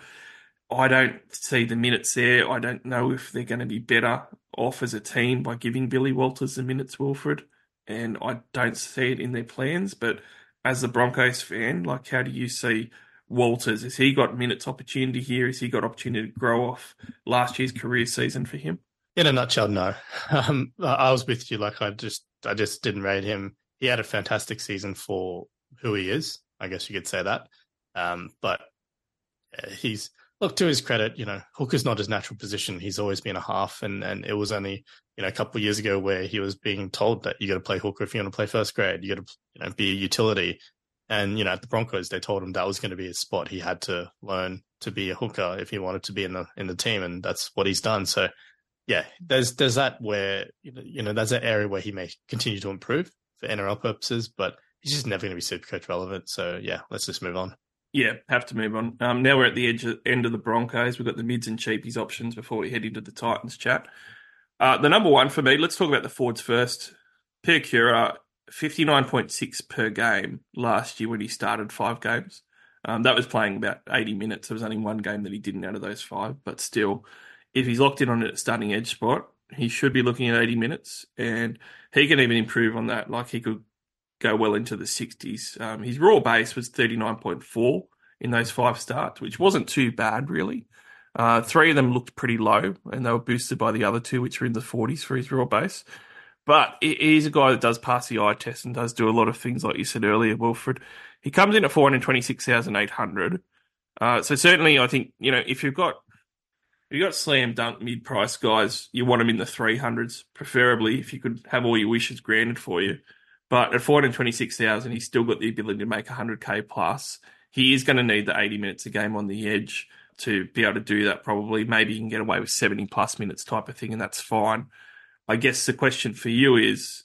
I 0.71 0.89
don't 0.89 1.21
see 1.35 1.65
the 1.65 1.77
minutes 1.77 2.15
there. 2.15 2.51
I 2.51 2.59
don't 2.59 2.85
know 2.85 3.13
if 3.13 3.33
they're 3.33 3.43
going 3.45 3.61
to 3.61 3.67
be 3.67 3.79
better 3.79 4.27
off 4.57 4.83
as 4.83 4.95
a 4.95 5.01
team 5.01 5.43
by 5.43 5.57
giving 5.57 5.89
Billy 5.89 6.13
Walters 6.13 6.55
the 6.55 6.63
minutes, 6.63 6.99
Wilfred 6.99 7.43
and 7.89 8.19
I 8.21 8.41
don't 8.53 8.77
see 8.77 9.11
it 9.11 9.19
in 9.19 9.33
their 9.33 9.45
plans. 9.45 9.95
But 9.95 10.21
as 10.65 10.85
a 10.85 10.89
Broncos 10.89 11.41
fan, 11.41 11.83
like, 11.83 12.07
how 12.09 12.23
do 12.23 12.31
you 12.31 12.49
see 12.49 12.91
Walters? 13.29 13.83
Has 13.83 13.97
he 13.97 14.13
got 14.13 14.37
minutes 14.37 14.69
opportunity 14.69 15.21
here? 15.21 15.47
Has 15.47 15.61
he 15.61 15.69
got 15.69 15.85
opportunity 15.85 16.29
to 16.29 16.39
grow 16.39 16.71
off 16.71 16.95
last 17.27 17.59
year's 17.59 17.73
career 17.73 18.07
season 18.07 18.47
for 18.47 18.57
him? 18.57 18.79
In 19.17 19.27
a 19.27 19.33
nutshell, 19.33 19.69
no. 19.69 19.95
Um, 20.31 20.73
I 20.83 21.11
was 21.11 21.27
with 21.27 21.51
you. 21.51 21.59
Like, 21.59 21.83
I 21.83 21.91
just, 21.91 22.25
I 22.45 22.55
just 22.55 22.83
didn't 22.83 23.03
rate 23.03 23.25
him. 23.25 23.57
He 23.81 23.87
had 23.87 24.01
a 24.01 24.05
fantastic 24.05 24.61
season 24.61 24.95
for 24.95 25.47
who 25.81 25.95
he 25.95 26.11
is. 26.11 26.39
I 26.61 26.69
guess 26.69 26.89
you 26.89 26.95
could 26.95 27.09
say 27.09 27.23
that. 27.23 27.49
Um, 27.95 28.31
but 28.41 28.61
he's 29.79 30.11
look 30.41 30.57
to 30.57 30.67
his 30.67 30.81
credit, 30.81 31.19
you 31.19 31.25
know, 31.25 31.41
hooker's 31.55 31.85
not 31.85 31.99
his 31.99 32.09
natural 32.09 32.39
position. 32.39 32.79
He's 32.79 32.99
always 32.99 33.21
been 33.21 33.37
a 33.37 33.41
half, 33.41 33.83
and 33.83 34.05
and 34.05 34.25
it 34.25 34.35
was 34.35 34.53
only 34.53 34.85
you 35.17 35.23
know 35.23 35.29
a 35.29 35.33
couple 35.33 35.59
of 35.59 35.63
years 35.63 35.79
ago 35.79 35.99
where 35.99 36.23
he 36.23 36.41
was 36.41 36.55
being 36.55 36.91
told 36.91 37.25
that 37.25 37.37
you 37.41 37.49
got 37.49 37.55
to 37.55 37.61
play 37.61 37.79
hooker 37.79 38.05
if 38.05 38.15
you 38.15 38.21
want 38.21 38.33
to 38.33 38.37
play 38.37 38.47
first 38.47 38.75
grade. 38.75 39.03
You 39.03 39.15
got 39.15 39.27
to 39.27 39.33
you 39.55 39.65
know 39.65 39.73
be 39.73 39.91
a 39.91 39.95
utility, 39.95 40.61
and 41.09 41.39
you 41.39 41.45
know 41.45 41.53
at 41.53 41.63
the 41.63 41.69
Broncos 41.69 42.09
they 42.09 42.21
told 42.21 42.43
him 42.43 42.53
that 42.53 42.67
was 42.67 42.81
going 42.81 42.91
to 42.91 42.97
be 42.97 43.07
his 43.07 43.21
spot. 43.21 43.49
He 43.49 43.61
had 43.61 43.81
to 43.83 44.11
learn 44.23 44.63
to 44.81 44.91
be 44.91 45.11
a 45.11 45.15
hooker 45.15 45.57
if 45.59 45.71
he 45.71 45.79
wanted 45.79 46.05
to 46.05 46.13
be 46.13 46.25
in 46.25 46.33
the 46.33 46.47
in 46.57 46.67
the 46.67 46.77
team, 46.77 47.03
and 47.03 47.23
that's 47.23 47.51
what 47.55 47.67
he's 47.67 47.81
done. 47.81 48.07
So 48.07 48.29
yeah, 48.87 49.05
there's 49.21 49.55
there's 49.57 49.77
that 49.77 50.01
where 50.01 50.47
you 50.63 51.03
know 51.03 51.13
there's 51.13 51.33
an 51.33 51.43
area 51.43 51.69
where 51.69 51.81
he 51.81 51.93
may 51.93 52.11
continue 52.29 52.61
to 52.61 52.71
improve 52.71 53.11
for 53.39 53.49
NRL 53.49 53.81
purposes, 53.81 54.29
but 54.29 54.57
he's 54.81 54.95
just 54.95 55.07
never 55.07 55.23
going 55.23 55.33
to 55.33 55.37
be 55.37 55.41
super 55.41 55.67
coach 55.67 55.89
relevant. 55.89 56.29
So 56.29 56.59
yeah, 56.61 56.81
let's 56.91 57.07
just 57.07 57.23
move 57.23 57.37
on. 57.37 57.55
Yeah, 57.93 58.15
have 58.29 58.47
to 58.47 58.57
move 58.57 58.77
on. 58.77 58.97
Um, 59.01 59.23
now 59.23 59.39
we're 59.39 59.47
at 59.47 59.55
the 59.55 59.69
edge 59.69 59.85
of, 59.85 59.99
end 60.05 60.27
of 60.27 60.33
the 60.33 60.39
Broncos. 60.39 60.99
We've 60.99 61.07
got 61.07 61.17
the 61.17 61.23
mids 61.23 61.47
and 61.47 61.59
cheapies 61.59 61.97
options 61.97 62.35
before 62.35 62.59
we 62.59 62.71
head 62.71 62.85
into 62.85 63.01
the 63.01 63.13
Titans 63.13 63.57
chat. 63.57 63.89
Uh, 64.61 64.77
the 64.77 64.89
number 64.89 65.09
one 65.09 65.31
for 65.31 65.41
me, 65.41 65.57
let's 65.57 65.77
talk 65.77 65.89
about 65.89 66.03
the 66.03 66.09
Fords 66.09 66.41
first. 66.41 66.93
Piakura, 67.47 68.17
59.6 68.51 69.69
per 69.69 69.91
game 69.91 70.41
last 70.55 71.01
year 71.01 71.09
when 71.09 71.21
he 71.21 71.29
started 71.29 71.73
five 71.73 72.01
games. 72.01 72.43
Um, 72.85 73.03
that 73.03 73.17
was 73.17 73.27
playing 73.27 73.57
about 73.57 73.81
80 73.91 74.15
minutes. 74.15 74.49
There 74.49 74.55
was 74.55 74.63
only 74.63 74.77
one 74.77 74.99
game 74.99 75.25
that 75.25 75.33
he 75.33 75.39
didn't 75.39 75.65
out 75.65 75.75
of 75.75 75.81
those 75.81 76.03
five, 76.03 76.37
but 76.45 76.61
still, 76.61 77.05
if 77.55 77.67
he's 77.67 77.81
locked 77.81 78.01
in 78.01 78.09
on 78.09 78.23
a 78.23 78.37
starting 78.37 78.73
edge 78.73 78.91
spot, 78.91 79.29
he 79.55 79.69
should 79.69 79.93
be 79.93 80.03
looking 80.03 80.29
at 80.29 80.41
80 80.41 80.57
minutes, 80.57 81.07
and 81.17 81.59
he 81.93 82.07
can 82.07 82.21
even 82.21 82.37
improve 82.37 82.77
on 82.77 82.87
that. 82.87 83.11
Like 83.11 83.29
he 83.29 83.41
could 83.41 83.63
go 84.21 84.37
well 84.37 84.55
into 84.55 84.77
the 84.77 84.85
60s. 84.85 85.61
Um, 85.61 85.83
his 85.83 85.99
raw 85.99 86.21
base 86.21 86.55
was 86.55 86.71
39.4 86.71 87.83
in 88.21 88.31
those 88.31 88.51
five 88.51 88.79
starts, 88.79 89.21
which 89.21 89.39
wasn't 89.39 89.69
too 89.69 89.93
bad, 89.93 90.29
really. 90.31 90.67
Uh, 91.17 91.41
three 91.41 91.71
of 91.71 91.77
them 91.77 91.93
looked 91.93 92.17
pretty 92.17 92.39
low, 92.39 92.75
and 92.93 93.05
they 93.05 93.13
were 93.13 93.19
boosted 93.19 93.59
by 93.59 93.73
the 93.73 93.85
other 93.85 94.01
two, 94.01 94.21
which 94.21 94.41
were 94.41 94.47
in 94.47 94.53
the 94.53 94.61
40s 94.61 95.01
for 95.01 95.17
his 95.17 95.33
raw 95.33 95.45
base. 95.45 95.85
But 96.49 96.77
he's 96.81 97.27
a 97.27 97.31
guy 97.31 97.51
that 97.51 97.61
does 97.61 97.77
pass 97.77 98.09
the 98.09 98.21
eye 98.21 98.33
test 98.33 98.65
and 98.65 98.75
does 98.75 98.95
do 98.95 99.07
a 99.07 99.13
lot 99.13 99.29
of 99.29 99.37
things, 99.37 99.63
like 99.63 99.77
you 99.77 99.85
said 99.85 100.03
earlier, 100.03 100.35
Wilfred. 100.35 100.81
He 101.21 101.31
comes 101.31 101.55
in 101.55 101.63
at 101.63 101.71
426,800. 101.71 103.43
Uh, 104.01 104.23
so 104.23 104.35
certainly, 104.35 104.79
I 104.79 104.87
think 104.87 105.13
you 105.19 105.31
know 105.31 105.43
if 105.47 105.63
you've 105.63 105.75
got 105.75 105.97
if 106.91 106.97
you've 106.97 107.05
got 107.05 107.15
slam 107.15 107.53
dunk 107.53 107.83
mid 107.83 108.03
price 108.03 108.39
guys, 108.39 108.89
you 108.93 109.05
want 109.05 109.21
them 109.21 109.29
in 109.29 109.37
the 109.37 109.45
300s, 109.45 110.25
preferably 110.33 110.99
if 110.99 111.13
you 111.13 111.21
could 111.21 111.45
have 111.51 111.67
all 111.67 111.77
your 111.77 111.91
wishes 111.91 112.21
granted 112.21 112.59
for 112.59 112.81
you. 112.81 112.97
But 113.51 113.75
at 113.75 113.83
426,000, 113.83 114.91
he's 114.91 115.05
still 115.05 115.25
got 115.25 115.41
the 115.41 115.51
ability 115.51 115.81
to 115.81 115.87
make 115.87 116.07
100k 116.07 116.67
plus. 116.67 117.19
He 117.51 117.75
is 117.75 117.85
going 117.85 117.99
to 117.99 118.03
need 118.03 118.25
the 118.25 118.41
80 118.41 118.57
minutes 118.57 118.87
a 118.87 118.91
game 118.91 119.17
on 119.17 119.27
the 119.27 119.51
edge 119.51 119.87
to 120.19 120.47
be 120.55 120.65
able 120.65 120.75
to 120.75 120.81
do 120.81 121.05
that. 121.05 121.25
Probably, 121.25 121.65
maybe 121.65 121.93
he 121.93 121.99
can 121.99 122.09
get 122.09 122.23
away 122.23 122.41
with 122.41 122.49
70 122.49 122.87
plus 122.87 123.19
minutes 123.19 123.45
type 123.45 123.69
of 123.69 123.77
thing, 123.77 123.93
and 123.93 124.01
that's 124.01 124.19
fine. 124.19 124.69
I 125.29 125.37
guess 125.37 125.67
the 125.67 125.73
question 125.73 126.15
for 126.15 126.31
you 126.31 126.57
is: 126.57 127.05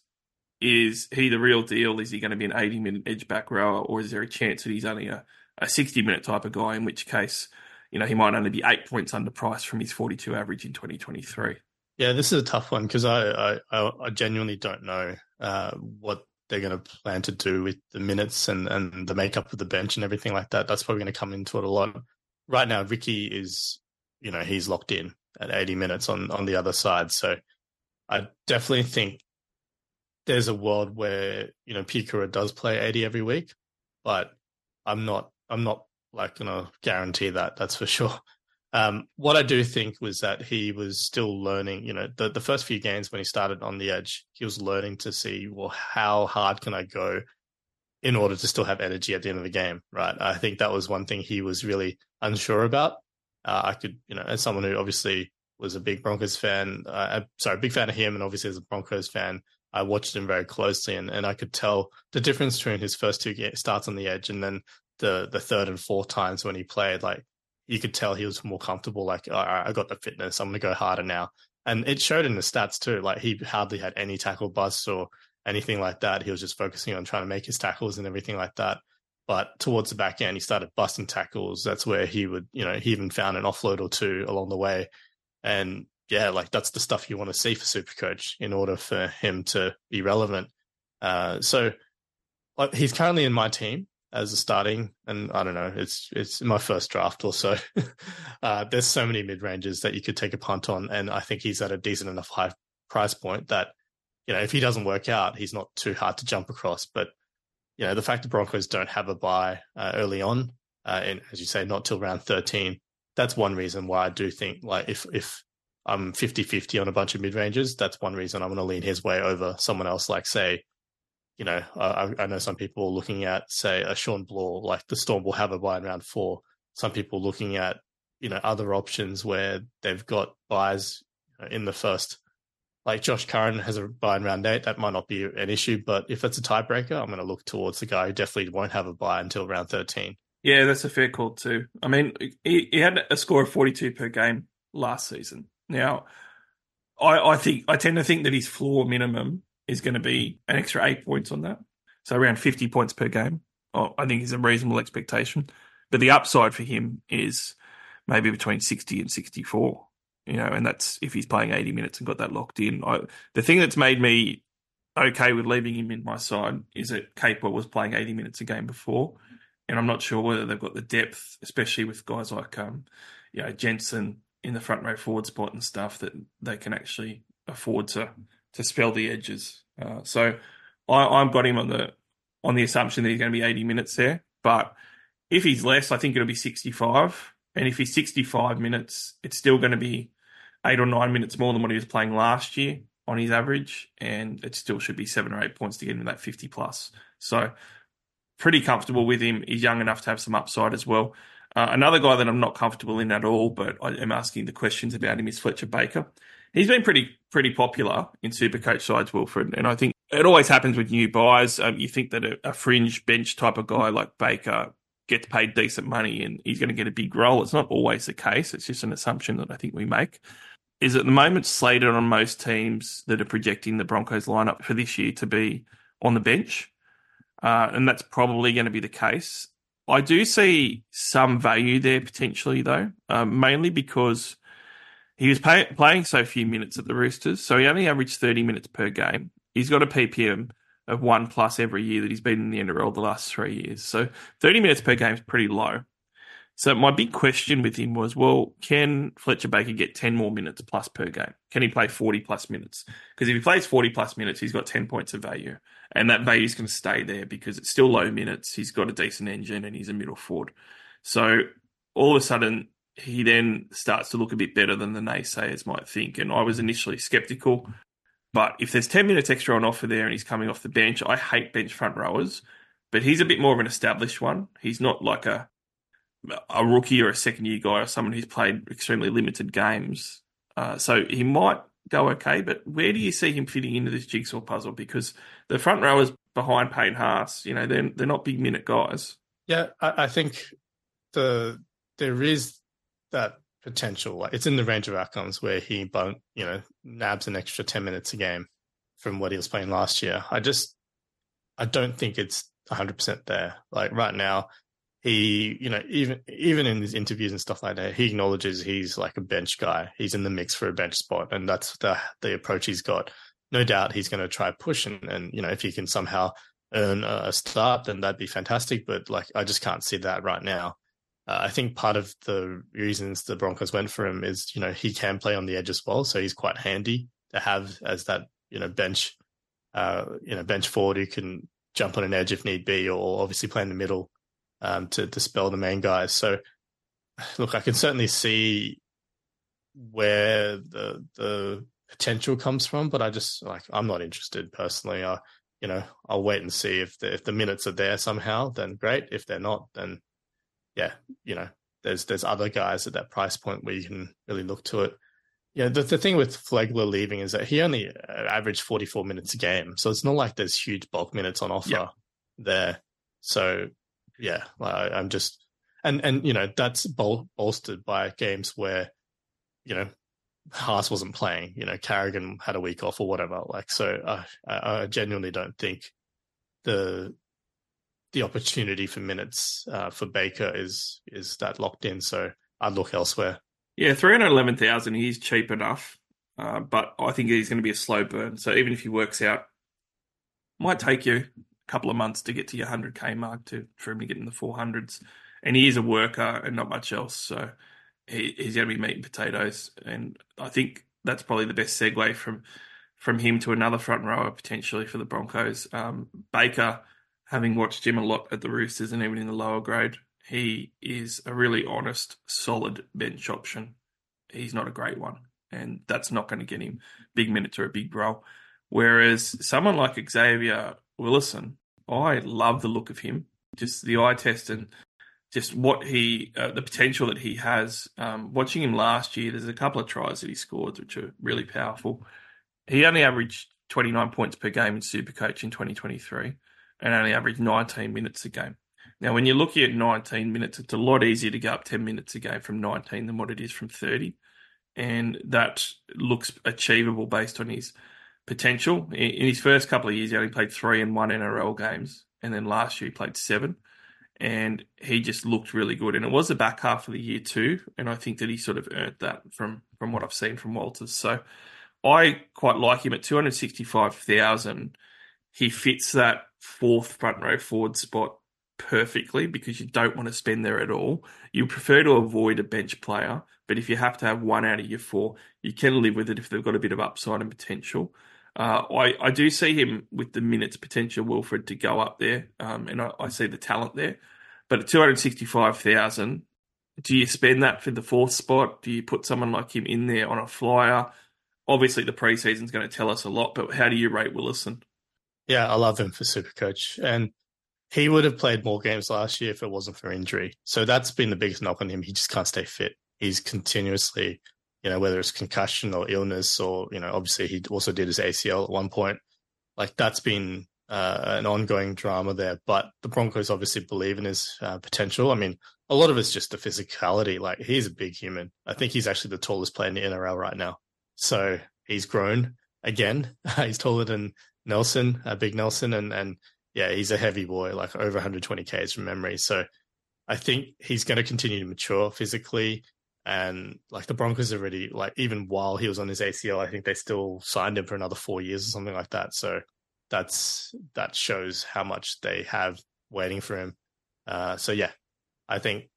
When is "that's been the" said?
500.66-501.16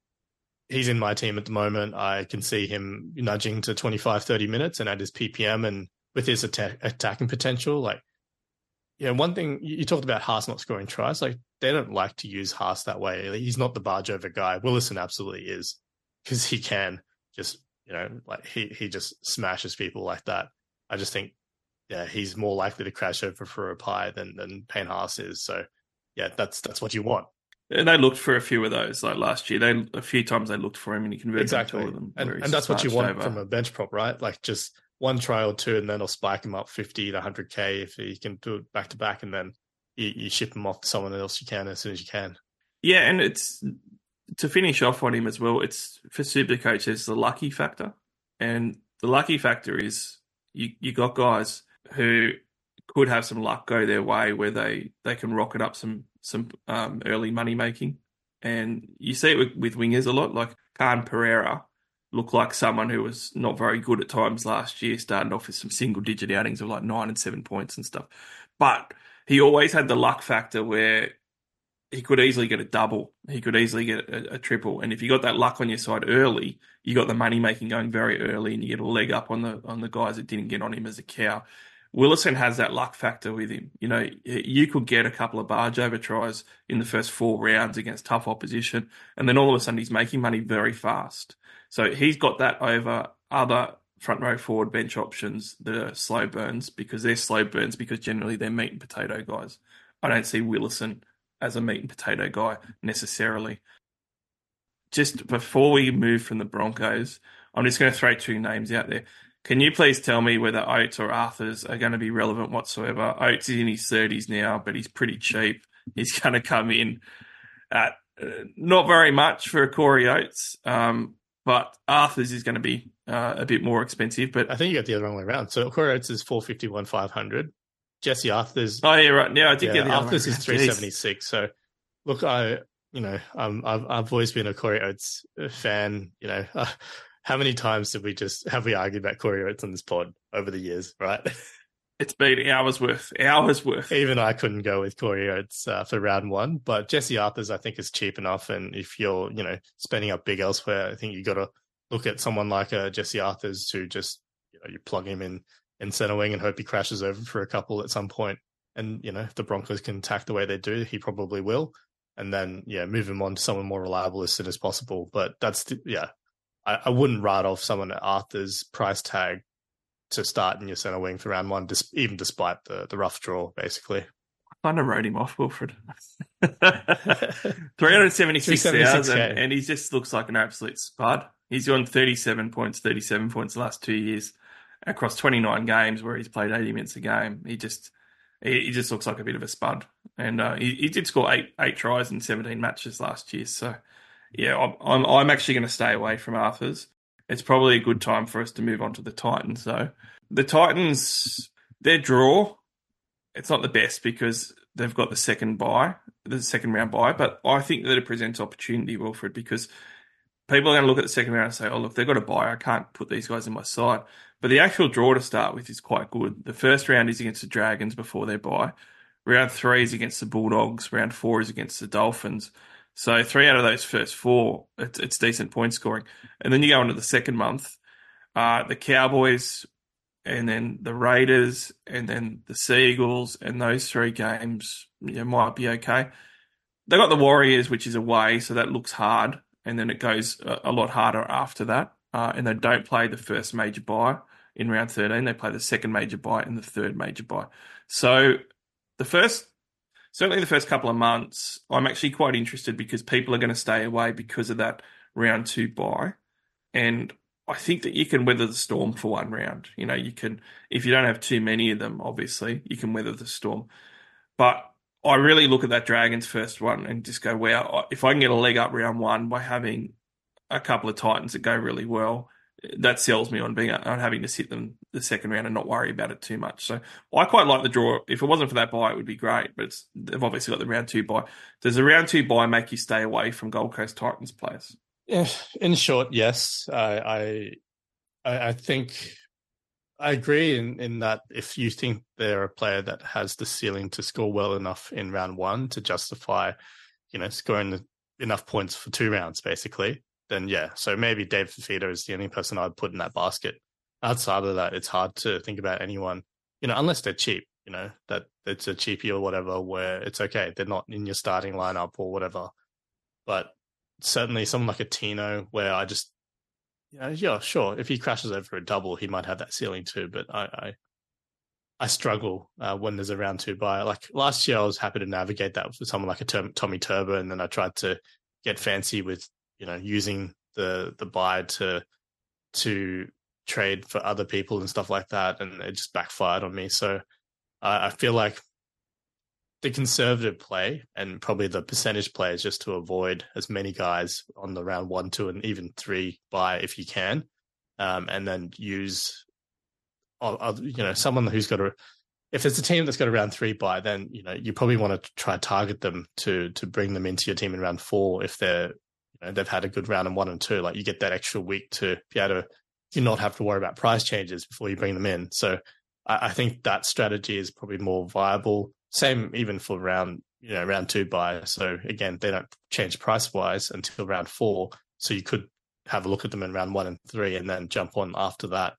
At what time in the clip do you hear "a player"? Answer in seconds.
292.43-292.81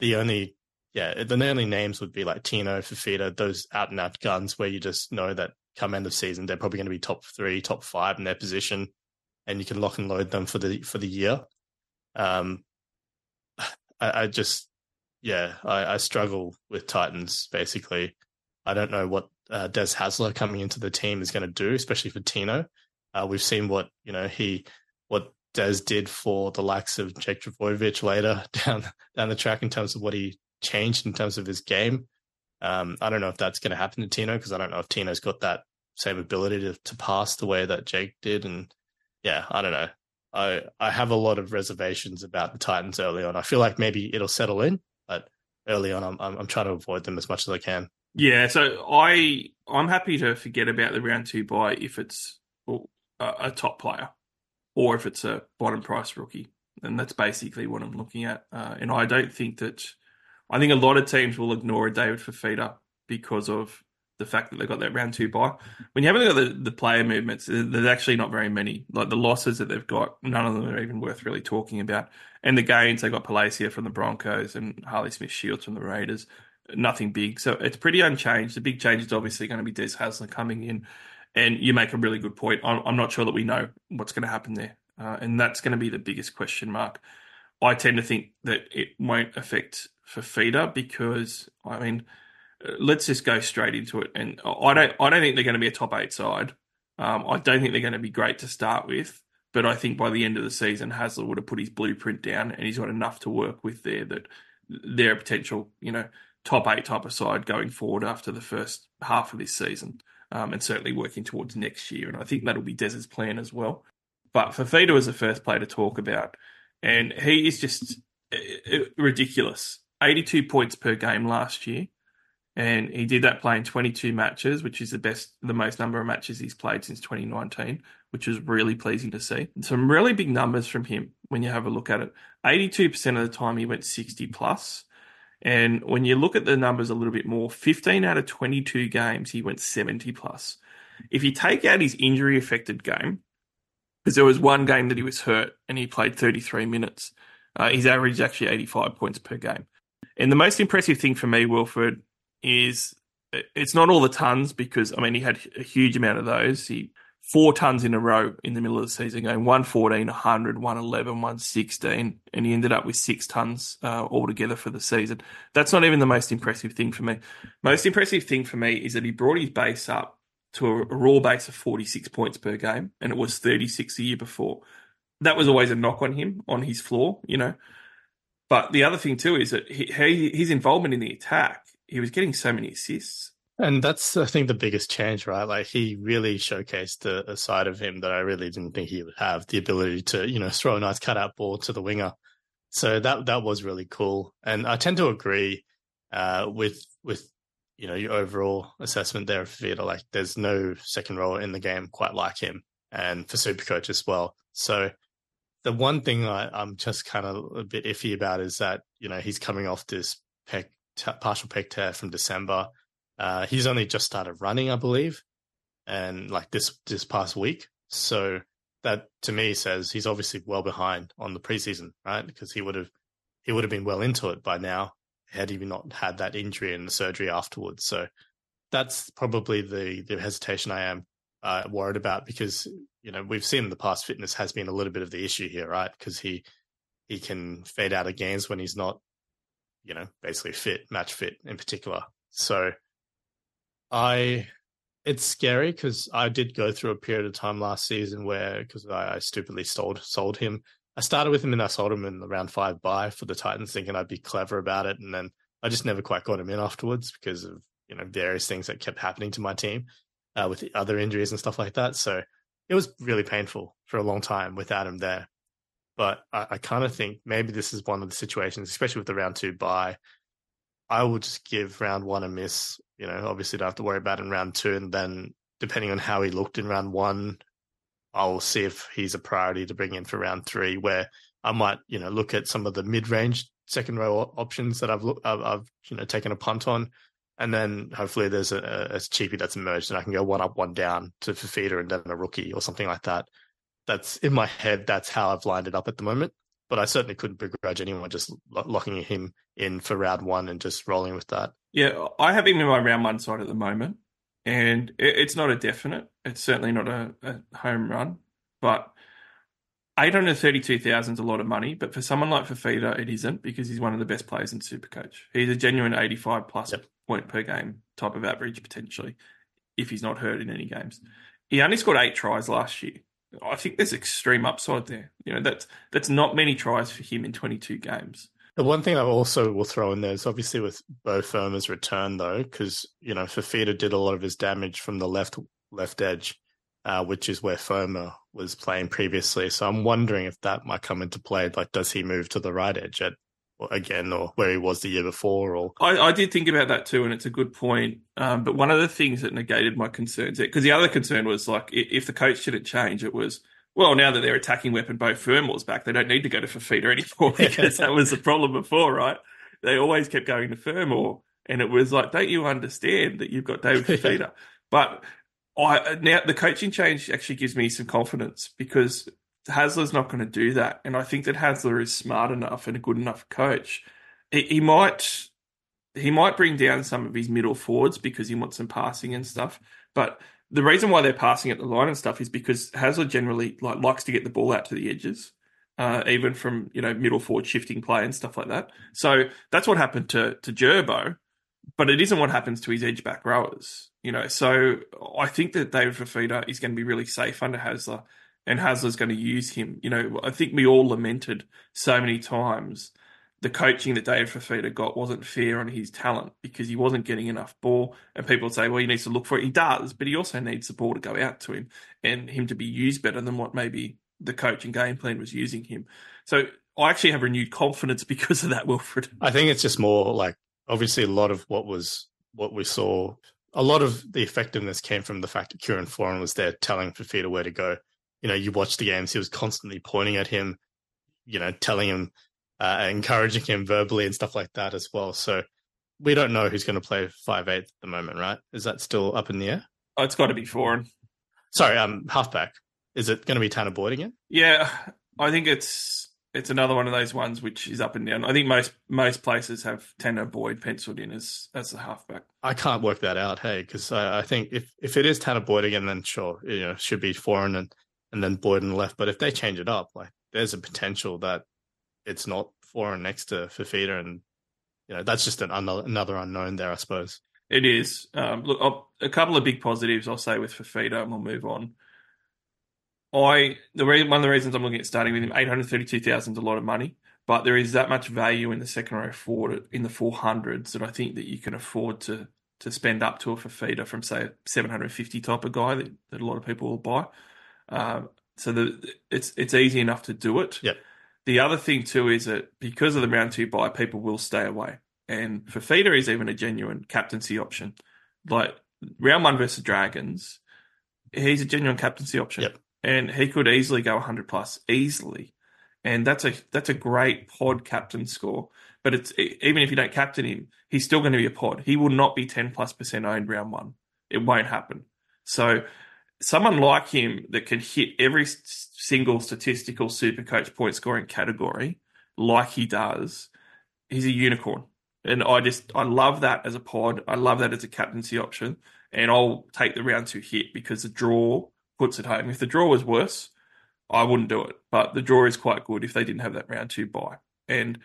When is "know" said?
5.12-5.32, 18.90-19.08, 24.12-24.26, 33.20-33.28, 34.70-34.78, 39.72-39.88, 83.44-83.68, 105.92-106.04, 177.36-177.54, 190.38-190.48, 197.86-197.94, 209.10-209.20, 233.12-233.22, 239.94-240.06, 257.96-258.04, 273.06-273.26, 281.98-282.10, 285.96-286.04, 325.34-325.40, 333.14-333.24, 386.82-386.94, 394.12-394.28, 399.90-400.20, 428.28-428.34, 431.38-431.50, 436.32-436.48, 456.60-456.74, 464.96-465.02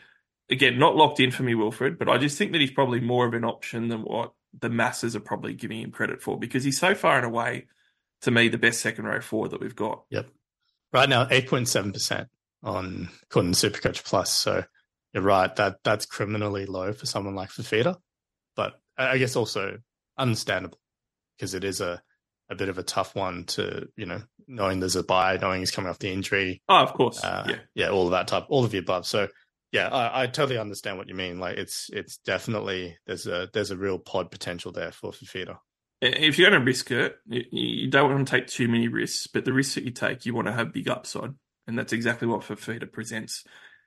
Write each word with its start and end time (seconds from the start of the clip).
again, 0.49 0.77
not 0.77 0.95
locked 0.95 1.19
in 1.19 1.31
for 1.31 1.43
me, 1.43 1.55
Wilfred, 1.55 1.97
but 1.97 2.09
I 2.09 2.17
just 2.17 2.37
think 2.37 2.51
that 2.51 2.61
he's 2.61 2.71
probably 2.71 2.99
more 2.99 3.25
of 3.25 3.33
an 3.33 3.43
option 3.43 3.87
than 3.87 4.01
what 4.01 4.33
the 4.59 4.69
masses 4.69 5.15
are 5.15 5.21
probably 5.21 5.53
giving 5.53 5.81
him 5.81 5.91
credit 5.91 6.21
for 6.21 6.37
because 6.37 6.63
he's 6.63 6.79
so 6.79 6.95
far 6.95 7.17
and 7.17 7.25
away, 7.25 7.65
to 8.21 8.31
me, 8.31 8.49
the 8.49 8.57
best 8.57 8.81
second 8.81 9.05
row 9.05 9.21
forward 9.21 9.51
that 9.51 9.61
we've 9.61 9.75
got. 9.75 10.03
Yep. 10.09 10.27
Right 10.93 11.09
now, 11.09 11.25
8.7% 11.25 12.27
on 12.63 13.09
Super 13.31 13.77
Supercoach 13.77 14.03
Plus. 14.03 14.31
So 14.31 14.63
you're 15.13 15.23
right. 15.23 15.55
That 15.55 15.77
that's 15.83 16.05
criminally 16.05 16.65
low 16.65 16.93
for 16.93 17.05
someone 17.05 17.35
like 17.35 17.49
Fifita, 17.49 17.95
but 18.55 18.79
I 18.97 19.17
guess 19.17 19.35
also 19.35 19.77
understandable 20.17 20.79
because 21.37 21.53
it 21.53 21.63
is 21.63 21.81
a 21.81 22.01
a 22.49 22.55
bit 22.55 22.69
of 22.69 22.77
a 22.77 22.83
tough 22.83 23.15
one 23.15 23.43
to 23.45 23.87
you 23.95 24.05
know 24.05 24.21
knowing 24.47 24.79
there's 24.79 24.95
a 24.95 25.03
bye, 25.03 25.37
knowing 25.41 25.59
he's 25.59 25.71
coming 25.71 25.89
off 25.89 25.99
the 25.99 26.11
injury. 26.11 26.61
Oh, 26.69 26.77
of 26.77 26.93
course. 26.93 27.23
Uh, 27.23 27.45
yeah, 27.49 27.55
yeah, 27.75 27.89
all 27.89 28.05
of 28.05 28.11
that 28.11 28.27
type, 28.27 28.45
all 28.49 28.63
of 28.63 28.71
the 28.71 28.77
above. 28.77 29.05
So 29.05 29.27
yeah, 29.71 29.89
I, 29.89 30.23
I, 30.23 30.27
totally 30.27 30.57
understand 30.57 30.97
what 30.97 31.09
you 31.09 31.15
mean. 31.15 31.39
Like 31.39 31.57
it's 31.57 31.89
it's 31.91 32.17
definitely 32.17 32.97
there's 33.05 33.27
a 33.27 33.49
there's 33.53 33.71
a 33.71 33.77
real 33.77 33.99
pod 33.99 34.31
potential 34.31 34.71
there 34.71 34.91
for 34.91 35.11
Fifita. 35.11 35.57
If 35.99 36.37
you're 36.37 36.49
going 36.49 36.61
to 36.61 36.65
risk 36.65 36.91
it, 36.91 37.17
you 37.27 37.89
don't 37.89 38.11
want 38.11 38.27
to 38.27 38.31
take 38.31 38.47
too 38.47 38.67
many 38.67 38.87
risks, 38.87 39.27
but 39.27 39.45
the 39.45 39.53
risks 39.53 39.75
that 39.75 39.83
you 39.83 39.91
take, 39.91 40.25
you 40.25 40.35
want 40.35 40.47
to 40.47 40.53
have 40.53 40.73
big 40.73 40.87
upside, 40.87 41.33
and 41.65 41.77
that's 41.77 41.93
exactly 41.93 42.27
what 42.27 42.41
Fifita 42.41 42.91
presents 42.91 43.43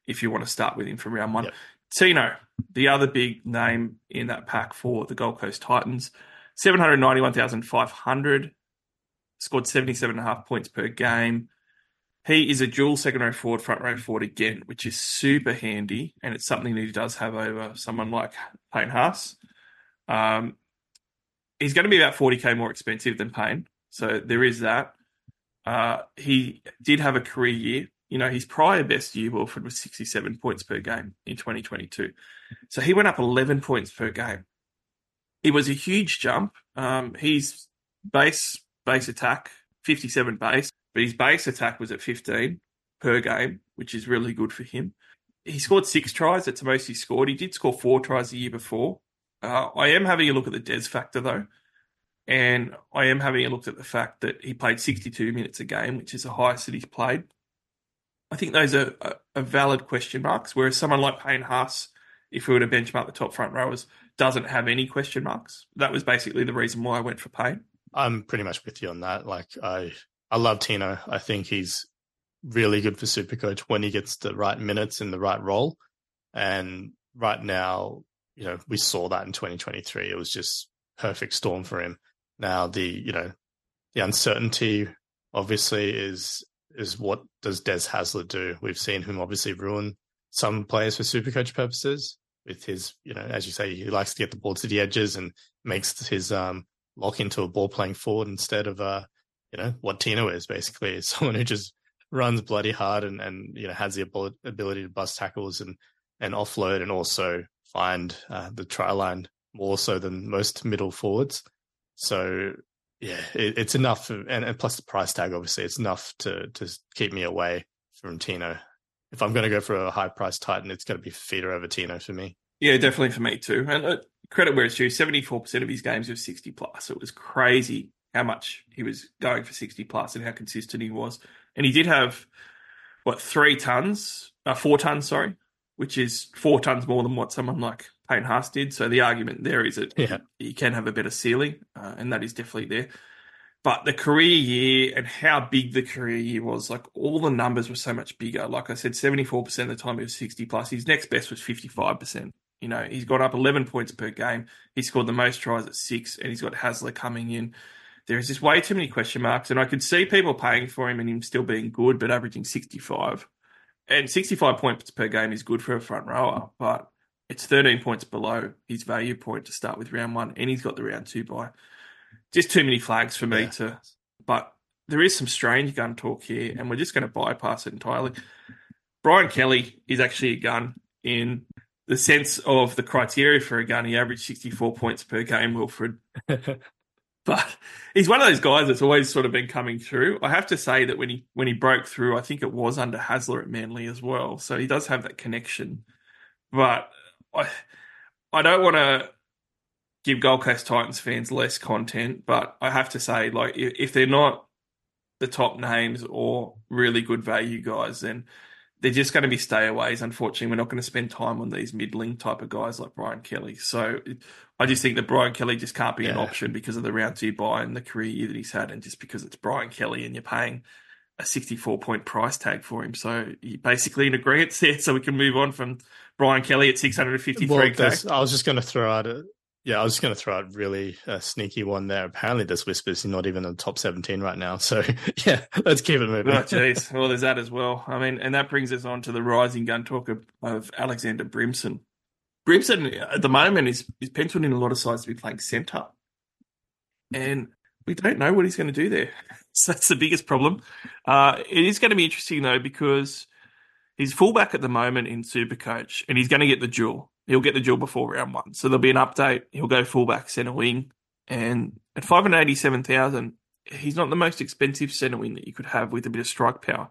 if 0.07 0.23
you 0.23 0.31
want 0.31 0.45
to 0.45 0.51
start 0.51 0.77
with 0.77 0.87
him 0.87 0.97
from 0.97 1.15
round 1.15 1.35
one. 1.35 1.45
Yep. 1.45 1.55
Tino, 1.95 2.33
the 2.73 2.89
other 2.89 3.07
big 3.07 3.45
name 3.47 3.97
in 4.09 4.29
that 4.29 4.47
pack 4.47 4.75
for 4.75 5.07
the 5.07 5.15
Gold 5.15 5.39
Coast 5.39 5.63
Titans, 5.63 6.11
791,500, 6.57 8.53
scored 9.39 9.65
77.5 9.65 10.47
points 10.47 10.69
per 10.69 10.89
game. 10.89 11.49
He 12.27 12.51
is 12.51 12.61
a 12.61 12.67
dual 12.67 12.97
second 12.97 13.23
row 13.23 13.33
forward, 13.33 13.63
front 13.63 13.81
row 13.83 13.97
forward 13.97 14.23
again, 14.23 14.63
which 14.67 14.85
is 14.85 14.99
super 14.99 15.53
handy, 15.53 16.15
and 16.23 16.35
it's 16.35 16.47
something 16.47 16.75
that 16.75 16.83
he 16.83 16.93
does 16.93 17.17
have 17.17 17.35
over 17.35 17.73
someone 17.75 18.11
like 18.11 18.33
Payne 18.73 18.91
Haas. 18.91 19.37
Um, 20.07 20.57
he's 21.61 21.75
going 21.75 21.85
to 21.85 21.91
be 21.91 22.01
about 22.01 22.15
40k 22.15 22.57
more 22.57 22.71
expensive 22.71 23.19
than 23.19 23.31
Payne, 23.31 23.69
so 23.91 24.21
there 24.25 24.43
is 24.43 24.61
that. 24.61 24.95
Uh, 25.65 25.99
he 26.17 26.63
did 26.83 27.01
have 27.01 27.15
a 27.15 27.21
career 27.21 27.53
year 27.53 27.89
you 28.11 28.19
know, 28.19 28.29
his 28.29 28.45
prior 28.45 28.83
best 28.83 29.15
year, 29.15 29.31
Wilfred, 29.31 29.65
was 29.65 29.79
67 29.79 30.39
points 30.39 30.65
per 30.65 30.81
game 30.81 31.15
in 31.25 31.37
2022. 31.37 32.13
So 32.69 32.81
he 32.81 32.93
went 32.93 33.09
up 33.09 33.21
11 33.21 33.61
points 33.61 33.93
per 33.93 34.11
game. 34.11 34.45
It 35.45 35.53
was 35.53 35.71
a 35.71 35.73
huge 35.73 36.19
jump. 36.19 36.55
Um, 36.77 37.15
his 37.15 37.67
base 38.13 38.59
base 38.85 39.09
attack, 39.09 39.51
57 39.85 40.37
base, 40.37 40.71
but 40.93 41.05
his 41.05 41.15
base 41.15 41.47
attack 41.47 41.79
was 41.79 41.93
at 41.93 42.03
15 42.03 42.59
per 43.01 43.21
game, 43.21 43.61
which 43.77 43.95
is 43.95 44.09
really 44.09 44.35
good 44.35 44.53
for 44.53 44.65
him. 44.65 44.93
He 45.45 45.59
scored 45.59 45.87
six 45.87 46.13
tries. 46.13 46.47
That's 46.47 46.61
the 46.61 46.67
most 46.67 46.89
he 46.89 46.95
scored. 46.95 47.29
He 47.29 47.35
did 47.37 47.55
score 47.55 47.73
four 47.73 48.01
tries 48.01 48.31
the 48.31 48.39
year 48.39 48.51
before. 48.51 48.99
Uh, 49.43 49.69
I 49.77 49.89
am 49.89 50.05
having 50.05 50.29
a 50.29 50.33
look 50.33 50.47
at 50.47 50.53
the 50.53 50.61
Des 50.61 50.83
factor, 50.83 51.21
though. 51.21 51.47
And 52.27 52.77
I 52.93 53.07
am 53.07 53.21
having 53.21 53.45
a 53.45 53.49
look 53.49 53.67
at 53.67 53.77
the 53.77 53.85
fact 53.85 54.21
that 54.21 54.45
he 54.45 54.55
played 54.55 54.79
62 54.79 55.33
minutes 55.33 55.59
a 55.59 55.65
game, 55.65 55.97
which 55.97 56.15
is 56.15 56.23
the 56.23 56.33
highest 56.33 56.67
that 56.67 56.75
he's 56.75 56.85
played 56.85 57.25
I 58.31 58.37
think 58.37 58.53
those 58.53 58.75
are, 58.75 58.95
are 59.35 59.43
valid 59.43 59.87
question 59.87 60.23
marks. 60.23 60.55
Whereas 60.55 60.77
someone 60.77 61.01
like 61.01 61.21
Payne 61.21 61.43
Haas, 61.43 61.89
if 62.31 62.47
we 62.47 62.55
were 62.55 62.61
to 62.61 62.69
benchmark 62.69 63.07
the 63.07 63.13
top 63.13 63.35
front 63.35 63.53
rowers, 63.53 63.87
doesn't 64.17 64.49
have 64.49 64.69
any 64.69 64.87
question 64.87 65.25
marks. 65.25 65.67
That 65.77 65.93
was 65.93 66.05
basically 66.05 66.45
the 66.45 66.53
reason 66.53 66.83
why 66.83 66.99
I 66.99 67.01
went 67.01 67.19
for 67.19 67.29
Payne. 67.29 67.65
I'm 67.93 68.23
pretty 68.23 68.45
much 68.45 68.65
with 68.65 68.83
you 68.83 68.91
on 68.91 69.01
that. 69.01 69.27
Like 69.27 69.49
I, 69.63 69.93
I 70.31 70.37
love 70.37 70.61
Tino. 70.61 70.99
I 71.09 71.19
think 71.19 71.47
he's 71.47 71.87
really 72.45 72.81
good 72.81 72.99
for 72.99 73.07
Supercoach 73.07 73.61
when 73.61 73.83
he 73.83 73.91
gets 73.91 74.17
the 74.17 74.35
right 74.35 74.59
minutes 74.59 75.01
in 75.01 75.11
the 75.11 75.19
right 75.19 75.43
role. 75.43 75.77
And 76.33 76.93
right 77.17 77.43
now, 77.43 78.05
you 78.41 78.47
know, 78.47 78.59
we 78.69 78.79
saw 78.79 79.07
that 79.11 79.27
in 79.27 79.33
2023. 79.33 80.09
It 80.09 80.17
was 80.17 80.31
just 80.31 80.67
perfect 80.97 81.35
storm 81.35 81.63
for 81.63 81.79
him. 81.79 81.99
Now 82.39 82.69
the, 82.69 82.83
you 82.83 83.13
know, 83.13 83.33
the 83.93 84.01
uncertainty 84.01 84.89
obviously 85.35 85.91
is 85.91 86.43
is 86.75 86.99
what 86.99 87.21
does 87.43 87.61
Des 87.61 87.81
Hasler 87.81 88.27
do? 88.27 88.57
We've 88.63 88.79
seen 88.79 89.03
him 89.03 89.21
obviously 89.21 89.53
ruin 89.53 89.97
some 90.31 90.65
players 90.65 90.97
for 90.97 91.05
super 91.05 91.31
coach 91.31 91.53
purposes 91.53 92.17
with 92.47 92.65
his, 92.65 92.95
you 93.05 93.13
know, 93.13 93.21
as 93.21 93.45
you 93.45 93.53
say, 93.53 93.75
he 93.75 93.91
likes 93.91 94.15
to 94.15 94.23
get 94.23 94.31
the 94.31 94.39
ball 94.39 94.55
to 94.55 94.67
the 94.67 94.81
edges 94.81 95.17
and 95.17 95.33
makes 95.63 96.09
his 96.09 96.33
um, 96.33 96.65
lock 96.97 97.21
into 97.21 97.43
a 97.43 97.49
ball 97.49 97.69
playing 97.69 97.95
forward 97.95 98.29
instead 98.29 98.67
of, 98.67 98.81
uh, 98.81 99.03
you 99.53 99.59
know, 99.59 99.75
what 99.83 100.01
Tino 100.01 100.29
is 100.29 100.47
basically 100.47 100.95
is 100.95 101.09
someone 101.11 101.35
who 101.35 101.45
just 101.45 101.75
runs 102.11 102.41
bloody 102.41 102.71
hard 102.71 103.05
and, 103.05 103.21
and 103.21 103.55
you 103.55 103.67
know, 103.67 103.75
has 103.75 103.97
the 103.97 104.03
ability 104.47 104.83
to 104.85 104.89
bust 104.89 105.19
tackles 105.19 105.61
and, 105.61 105.77
and 106.21 106.33
offload 106.33 106.81
and 106.81 106.91
also 106.91 107.45
find 107.73 108.17
uh, 108.29 108.51
the 108.53 108.65
try 108.65 108.91
line 108.93 109.29
more 109.55 109.79
so 109.79 109.99
than 109.99 110.29
most 110.29 110.65
middle 110.65 110.91
forwards. 110.91 111.43
So 111.97 112.55
yeah, 113.01 113.21
it, 113.35 113.59
it's 113.59 113.75
enough, 113.75 114.11
and, 114.11 114.29
and 114.29 114.59
plus 114.59 114.77
the 114.77 114.83
price 114.83 115.13
tag, 115.13 115.33
obviously, 115.33 115.65
it's 115.65 115.79
enough 115.79 116.15
to 116.21 116.49
to 116.49 116.69
keep 116.95 117.13
me 117.13 117.23
away 117.23 117.65
from 117.95 118.19
Tino. 118.19 118.57
If 119.13 119.23
I'm 119.23 119.33
going 119.33 119.45
to 119.45 119.51
go 119.51 119.61
for 119.61 119.75
a 119.75 119.91
high 119.91 120.09
price 120.09 120.39
Titan, 120.39 120.71
it's 120.71 120.85
going 120.85 120.99
to 120.99 121.03
be 121.03 121.11
Feeder 121.11 121.53
over 121.53 121.67
Tino 121.67 121.99
for 121.99 122.13
me. 122.13 122.37
Yeah, 122.61 122.77
definitely 122.77 123.11
for 123.11 123.23
me 123.23 123.39
too. 123.39 123.65
And 123.69 123.85
uh, 123.85 123.97
credit 124.31 124.55
where 124.55 124.67
it's 124.67 124.77
due, 124.77 124.87
74% 124.87 125.63
of 125.63 125.69
his 125.69 125.83
games 125.83 126.09
were 126.09 126.17
60 126.17 126.53
plus. 126.53 126.91
It 126.91 127.01
was 127.01 127.11
crazy 127.11 127.89
how 128.15 128.23
much 128.23 128.65
he 128.73 128.83
was 128.83 129.09
going 129.21 129.45
for 129.45 129.53
60 129.53 129.83
plus 129.85 130.15
and 130.15 130.25
how 130.25 130.33
consistent 130.33 130.83
he 130.83 130.91
was. 130.91 131.19
And 131.57 131.67
he 131.67 131.73
did 131.73 131.87
have 131.87 132.27
what 133.05 133.21
three 133.21 133.57
tons, 133.57 134.33
uh, 134.47 134.55
four 134.55 134.79
tons, 134.79 135.09
sorry, 135.09 135.35
which 135.81 135.97
is 135.97 136.27
four 136.35 136.61
tons 136.61 136.87
more 136.87 137.03
than 137.03 137.17
what 137.17 137.33
someone 137.33 137.59
like 137.59 137.87
Payne 138.07 138.23
Haas 138.25 138.51
did. 138.51 138.75
So 138.75 138.87
the 138.87 139.01
argument 139.01 139.45
there 139.45 139.65
is 139.65 139.77
that 139.77 139.95
Yeah. 139.97 140.19
you 140.39 140.53
can 140.53 140.75
have 140.75 140.87
a 140.87 140.93
better 140.93 141.09
ceiling, 141.09 141.55
uh, 141.75 141.95
and 141.97 142.13
that 142.13 142.23
is 142.23 142.35
definitely 142.35 142.67
there. 142.69 142.89
But 143.65 143.87
the 143.87 143.95
career 143.95 144.29
year 144.29 144.93
and 144.95 145.07
how 145.07 145.41
big 145.51 145.73
the 145.73 145.81
career 145.81 146.19
year 146.19 146.43
was, 146.45 146.69
like 146.69 146.85
all 146.93 147.19
the 147.19 147.31
numbers 147.31 147.71
were 147.71 147.77
so 147.77 147.95
much 147.95 148.19
bigger. 148.19 148.47
Like 148.47 148.69
I 148.69 148.75
said, 148.75 148.93
74% 148.95 149.71
of 149.71 149.79
the 149.79 149.83
time 149.83 149.97
he 149.97 150.03
was 150.05 150.15
60 150.15 150.45
plus. 150.45 150.69
His 150.69 150.87
next 150.87 151.09
best 151.09 151.31
was 151.31 151.41
55%. 151.41 152.31
You 152.61 152.69
know, 152.69 152.83
he's 152.83 153.07
got 153.07 153.23
up 153.23 153.33
11 153.33 153.65
points 153.65 153.91
per 153.91 154.11
game. 154.11 154.49
He 154.75 154.83
scored 154.83 155.07
the 155.07 155.15
most 155.15 155.41
tries 155.41 155.65
at 155.65 155.75
six, 155.75 156.19
and 156.19 156.29
he's 156.29 156.43
got 156.43 156.53
Hasler 156.53 156.95
coming 156.95 157.31
in. 157.31 157.55
There 158.07 158.19
is 158.19 158.27
just 158.27 158.43
way 158.43 158.61
too 158.61 158.75
many 158.75 158.89
question 158.89 159.23
marks, 159.23 159.51
and 159.51 159.59
I 159.59 159.65
could 159.65 159.83
see 159.83 160.05
people 160.05 160.35
paying 160.35 160.67
for 160.67 160.91
him 160.91 161.01
and 161.01 161.09
him 161.09 161.23
still 161.23 161.43
being 161.43 161.71
good, 161.71 161.99
but 161.99 162.11
averaging 162.11 162.45
65. 162.45 163.27
And 163.91 164.09
65 164.09 164.59
points 164.59 164.91
per 164.91 165.09
game 165.09 165.33
is 165.33 165.43
good 165.43 165.63
for 165.63 165.75
a 165.75 165.81
front 165.81 166.07
rower, 166.07 166.51
but 166.59 166.89
it's 167.29 167.45
13 167.47 167.83
points 167.83 168.05
below 168.05 168.53
his 168.69 168.85
value 168.85 169.17
point 169.17 169.47
to 169.47 169.53
start 169.53 169.79
with 169.79 169.93
round 169.93 170.15
one, 170.15 170.33
and 170.37 170.49
he's 170.49 170.63
got 170.63 170.77
the 170.77 170.85
round 170.85 171.07
two 171.07 171.25
bye. 171.25 171.51
Just 172.33 172.51
too 172.53 172.63
many 172.65 172.79
flags 172.79 173.17
for 173.17 173.27
me 173.27 173.43
Yeah. 173.43 173.51
to. 173.51 173.81
But 174.25 174.53
there 174.89 175.03
is 175.03 175.17
some 175.17 175.27
strange 175.27 175.75
gun 175.75 175.97
talk 175.97 176.23
here, 176.23 176.55
and 176.57 176.71
we're 176.71 176.77
just 176.77 176.95
going 176.95 177.03
to 177.03 177.09
bypass 177.09 177.67
it 177.67 177.73
entirely. 177.73 178.13
Brian 179.03 179.29
Kelly 179.29 179.81
is 179.89 179.99
actually 180.01 180.33
a 180.33 180.41
gun 180.41 180.75
in 181.03 181.47
the 181.89 181.97
sense 181.97 182.39
of 182.41 182.77
the 182.77 182.83
criteria 182.85 183.41
for 183.41 183.59
a 183.59 183.65
gun. 183.65 183.85
He 183.85 183.97
averaged 183.97 184.23
64 184.23 184.75
points 184.75 185.03
per 185.03 185.23
game, 185.25 185.55
Wilfred. 185.55 185.99
But 187.25 187.57
he's 187.95 188.09
one 188.09 188.21
of 188.21 188.27
those 188.27 188.41
guys 188.41 188.69
that's 188.69 188.83
always 188.83 189.11
sort 189.11 189.27
of 189.27 189.33
been 189.33 189.49
coming 189.49 189.79
through. 189.79 190.19
I 190.23 190.31
have 190.31 190.47
to 190.49 190.57
say 190.57 190.85
that 190.87 190.99
when 190.99 191.09
he 191.09 191.27
when 191.35 191.47
he 191.47 191.53
broke 191.55 191.87
through, 191.87 192.17
I 192.17 192.23
think 192.23 192.43
it 192.43 192.53
was 192.53 192.79
under 192.79 192.99
Hasler 192.99 193.43
at 193.43 193.49
Manly 193.49 193.87
as 193.87 194.03
well. 194.03 194.39
So 194.39 194.59
he 194.59 194.67
does 194.67 194.87
have 194.89 195.03
that 195.05 195.19
connection. 195.19 195.85
But 196.53 196.91
I 197.35 197.49
I 198.33 198.43
don't 198.43 198.63
want 198.63 198.77
to 198.77 199.11
give 200.05 200.21
Gold 200.21 200.43
Coast 200.43 200.67
Titans 200.67 201.01
fans 201.01 201.31
less 201.31 201.59
content, 201.59 202.25
but 202.27 202.57
I 202.61 202.71
have 202.71 202.89
to 202.91 203.01
say, 203.01 203.31
like, 203.31 203.57
if, 203.57 203.75
if 203.79 203.93
they're 203.93 204.07
not 204.07 204.47
the 205.19 205.27
top 205.27 205.59
names 205.59 206.05
or 206.09 206.57
really 206.71 207.03
good 207.03 207.23
value 207.23 207.61
guys, 207.61 208.01
then 208.01 208.25
they're 208.81 208.91
just 208.91 209.13
going 209.13 209.23
to 209.23 209.29
be 209.29 209.37
stayaways. 209.37 210.03
Unfortunately, 210.03 210.47
we're 210.47 210.57
not 210.57 210.69
going 210.69 210.81
to 210.81 210.83
spend 210.83 211.11
time 211.11 211.41
on 211.41 211.51
these 211.51 211.75
middling 211.75 212.17
type 212.17 212.43
of 212.43 212.49
guys 212.49 212.81
like 212.81 212.95
Brian 212.95 213.21
Kelly. 213.21 213.55
So 213.57 214.01
I 214.59 214.67
just 214.67 214.83
think 214.83 214.97
that 214.97 215.07
Brian 215.07 215.35
Kelly 215.35 215.57
just 215.57 215.75
can't 215.75 215.97
be 215.97 216.07
an 216.07 216.17
option 216.17 216.53
because 216.53 216.77
of 216.77 216.83
the 216.83 216.93
round 216.93 217.17
two 217.17 217.33
bye 217.33 217.63
and 217.63 217.77
the 217.77 217.81
career 217.81 218.09
year 218.09 218.29
that 218.29 218.37
he's 218.37 218.53
had, 218.53 218.71
and 218.71 218.83
just 218.83 219.01
because 219.01 219.25
it's 219.25 219.37
Brian 219.37 219.69
Kelly 219.71 220.05
and 220.05 220.15
you're 220.15 220.23
paying 220.23 220.63
a 221.19 221.25
64 221.25 221.79
point 221.79 222.05
price 222.05 222.39
tag 222.39 222.65
for 222.65 222.83
him. 222.83 222.95
So 222.95 223.33
basically 223.63 224.07
in 224.07 224.15
agreement 224.15 224.53
there, 224.61 224.79
so 224.79 224.95
we 224.95 225.01
can 225.01 225.17
move 225.17 225.37
on 225.37 225.53
from 225.53 225.79
Brian 226.17 226.43
Kelly 226.43 226.69
at 226.69 226.77
653k. 226.77 228.05
Well, 228.05 228.15
I 228.15 228.21
was 228.21 228.31
just 228.31 228.45
going 228.45 228.57
to 228.57 228.63
throw 228.63 228.91
out 228.91 229.07
a 229.07 229.25
yeah, 229.65 229.79
I 229.79 229.85
was 229.85 229.93
just 229.93 230.03
going 230.03 230.15
to 230.15 230.21
throw 230.21 230.39
out 230.39 230.55
really 230.55 230.97
a 231.07 231.21
sneaky 231.21 231.65
one 231.65 231.87
there. 231.87 232.07
Apparently, 232.07 232.45
this 232.45 232.65
whispers 232.65 233.03
he's 233.03 233.11
not 233.11 233.27
even 233.27 233.45
in 233.45 233.51
the 233.51 233.57
top 233.57 233.79
17 233.79 234.21
right 234.21 234.39
now. 234.39 234.57
So 234.57 234.83
yeah, 235.27 235.45
let's 235.65 235.83
keep 235.83 236.01
it 236.01 236.09
moving. 236.09 236.33
Oh, 236.33 236.43
jeez. 236.43 236.93
Well, 236.93 237.09
there's 237.09 237.21
that 237.21 237.39
as 237.39 237.51
well. 237.51 237.85
I 237.87 237.99
mean, 237.99 238.21
and 238.21 238.35
that 238.35 238.49
brings 238.49 238.73
us 238.73 238.85
on 238.85 239.03
to 239.03 239.13
the 239.13 239.23
rising 239.23 239.67
gun 239.67 239.85
talk 239.85 240.09
of, 240.09 240.25
of 240.43 240.71
Alexander 240.77 241.25
Brimson. 241.25 241.81
Brimson 242.47 242.87
at 243.13 243.21
the 243.21 243.29
moment 243.29 243.69
is, 243.69 243.85
is 244.01 244.09
penciled 244.09 244.45
in 244.45 244.53
a 244.53 244.59
lot 244.59 244.73
of 244.73 244.79
sides 244.79 245.03
to 245.03 245.09
be 245.09 245.15
playing 245.15 245.41
centre. 245.41 245.87
And 247.13 247.49
we 247.87 247.95
don't 247.95 248.19
know 248.19 248.33
what 248.33 248.47
he's 248.47 248.57
going 248.57 248.69
to 248.69 248.73
do 248.73 248.89
there. 248.89 249.11
So 249.53 249.73
that's 249.73 249.89
the 249.89 249.97
biggest 249.97 250.27
problem. 250.27 250.63
Uh, 251.05 251.43
it 251.51 251.65
is 251.67 251.81
going 251.81 251.91
to 251.91 251.97
be 251.97 252.05
interesting, 252.05 252.41
though, 252.43 252.61
because 252.61 253.27
he's 253.97 254.13
fullback 254.13 254.55
at 254.55 254.61
the 254.61 254.69
moment 254.69 255.09
in 255.09 255.25
Supercoach 255.25 256.05
and 256.09 256.17
he's 256.17 256.29
going 256.29 256.39
to 256.39 256.47
get 256.47 256.61
the 256.61 256.69
dual. 256.69 257.11
He'll 257.31 257.39
get 257.39 257.55
the 257.55 257.61
dual 257.61 257.77
before 257.77 258.11
round 258.11 258.35
one. 258.35 258.55
So 258.55 258.67
there'll 258.67 258.81
be 258.81 258.91
an 258.91 258.97
update. 258.97 259.43
He'll 259.53 259.69
go 259.69 259.85
fullback, 259.85 260.29
centre 260.29 260.51
wing. 260.51 260.91
And 261.29 261.79
at 261.95 262.05
587,000, 262.05 263.35
he's 263.67 263.95
not 263.95 264.11
the 264.11 264.17
most 264.17 264.41
expensive 264.41 264.93
centre 264.93 265.17
wing 265.17 265.35
that 265.35 265.47
you 265.47 265.53
could 265.53 265.67
have 265.67 265.93
with 265.93 266.05
a 266.07 266.11
bit 266.11 266.19
of 266.19 266.27
strike 266.27 266.61
power. 266.61 266.91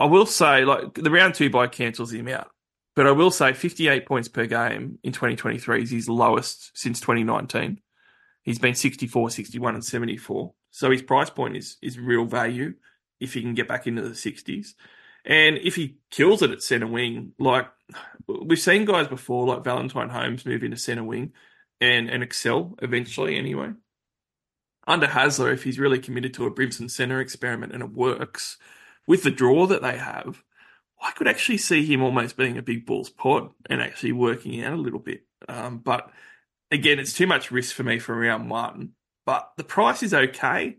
I 0.00 0.06
will 0.06 0.24
say, 0.24 0.64
like, 0.64 0.94
the 0.94 1.10
round 1.10 1.34
two 1.34 1.50
bye 1.50 1.66
cancels 1.66 2.10
him 2.10 2.26
out. 2.26 2.52
But 2.96 3.06
I 3.06 3.10
will 3.10 3.30
say 3.30 3.52
58 3.52 4.06
points 4.06 4.28
per 4.28 4.46
game 4.46 4.98
in 5.02 5.12
2023 5.12 5.82
is 5.82 5.90
his 5.90 6.08
lowest 6.08 6.70
since 6.72 6.98
2019. 7.00 7.82
He's 8.44 8.58
been 8.58 8.74
64, 8.74 9.28
61, 9.28 9.74
and 9.74 9.84
74. 9.84 10.54
So 10.70 10.90
his 10.90 11.02
price 11.02 11.28
point 11.28 11.58
is 11.58 11.76
is 11.82 11.98
real 11.98 12.24
value 12.24 12.76
if 13.20 13.34
he 13.34 13.42
can 13.42 13.52
get 13.52 13.68
back 13.68 13.86
into 13.86 14.00
the 14.00 14.14
60s. 14.14 14.68
And 15.24 15.58
if 15.58 15.74
he 15.74 15.96
kills 16.10 16.42
it 16.42 16.50
at 16.50 16.62
centre 16.62 16.86
wing, 16.86 17.32
like 17.38 17.66
we've 18.26 18.58
seen 18.58 18.84
guys 18.84 19.08
before, 19.08 19.46
like 19.46 19.64
Valentine 19.64 20.10
Holmes 20.10 20.44
move 20.44 20.62
into 20.62 20.76
centre 20.76 21.04
wing 21.04 21.32
and, 21.80 22.10
and 22.10 22.22
excel 22.22 22.74
eventually 22.82 23.36
anyway. 23.36 23.72
Under 24.86 25.06
Hasler, 25.06 25.52
if 25.52 25.64
he's 25.64 25.78
really 25.78 25.98
committed 25.98 26.34
to 26.34 26.46
a 26.46 26.50
Brimson 26.50 26.90
centre 26.90 27.20
experiment 27.20 27.72
and 27.72 27.82
it 27.82 27.92
works 27.92 28.58
with 29.06 29.22
the 29.22 29.30
draw 29.30 29.66
that 29.66 29.80
they 29.80 29.96
have, 29.96 30.42
I 31.02 31.12
could 31.12 31.26
actually 31.26 31.58
see 31.58 31.86
him 31.86 32.02
almost 32.02 32.36
being 32.36 32.58
a 32.58 32.62
big 32.62 32.84
balls 32.84 33.08
pod 33.08 33.50
and 33.68 33.80
actually 33.80 34.12
working 34.12 34.62
out 34.62 34.74
a 34.74 34.80
little 34.80 34.98
bit. 34.98 35.22
Um, 35.48 35.78
but 35.78 36.10
again, 36.70 36.98
it's 36.98 37.14
too 37.14 37.26
much 37.26 37.50
risk 37.50 37.74
for 37.74 37.82
me 37.82 37.98
for 37.98 38.14
round 38.14 38.50
one. 38.50 38.90
But 39.24 39.52
the 39.56 39.64
price 39.64 40.02
is 40.02 40.12
okay. 40.12 40.76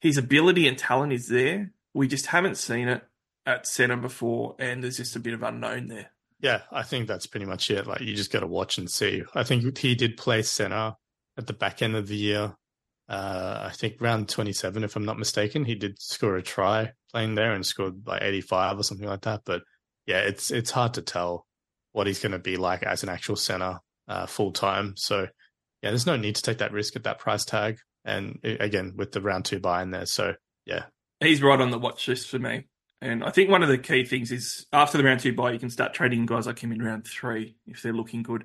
His 0.00 0.18
ability 0.18 0.68
and 0.68 0.78
talent 0.78 1.12
is 1.12 1.28
there. 1.28 1.72
We 1.94 2.06
just 2.06 2.26
haven't 2.26 2.56
seen 2.56 2.86
it 2.88 3.02
at 3.46 3.66
centre 3.66 3.96
before, 3.96 4.56
and 4.58 4.82
there's 4.82 4.96
just 4.96 5.16
a 5.16 5.20
bit 5.20 5.34
of 5.34 5.42
unknown 5.42 5.88
there. 5.88 6.10
Yeah, 6.40 6.62
I 6.72 6.82
think 6.82 7.06
that's 7.06 7.26
pretty 7.26 7.46
much 7.46 7.70
it. 7.70 7.86
Like 7.86 8.00
you 8.00 8.14
just 8.14 8.32
got 8.32 8.40
to 8.40 8.46
watch 8.46 8.78
and 8.78 8.90
see. 8.90 9.22
I 9.34 9.44
think 9.44 9.78
he 9.78 9.94
did 9.94 10.16
play 10.16 10.42
center 10.42 10.94
at 11.38 11.46
the 11.46 11.52
back 11.52 11.82
end 11.82 11.94
of 11.94 12.08
the 12.08 12.16
year. 12.16 12.54
Uh, 13.08 13.68
I 13.70 13.70
think 13.70 14.00
round 14.00 14.28
27, 14.28 14.84
if 14.84 14.96
I'm 14.96 15.04
not 15.04 15.18
mistaken, 15.18 15.64
he 15.64 15.74
did 15.74 16.00
score 16.00 16.36
a 16.36 16.42
try 16.42 16.92
playing 17.12 17.34
there 17.34 17.52
and 17.52 17.64
scored 17.64 18.06
like 18.06 18.22
85 18.22 18.78
or 18.78 18.82
something 18.82 19.06
like 19.06 19.22
that. 19.22 19.42
But 19.44 19.62
yeah, 20.06 20.20
it's 20.20 20.50
it's 20.50 20.70
hard 20.70 20.94
to 20.94 21.02
tell 21.02 21.46
what 21.92 22.06
he's 22.06 22.20
going 22.20 22.32
to 22.32 22.38
be 22.38 22.56
like 22.56 22.82
as 22.82 23.02
an 23.02 23.08
actual 23.08 23.36
center 23.36 23.78
uh, 24.08 24.26
full 24.26 24.50
time. 24.50 24.94
So 24.96 25.28
yeah, 25.82 25.90
there's 25.90 26.06
no 26.06 26.16
need 26.16 26.36
to 26.36 26.42
take 26.42 26.58
that 26.58 26.72
risk 26.72 26.96
at 26.96 27.04
that 27.04 27.18
price 27.18 27.44
tag. 27.44 27.78
And 28.04 28.40
again, 28.42 28.94
with 28.96 29.12
the 29.12 29.20
round 29.20 29.44
two 29.44 29.60
bye 29.60 29.82
in 29.82 29.90
there, 29.90 30.06
so 30.06 30.34
yeah, 30.64 30.86
He's 31.22 31.42
right 31.42 31.60
on 31.60 31.70
the 31.70 31.78
watch 31.78 32.08
list 32.08 32.28
for 32.28 32.38
me. 32.38 32.64
And 33.02 33.24
I 33.24 33.30
think 33.30 33.50
one 33.50 33.64
of 33.64 33.68
the 33.68 33.78
key 33.78 34.04
things 34.04 34.30
is 34.30 34.66
after 34.72 34.96
the 34.96 35.02
round 35.02 35.18
two 35.18 35.34
bye, 35.34 35.50
you 35.50 35.58
can 35.58 35.70
start 35.70 35.92
trading 35.92 36.24
guys 36.24 36.46
like 36.46 36.60
him 36.60 36.70
in 36.70 36.80
round 36.80 37.04
three 37.04 37.56
if 37.66 37.82
they're 37.82 37.92
looking 37.92 38.22
good. 38.22 38.44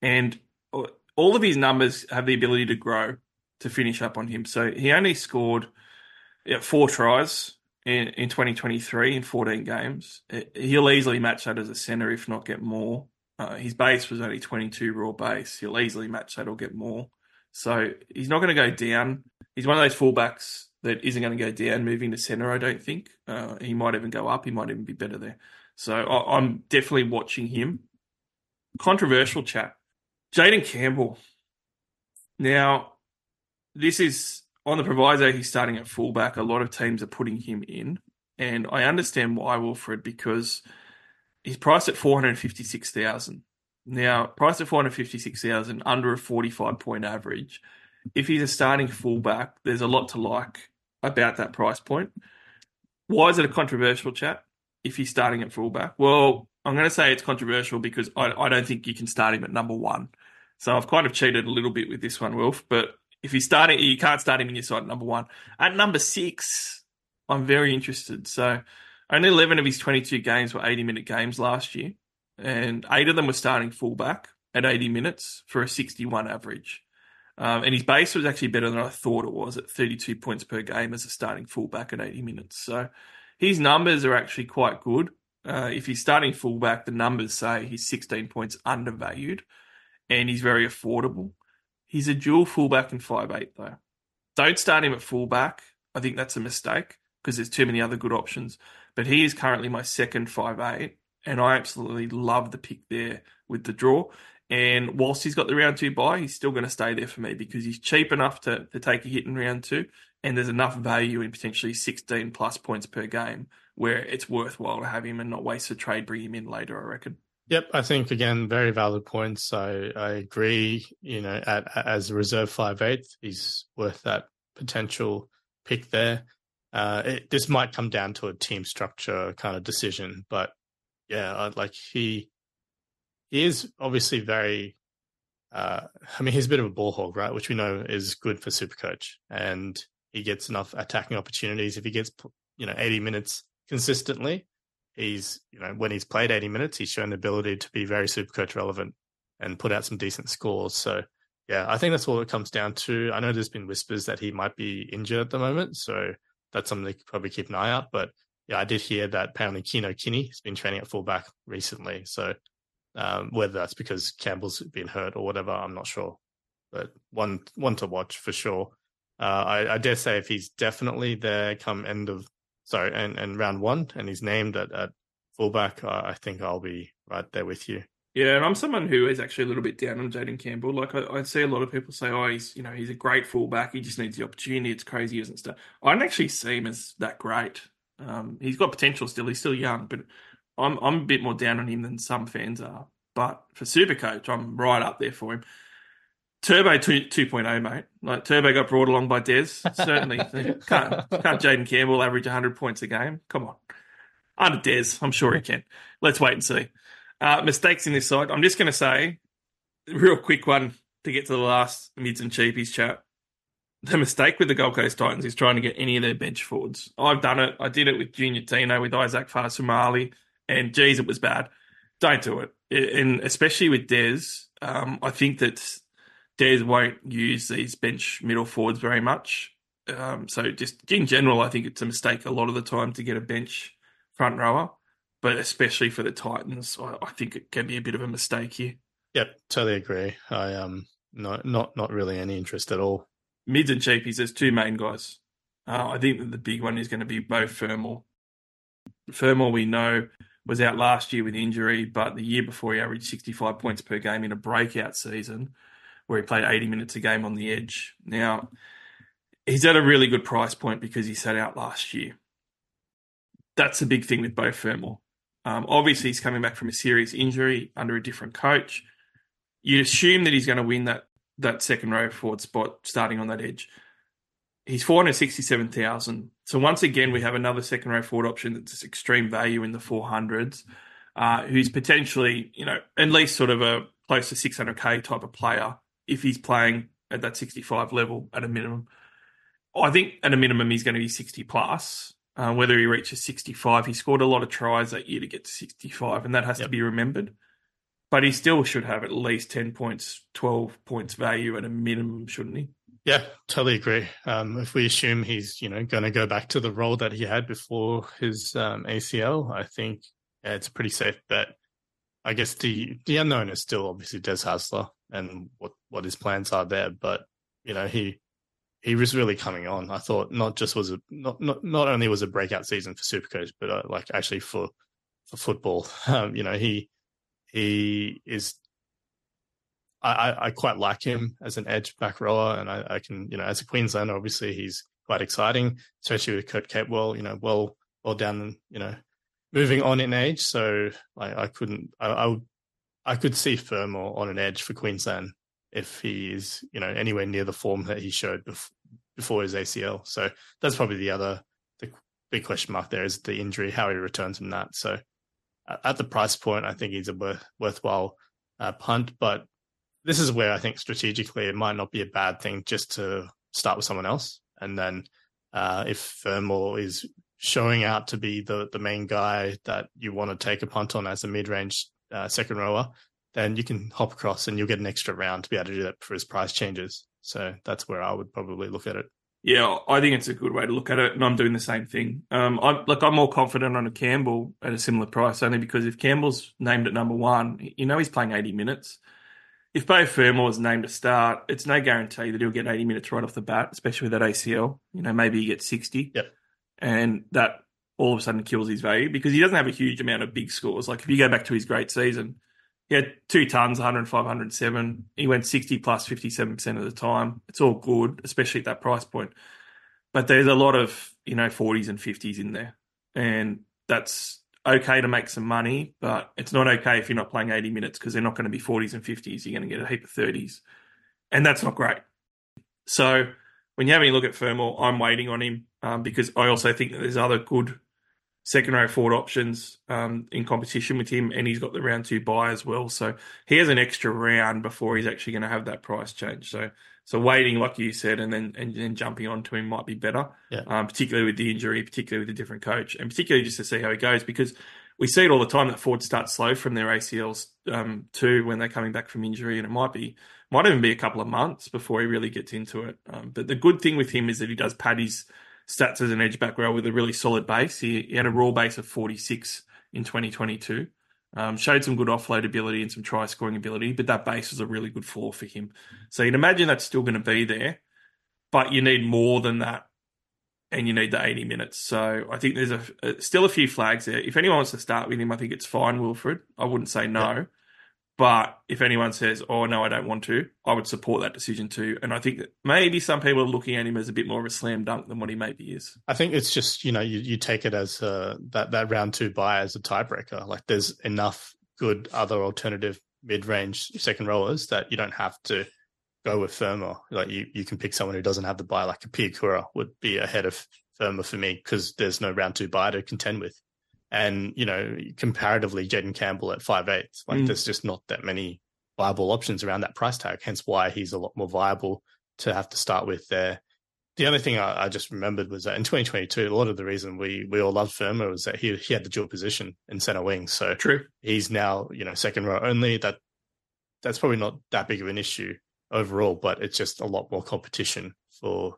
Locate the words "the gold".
214.48-214.74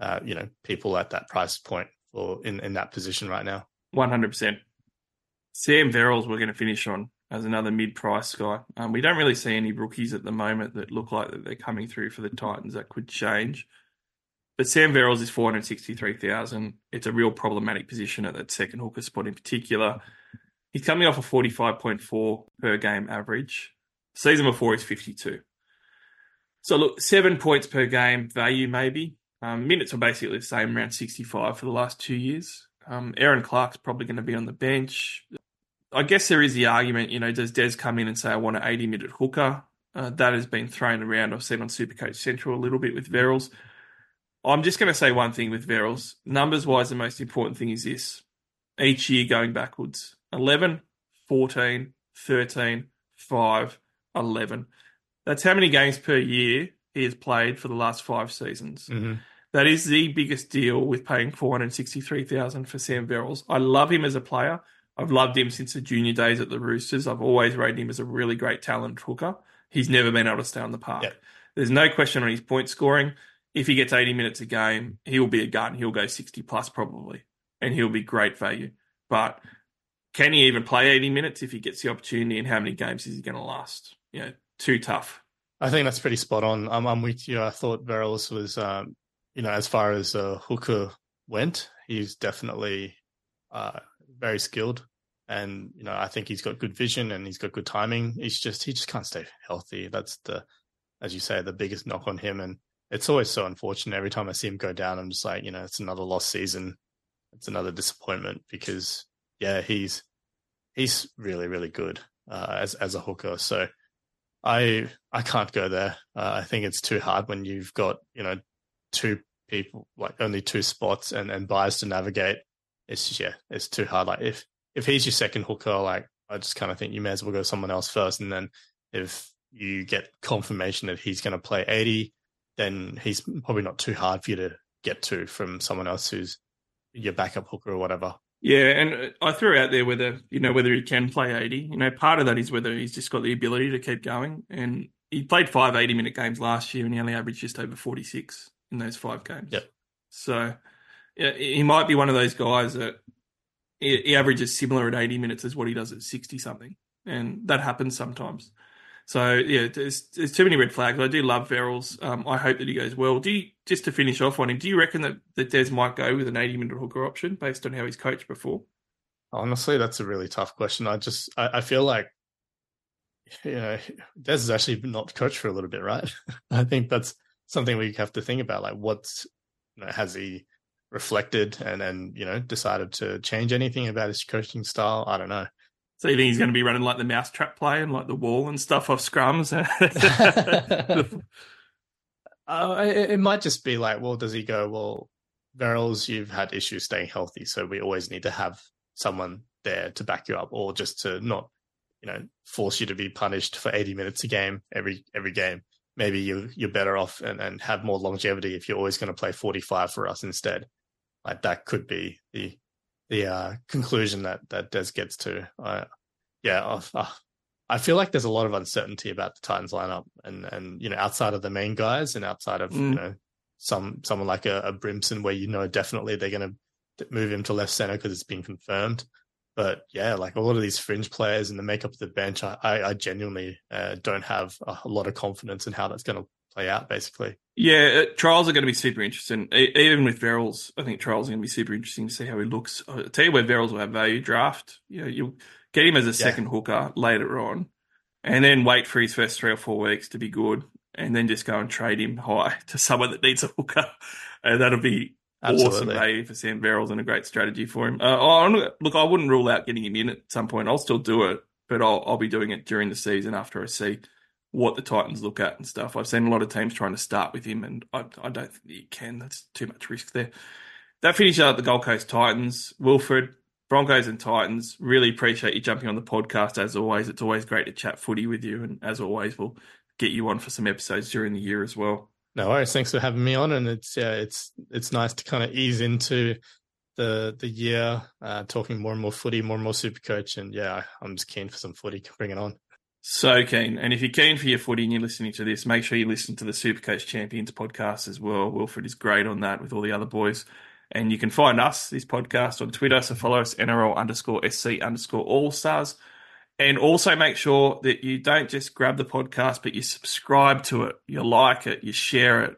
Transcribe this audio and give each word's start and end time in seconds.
uh, 0.00 0.18
you 0.24 0.34
know 0.34 0.48
people 0.64 0.96
at 0.96 1.10
that 1.10 1.28
price 1.28 1.58
point 1.58 1.88
for 2.12 2.44
in 2.44 2.58
in 2.60 2.72
that 2.74 2.90
position 2.92 3.28
right 3.28 3.44
now. 3.44 3.66
One 3.92 4.10
hundred 4.10 4.28
percent. 4.32 4.58
Sam 5.52 5.92
Verrills, 5.92 6.28
we're 6.28 6.38
going 6.38 6.48
to 6.48 6.54
finish 6.54 6.86
on 6.86 7.10
as 7.30 7.44
another 7.44 7.70
mid-price 7.70 8.34
guy. 8.34 8.60
Um, 8.76 8.92
we 8.92 9.00
don't 9.00 9.16
really 9.16 9.34
see 9.34 9.56
any 9.56 9.72
rookies 9.72 10.12
at 10.12 10.24
the 10.24 10.32
moment 10.32 10.74
that 10.74 10.90
look 10.90 11.12
like 11.12 11.30
that 11.30 11.44
they're 11.44 11.54
coming 11.54 11.88
through 11.88 12.10
for 12.10 12.22
the 12.22 12.28
Titans. 12.28 12.74
That 12.74 12.88
could 12.88 13.08
change. 13.08 13.66
But 14.58 14.68
Sam 14.68 14.92
Verrills 14.92 15.22
is 15.22 15.30
four 15.30 15.50
hundred 15.50 15.64
sixty-three 15.64 16.18
thousand. 16.18 16.74
It's 16.92 17.06
a 17.06 17.12
real 17.12 17.30
problematic 17.30 17.88
position 17.88 18.26
at 18.26 18.34
that 18.34 18.50
second 18.50 18.80
hooker 18.80 19.00
spot 19.00 19.26
in 19.26 19.34
particular. 19.34 20.00
He's 20.72 20.84
coming 20.84 21.08
off 21.08 21.18
a 21.18 21.22
forty-five 21.22 21.78
point 21.78 22.02
four 22.02 22.44
per 22.60 22.76
game 22.76 23.08
average. 23.08 23.72
Season 24.14 24.44
before 24.44 24.74
is 24.74 24.84
fifty-two. 24.84 25.40
So 26.60 26.76
look, 26.76 27.00
seven 27.00 27.38
points 27.38 27.66
per 27.66 27.86
game 27.86 28.28
value 28.28 28.68
maybe. 28.68 29.16
Um, 29.40 29.66
minutes 29.66 29.92
are 29.94 29.98
basically 29.98 30.38
the 30.38 30.44
same, 30.44 30.76
around 30.76 30.92
sixty-five 30.92 31.58
for 31.58 31.64
the 31.64 31.72
last 31.72 31.98
two 31.98 32.14
years. 32.14 32.68
Um, 32.86 33.14
Aaron 33.16 33.42
Clark's 33.42 33.78
probably 33.78 34.06
going 34.06 34.16
to 34.16 34.22
be 34.22 34.34
on 34.34 34.44
the 34.44 34.52
bench. 34.52 35.24
I 35.92 36.02
guess 36.02 36.28
there 36.28 36.42
is 36.42 36.54
the 36.54 36.66
argument, 36.66 37.10
you 37.10 37.20
know, 37.20 37.32
does 37.32 37.50
Des 37.50 37.72
come 37.72 37.98
in 37.98 38.08
and 38.08 38.18
say, 38.18 38.30
I 38.30 38.36
want 38.36 38.56
an 38.56 38.62
80 38.64 38.86
minute 38.86 39.10
hooker? 39.10 39.62
Uh, 39.94 40.10
that 40.10 40.32
has 40.32 40.46
been 40.46 40.68
thrown 40.68 41.02
around. 41.02 41.34
I've 41.34 41.44
seen 41.44 41.60
on 41.60 41.68
Supercoach 41.68 42.16
Central 42.16 42.58
a 42.58 42.60
little 42.60 42.78
bit 42.78 42.94
with 42.94 43.12
Verrills. 43.12 43.50
I'm 44.44 44.62
just 44.62 44.78
going 44.78 44.88
to 44.88 44.94
say 44.94 45.12
one 45.12 45.32
thing 45.32 45.50
with 45.50 45.68
Verrills. 45.68 46.14
Numbers 46.24 46.66
wise, 46.66 46.88
the 46.88 46.94
most 46.94 47.20
important 47.20 47.56
thing 47.56 47.70
is 47.70 47.84
this 47.84 48.22
each 48.80 49.10
year 49.10 49.26
going 49.26 49.52
backwards 49.52 50.16
11, 50.32 50.80
14, 51.28 51.92
13, 52.16 52.84
5, 53.16 53.78
11. 54.16 54.66
That's 55.26 55.42
how 55.42 55.54
many 55.54 55.68
games 55.68 55.98
per 55.98 56.16
year 56.16 56.70
he 56.94 57.04
has 57.04 57.14
played 57.14 57.60
for 57.60 57.68
the 57.68 57.74
last 57.74 58.02
five 58.02 58.32
seasons. 58.32 58.86
Mm-hmm. 58.86 59.14
That 59.52 59.66
is 59.66 59.84
the 59.84 60.08
biggest 60.08 60.50
deal 60.50 60.80
with 60.80 61.04
paying 61.04 61.30
four 61.30 61.52
hundred 61.52 61.74
sixty-three 61.74 62.24
thousand 62.24 62.68
for 62.68 62.78
Sam 62.78 63.06
Verrills. 63.06 63.44
I 63.48 63.58
love 63.58 63.92
him 63.92 64.04
as 64.04 64.14
a 64.14 64.20
player. 64.20 64.60
I've 64.96 65.10
loved 65.10 65.36
him 65.36 65.50
since 65.50 65.72
the 65.72 65.80
junior 65.80 66.12
days 66.12 66.40
at 66.40 66.50
the 66.50 66.60
Roosters. 66.60 67.06
I've 67.06 67.22
always 67.22 67.56
rated 67.56 67.78
him 67.78 67.90
as 67.90 67.98
a 67.98 68.04
really 68.04 68.36
great 68.36 68.62
talent 68.62 69.00
hooker. 69.00 69.36
He's 69.70 69.88
never 69.88 70.10
been 70.10 70.26
able 70.26 70.38
to 70.38 70.44
stay 70.44 70.60
on 70.60 70.72
the 70.72 70.78
park. 70.78 71.04
Yeah. 71.04 71.12
There's 71.56 71.70
no 71.70 71.88
question 71.88 72.22
on 72.22 72.28
his 72.28 72.40
point 72.40 72.68
scoring. 72.68 73.12
If 73.54 73.66
he 73.66 73.74
gets 73.74 73.92
80 73.92 74.12
minutes 74.14 74.40
a 74.40 74.46
game, 74.46 74.98
he 75.04 75.18
will 75.18 75.28
be 75.28 75.42
a 75.42 75.46
gun. 75.46 75.72
And 75.72 75.76
he'll 75.76 75.90
go 75.90 76.06
60 76.06 76.42
plus 76.42 76.68
probably, 76.68 77.22
and 77.60 77.74
he'll 77.74 77.88
be 77.88 78.02
great 78.02 78.38
value. 78.38 78.70
But 79.08 79.40
can 80.14 80.32
he 80.32 80.46
even 80.46 80.62
play 80.62 80.90
80 80.90 81.10
minutes 81.10 81.42
if 81.42 81.52
he 81.52 81.58
gets 81.58 81.82
the 81.82 81.90
opportunity? 81.90 82.38
And 82.38 82.46
how 82.46 82.58
many 82.58 82.72
games 82.72 83.06
is 83.06 83.16
he 83.16 83.22
going 83.22 83.34
to 83.34 83.42
last? 83.42 83.96
You 84.12 84.20
know, 84.20 84.32
too 84.58 84.78
tough. 84.78 85.22
I 85.60 85.70
think 85.70 85.84
that's 85.84 86.00
pretty 86.00 86.16
spot 86.16 86.44
on. 86.44 86.68
I'm, 86.68 86.86
I'm 86.86 87.02
with 87.02 87.28
you. 87.28 87.42
I 87.42 87.50
thought 87.50 87.86
Verrills 87.86 88.30
was, 88.30 88.58
um, 88.58 88.96
you 89.34 89.42
know, 89.42 89.50
as 89.50 89.66
far 89.66 89.92
as 89.92 90.14
uh, 90.14 90.38
hooker 90.42 90.90
went, 91.28 91.70
he's 91.86 92.16
definitely 92.16 92.94
uh, 93.52 93.80
very 94.22 94.38
skilled, 94.38 94.86
and 95.28 95.70
you 95.76 95.82
know, 95.82 95.94
I 95.94 96.08
think 96.08 96.28
he's 96.28 96.40
got 96.40 96.60
good 96.60 96.74
vision 96.74 97.10
and 97.12 97.26
he's 97.26 97.36
got 97.38 97.52
good 97.52 97.66
timing. 97.66 98.12
He's 98.12 98.40
just 98.40 98.64
he 98.64 98.72
just 98.72 98.88
can't 98.88 99.04
stay 99.04 99.26
healthy. 99.46 99.88
That's 99.88 100.16
the, 100.24 100.44
as 101.02 101.12
you 101.12 101.20
say, 101.20 101.42
the 101.42 101.52
biggest 101.52 101.86
knock 101.86 102.04
on 102.06 102.16
him, 102.16 102.40
and 102.40 102.56
it's 102.90 103.08
always 103.08 103.28
so 103.28 103.44
unfortunate. 103.44 103.96
Every 103.96 104.10
time 104.10 104.28
I 104.28 104.32
see 104.32 104.48
him 104.48 104.56
go 104.56 104.72
down, 104.72 104.98
I'm 104.98 105.10
just 105.10 105.24
like, 105.24 105.44
you 105.44 105.50
know, 105.50 105.64
it's 105.64 105.80
another 105.80 106.04
lost 106.04 106.30
season. 106.30 106.76
It's 107.32 107.48
another 107.48 107.72
disappointment 107.72 108.42
because 108.48 109.04
yeah, 109.40 109.60
he's 109.60 110.04
he's 110.74 111.10
really 111.18 111.48
really 111.48 111.68
good 111.68 112.00
uh, 112.30 112.58
as 112.60 112.74
as 112.74 112.94
a 112.94 113.00
hooker. 113.00 113.38
So 113.38 113.66
I 114.44 114.88
I 115.12 115.22
can't 115.22 115.50
go 115.50 115.68
there. 115.68 115.96
Uh, 116.14 116.32
I 116.34 116.44
think 116.44 116.64
it's 116.64 116.80
too 116.80 117.00
hard 117.00 117.28
when 117.28 117.44
you've 117.44 117.74
got 117.74 117.96
you 118.14 118.22
know 118.22 118.36
two 118.92 119.18
people 119.48 119.88
like 119.96 120.14
only 120.20 120.40
two 120.40 120.62
spots 120.62 121.10
and 121.10 121.30
and 121.30 121.48
buyers 121.48 121.78
to 121.78 121.86
navigate. 121.86 122.38
It's 122.92 123.08
just, 123.08 123.20
yeah, 123.20 123.34
it's 123.50 123.68
too 123.68 123.84
hard. 123.84 124.06
Like 124.06 124.20
if 124.20 124.44
if 124.74 124.86
he's 124.86 125.04
your 125.04 125.12
second 125.12 125.44
hooker, 125.44 125.74
like 125.76 126.06
I 126.28 126.38
just 126.38 126.56
kind 126.56 126.70
of 126.70 126.78
think 126.78 126.92
you 126.92 127.00
may 127.00 127.10
as 127.10 127.22
well 127.22 127.32
go 127.32 127.42
someone 127.42 127.70
else 127.70 127.88
first, 127.88 128.20
and 128.20 128.32
then 128.32 128.50
if 128.92 129.30
you 129.50 129.84
get 129.84 130.08
confirmation 130.22 130.86
that 130.86 130.98
he's 130.98 131.20
going 131.20 131.32
to 131.32 131.38
play 131.38 131.64
eighty, 131.66 132.12
then 132.56 132.98
he's 133.02 133.20
probably 133.20 133.62
not 133.62 133.78
too 133.78 133.94
hard 133.94 134.24
for 134.24 134.30
you 134.30 134.36
to 134.36 134.56
get 134.84 135.02
to 135.02 135.26
from 135.26 135.60
someone 135.60 135.86
else 135.86 136.10
who's 136.10 136.38
your 136.92 137.12
backup 137.12 137.48
hooker 137.48 137.70
or 137.70 137.78
whatever. 137.78 138.14
Yeah, 138.40 138.66
and 138.70 139.14
I 139.22 139.32
threw 139.32 139.56
out 139.56 139.70
there 139.70 139.84
whether 139.84 140.20
you 140.30 140.40
know 140.40 140.52
whether 140.52 140.72
he 140.72 140.82
can 140.82 141.08
play 141.08 141.32
eighty. 141.32 141.68
You 141.70 141.76
know, 141.76 141.90
part 141.90 142.18
of 142.18 142.26
that 142.26 142.38
is 142.38 142.50
whether 142.50 142.72
he's 142.72 142.94
just 142.94 143.10
got 143.10 143.22
the 143.22 143.32
ability 143.32 143.70
to 143.70 143.78
keep 143.78 144.02
going. 144.02 144.42
And 144.50 144.88
he 145.10 145.22
played 145.22 145.48
five 145.48 145.76
80 145.76 145.94
minute 145.94 146.16
games 146.16 146.40
last 146.40 146.74
year, 146.74 146.84
and 146.84 146.92
he 146.92 146.98
only 146.98 147.14
averaged 147.14 147.40
just 147.40 147.58
over 147.58 147.76
forty 147.76 148.02
six 148.02 148.50
in 148.72 148.78
those 148.78 148.96
five 148.96 149.22
games. 149.22 149.48
Yep. 149.52 149.64
So 150.08 150.54
he 151.16 151.62
might 151.62 151.88
be 151.88 151.94
one 151.94 152.08
of 152.08 152.14
those 152.14 152.34
guys 152.34 152.74
that 152.74 152.96
he 153.80 154.16
averages 154.16 154.56
similar 154.56 154.88
at 154.88 154.94
80 154.94 155.18
minutes 155.18 155.44
as 155.44 155.56
what 155.56 155.68
he 155.68 155.74
does 155.74 155.92
at 155.92 156.02
60 156.02 156.38
something. 156.38 156.76
And 157.04 157.42
that 157.46 157.60
happens 157.60 157.96
sometimes. 157.96 158.52
So 159.06 159.34
yeah, 159.34 159.68
there's, 159.68 160.08
there's 160.10 160.32
too 160.32 160.44
many 160.44 160.56
red 160.56 160.72
flags. 160.72 161.00
I 161.00 161.08
do 161.08 161.22
love 161.22 161.48
Verrills. 161.48 162.02
Um, 162.02 162.26
I 162.26 162.36
hope 162.36 162.58
that 162.58 162.68
he 162.68 162.74
goes 162.74 162.94
well. 162.94 163.18
Do 163.18 163.30
you, 163.30 163.48
just 163.66 163.84
to 163.84 163.92
finish 163.92 164.20
off 164.20 164.38
on 164.38 164.48
him, 164.48 164.58
do 164.58 164.68
you 164.68 164.78
reckon 164.78 165.02
that, 165.02 165.16
that 165.34 165.50
Des 165.50 165.70
might 165.70 165.96
go 165.96 166.16
with 166.16 166.28
an 166.28 166.36
80 166.36 166.56
minute 166.56 166.78
hooker 166.78 167.04
option 167.04 167.34
based 167.34 167.66
on 167.66 167.72
how 167.72 167.84
he's 167.84 167.96
coached 167.96 168.28
before? 168.28 168.62
Honestly, 169.32 169.78
that's 169.78 170.00
a 170.00 170.06
really 170.06 170.28
tough 170.28 170.56
question. 170.56 170.86
I 170.86 170.98
just 170.98 171.30
I, 171.36 171.48
I 171.54 171.60
feel 171.62 171.84
like 171.84 172.08
you 173.44 173.52
know 173.52 173.78
Des 174.20 174.34
is 174.34 174.50
actually 174.50 174.82
not 174.82 175.14
coached 175.14 175.38
for 175.38 175.48
a 175.48 175.52
little 175.52 175.70
bit, 175.70 175.82
right? 175.82 176.10
I 176.50 176.64
think 176.64 176.90
that's 176.90 177.14
something 177.46 177.78
we 177.78 177.94
have 177.94 178.12
to 178.12 178.22
think 178.22 178.42
about. 178.42 178.62
Like, 178.62 178.74
what's 178.74 179.26
you 179.76 179.86
know, 179.86 179.90
has 179.90 180.12
he 180.12 180.44
reflected 180.92 181.56
and 181.64 181.80
then 181.80 182.12
you 182.14 182.24
know 182.24 182.38
decided 182.38 182.92
to 182.92 183.18
change 183.20 183.52
anything 183.52 183.88
about 183.88 184.08
his 184.08 184.24
coaching 184.24 184.62
style? 184.62 185.04
I 185.06 185.18
don't 185.18 185.28
know. 185.28 185.46
So 185.98 186.08
you 186.08 186.16
think 186.16 186.26
he's 186.26 186.38
going 186.38 186.50
to 186.50 186.54
be 186.54 186.64
running 186.64 186.82
like 186.82 186.98
the 186.98 187.04
mousetrap 187.04 187.56
play 187.56 187.80
and 187.80 187.92
like 187.92 188.08
the 188.08 188.16
wall 188.16 188.48
and 188.48 188.60
stuff 188.60 188.90
off 188.90 188.98
scrums? 188.98 189.52
uh, 192.48 192.84
it, 192.84 193.10
it, 193.12 193.20
might 193.20 193.40
just 193.40 193.64
be 193.64 193.78
like, 193.78 194.00
well, 194.00 194.16
does 194.16 194.32
he 194.32 194.42
go? 194.42 194.68
Well, 194.68 195.08
Verrills, 195.56 196.08
you've 196.08 196.30
had 196.30 196.54
issues 196.54 196.84
staying 196.84 197.06
healthy, 197.08 197.44
so 197.44 197.66
we 197.66 197.80
always 197.80 198.10
need 198.10 198.24
to 198.24 198.32
have 198.32 198.60
someone 198.94 199.42
there 199.62 199.92
to 199.92 200.02
back 200.02 200.26
you 200.28 200.36
up, 200.36 200.48
or 200.50 200.72
just 200.72 200.98
to 201.02 201.20
not, 201.20 201.50
you 202.02 202.10
know, 202.10 202.24
force 202.46 202.80
you 202.80 202.86
to 202.86 202.96
be 202.96 203.08
punished 203.08 203.56
for 203.56 203.70
80 203.72 203.94
minutes 203.94 204.24
a 204.24 204.26
game 204.26 204.62
every 204.74 205.04
every 205.14 205.30
game. 205.30 205.62
Maybe 205.96 206.18
you 206.18 206.48
you're 206.56 206.68
better 206.68 206.96
off 206.96 207.20
and, 207.20 207.40
and 207.40 207.62
have 207.62 207.84
more 207.84 207.98
longevity 207.98 208.56
if 208.56 208.68
you're 208.68 208.78
always 208.78 208.98
going 208.98 209.06
to 209.06 209.14
play 209.14 209.30
45 209.30 209.92
for 209.92 210.08
us 210.08 210.24
instead. 210.24 210.66
Like 211.24 211.42
that 211.42 211.64
could 211.64 211.86
be 211.86 212.18
the 212.32 212.58
the 213.10 213.26
uh, 213.26 213.52
conclusion 213.68 214.22
that 214.22 214.40
that 214.50 214.70
Des 214.70 214.86
gets 214.94 215.16
to. 215.18 215.48
Uh, 215.62 215.84
yeah, 216.42 216.80
uh, 216.94 217.06
I 217.68 217.78
feel 217.78 217.96
like 217.96 218.10
there's 218.10 218.24
a 218.24 218.30
lot 218.30 218.46
of 218.46 218.54
uncertainty 218.54 219.10
about 219.10 219.34
the 219.34 219.40
Titans 219.42 219.72
lineup, 219.72 220.04
and 220.24 220.44
and 220.44 220.82
you 220.82 220.88
know 220.88 220.96
outside 220.96 221.34
of 221.34 221.42
the 221.42 221.50
main 221.50 221.74
guys 221.74 222.16
and 222.16 222.24
outside 222.24 222.60
of 222.60 222.70
mm. 222.70 222.90
you 222.90 222.94
know 222.94 223.14
some 223.58 224.00
someone 224.04 224.26
like 224.26 224.46
a, 224.46 224.60
a 224.60 224.72
Brimson 224.72 225.22
where 225.22 225.34
you 225.34 225.46
know 225.46 225.66
definitely 225.68 226.16
they're 226.16 226.30
going 226.30 226.56
to 226.98 227.06
move 227.10 227.32
him 227.32 227.42
to 227.44 227.52
left 227.52 227.70
center 227.70 227.94
because 227.94 228.12
it's 228.12 228.24
been 228.24 228.42
confirmed. 228.42 229.04
But 229.54 229.82
yeah, 229.92 230.14
like 230.14 230.36
a 230.36 230.40
lot 230.40 230.56
of 230.56 230.62
these 230.62 230.78
fringe 230.78 231.10
players 231.10 231.50
and 231.50 231.58
the 231.58 231.62
makeup 231.62 231.92
of 231.92 231.98
the 231.98 232.06
bench, 232.06 232.42
I, 232.42 232.56
I 232.62 232.94
genuinely 232.94 233.58
uh, 233.70 233.96
don't 234.02 234.24
have 234.24 234.56
a 234.66 234.88
lot 234.88 235.06
of 235.06 235.14
confidence 235.14 235.66
in 235.66 235.74
how 235.74 235.88
that's 235.88 236.02
going 236.02 236.22
to 236.22 236.28
play 236.52 236.68
out. 236.68 236.88
Basically, 236.88 237.36
yeah, 237.56 238.02
uh, 238.02 238.14
trials 238.16 238.48
are 238.48 238.52
going 238.52 238.62
to 238.62 238.66
be 238.66 238.72
super 238.74 239.02
interesting. 239.02 239.48
Even 239.52 240.04
with 240.04 240.20
Verrills, 240.20 240.72
I 240.76 240.82
think 240.82 241.00
trials 241.00 241.28
are 241.28 241.32
going 241.32 241.40
to 241.40 241.46
be 241.46 241.48
super 241.48 241.74
interesting 241.74 242.08
to 242.08 242.14
see 242.14 242.26
how 242.26 242.38
he 242.38 242.46
looks. 242.46 242.82
I'll 242.88 243.04
tell 243.04 243.26
you 243.26 243.32
where 243.32 243.44
Verrills 243.44 243.72
will 243.72 243.78
have 243.78 243.90
value 243.90 244.20
draft. 244.20 244.80
You 244.88 245.02
know, 245.02 245.06
you'll 245.06 245.34
get 245.72 245.86
him 245.86 245.96
as 245.96 246.04
a 246.04 246.08
yeah. 246.08 246.12
second 246.12 246.46
hooker 246.46 246.92
later 246.96 247.38
on, 247.38 247.66
and 248.24 248.44
then 248.44 248.64
wait 248.64 248.86
for 248.86 249.00
his 249.00 249.14
first 249.14 249.38
three 249.38 249.50
or 249.50 249.56
four 249.56 249.78
weeks 249.78 250.08
to 250.10 250.18
be 250.18 250.30
good, 250.30 250.64
and 250.94 251.14
then 251.14 251.28
just 251.28 251.44
go 251.44 251.58
and 251.58 251.68
trade 251.68 252.00
him 252.00 252.16
high 252.16 252.54
to 252.68 252.78
someone 252.78 253.10
that 253.10 253.22
needs 253.22 253.44
a 253.44 253.48
hooker, 253.48 253.86
and 254.42 254.60
that'll 254.60 254.80
be 254.80 255.16
Absolutely. 255.42 255.76
awesome 255.76 255.88
value 255.88 256.24
for 256.24 256.34
Sam 256.34 256.60
Verrills 256.62 256.90
and 256.90 257.00
a 257.00 257.04
great 257.04 257.26
strategy 257.26 257.66
for 257.66 257.86
him. 257.86 258.00
Uh, 258.00 258.16
oh, 258.18 258.72
look, 258.80 258.94
I 258.94 259.04
wouldn't 259.04 259.28
rule 259.28 259.48
out 259.48 259.66
getting 259.66 259.84
him 259.84 259.96
in 259.96 260.08
at 260.08 260.18
some 260.28 260.48
point. 260.48 260.68
I'll 260.68 260.78
still 260.78 260.98
do 260.98 261.24
it, 261.24 261.40
but 261.68 261.82
I'll, 261.82 262.02
I'll 262.06 262.16
be 262.16 262.28
doing 262.28 262.50
it 262.50 262.64
during 262.64 262.88
the 262.88 262.96
season 262.96 263.34
after 263.34 263.62
I 263.62 263.66
see 263.66 263.98
what 264.52 264.76
the 264.76 264.82
Titans 264.82 265.22
look 265.22 265.40
at 265.40 265.56
and 265.56 265.66
stuff. 265.66 265.96
I've 265.96 266.06
seen 266.06 266.26
a 266.26 266.30
lot 266.30 266.42
of 266.42 266.50
teams 266.50 266.74
trying 266.74 266.92
to 266.92 266.98
start 266.98 267.32
with 267.32 267.44
him, 267.44 267.64
and 267.64 267.84
I, 267.92 268.04
I 268.22 268.28
don't 268.28 268.52
think 268.52 268.62
you 268.64 268.86
can. 268.90 269.18
That's 269.18 269.46
too 269.54 269.66
much 269.66 269.90
risk 269.90 270.12
there. 270.12 270.30
That 271.00 271.16
finishes 271.16 271.40
up 271.40 271.56
the 271.56 271.62
Gold 271.62 271.84
Coast 271.84 272.08
Titans. 272.08 272.72
Wilfred, 272.78 273.30
Broncos 273.68 274.06
and 274.06 274.20
Titans, 274.20 274.76
really 274.78 275.08
appreciate 275.08 275.54
you 275.54 275.60
jumping 275.60 275.88
on 275.88 275.96
the 275.96 276.02
podcast 276.02 276.62
as 276.62 276.76
always. 276.76 277.08
It's 277.08 277.22
always 277.22 277.44
great 277.44 277.66
to 277.66 277.72
chat 277.72 277.98
footy 277.98 278.26
with 278.26 278.44
you, 278.44 278.62
and 278.62 278.78
as 278.82 279.00
always, 279.00 279.36
we'll 279.36 279.56
get 279.98 280.12
you 280.12 280.28
on 280.28 280.38
for 280.38 280.50
some 280.50 280.66
episodes 280.66 281.10
during 281.10 281.32
the 281.32 281.40
year 281.40 281.62
as 281.62 281.76
well. 281.76 282.10
No 282.34 282.50
worries. 282.50 282.72
Thanks 282.72 282.92
for 282.92 283.00
having 283.00 283.24
me 283.24 283.34
on, 283.34 283.52
and 283.52 283.66
it's 283.66 283.96
yeah, 283.96 284.12
it's 284.12 284.52
it's 284.70 284.92
nice 284.92 285.14
to 285.14 285.24
kind 285.24 285.42
of 285.42 285.52
ease 285.52 285.80
into 285.80 286.36
the 286.96 287.34
the 287.38 287.48
year, 287.48 288.02
uh, 288.20 288.44
talking 288.44 288.80
more 288.80 288.92
and 288.92 289.00
more 289.00 289.12
footy, 289.12 289.40
more 289.42 289.56
and 289.56 289.64
more 289.64 289.74
super 289.74 290.00
coach, 290.00 290.36
and 290.36 290.54
yeah, 290.54 290.82
I'm 291.00 291.16
just 291.16 291.28
keen 291.28 291.48
for 291.48 291.56
some 291.56 291.72
footy. 291.72 292.02
Bring 292.18 292.30
it 292.30 292.38
on. 292.38 292.56
So 293.04 293.44
keen. 293.44 293.78
And 293.78 293.92
if 293.92 294.00
you're 294.00 294.12
keen 294.12 294.38
for 294.38 294.46
your 294.46 294.60
footy 294.60 294.84
and 294.84 294.92
you're 294.92 295.02
listening 295.02 295.32
to 295.32 295.44
this, 295.44 295.66
make 295.66 295.82
sure 295.82 295.98
you 295.98 296.06
listen 296.06 296.36
to 296.36 296.44
the 296.44 296.52
Supercoach 296.52 297.04
Champions 297.04 297.50
podcast 297.50 298.06
as 298.06 298.20
well. 298.20 298.48
Wilfred 298.48 298.86
is 298.86 298.94
great 298.94 299.26
on 299.26 299.40
that 299.40 299.60
with 299.60 299.72
all 299.72 299.80
the 299.80 299.90
other 299.90 300.06
boys. 300.06 300.44
And 300.92 301.10
you 301.10 301.18
can 301.18 301.30
find 301.30 301.60
us, 301.60 301.90
this 301.90 302.04
podcast, 302.04 302.62
on 302.62 302.70
Twitter. 302.70 303.02
So 303.02 303.16
follow 303.16 303.40
us, 303.40 303.56
NRL 303.56 303.96
underscore 303.96 304.48
SC 304.48 304.80
underscore 304.80 305.24
All 305.24 305.50
Stars. 305.50 305.96
And 306.60 306.78
also 306.78 307.16
make 307.16 307.36
sure 307.36 307.80
that 307.82 308.04
you 308.04 308.18
don't 308.18 308.48
just 308.48 308.72
grab 308.72 308.98
the 308.98 309.04
podcast, 309.04 309.64
but 309.64 309.74
you 309.74 309.82
subscribe 309.82 310.62
to 310.64 310.84
it, 310.84 310.96
you 311.08 311.24
like 311.24 311.66
it, 311.66 311.82
you 311.82 311.92
share 311.92 312.44
it. 312.44 312.56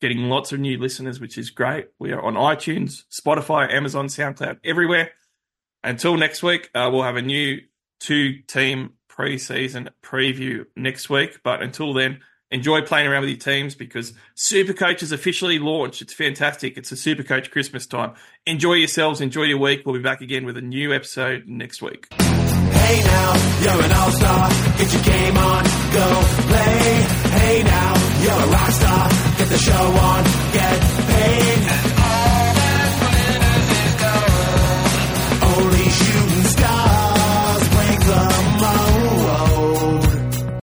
Getting 0.00 0.30
lots 0.30 0.50
of 0.52 0.60
new 0.60 0.78
listeners, 0.78 1.20
which 1.20 1.36
is 1.36 1.50
great. 1.50 1.88
We 1.98 2.12
are 2.12 2.22
on 2.22 2.34
iTunes, 2.34 3.02
Spotify, 3.12 3.70
Amazon, 3.70 4.06
SoundCloud, 4.06 4.60
everywhere. 4.64 5.10
Until 5.82 6.16
next 6.16 6.42
week, 6.42 6.70
uh, 6.74 6.88
we'll 6.90 7.02
have 7.02 7.16
a 7.16 7.22
new 7.22 7.60
two 8.00 8.38
team 8.46 8.94
preseason 9.16 9.88
preview 10.02 10.64
next 10.76 11.08
week. 11.08 11.40
But 11.42 11.62
until 11.62 11.92
then, 11.92 12.20
enjoy 12.50 12.82
playing 12.82 13.06
around 13.06 13.22
with 13.22 13.30
your 13.30 13.38
teams 13.38 13.74
because 13.74 14.12
Supercoach 14.36 15.02
is 15.02 15.12
officially 15.12 15.58
launched. 15.58 16.02
It's 16.02 16.14
fantastic. 16.14 16.76
It's 16.76 16.92
a 16.92 16.96
Supercoach 16.96 17.50
Christmas 17.50 17.86
time. 17.86 18.14
Enjoy 18.46 18.74
yourselves. 18.74 19.20
Enjoy 19.20 19.42
your 19.42 19.58
week. 19.58 19.82
We'll 19.84 19.96
be 19.96 20.02
back 20.02 20.20
again 20.20 20.44
with 20.44 20.56
a 20.56 20.62
new 20.62 20.92
episode 20.92 21.44
next 21.46 21.82
week. 21.82 22.06
Hey 22.12 23.02
now, 23.02 23.62
you're 23.62 23.84
an 23.84 23.92
all-star. 23.92 24.48
Get 24.78 24.92
your 24.92 25.02
game 25.02 25.36
on. 25.38 25.64
Go 25.64 26.22
play. 26.48 27.02
Hey 27.38 27.62
now, 27.62 28.22
you're 28.22 28.32
a 28.32 28.52
rock 28.52 28.70
star. 28.70 29.08
Get 29.38 29.48
the 29.48 29.58
show 29.58 29.72
on 29.72 30.24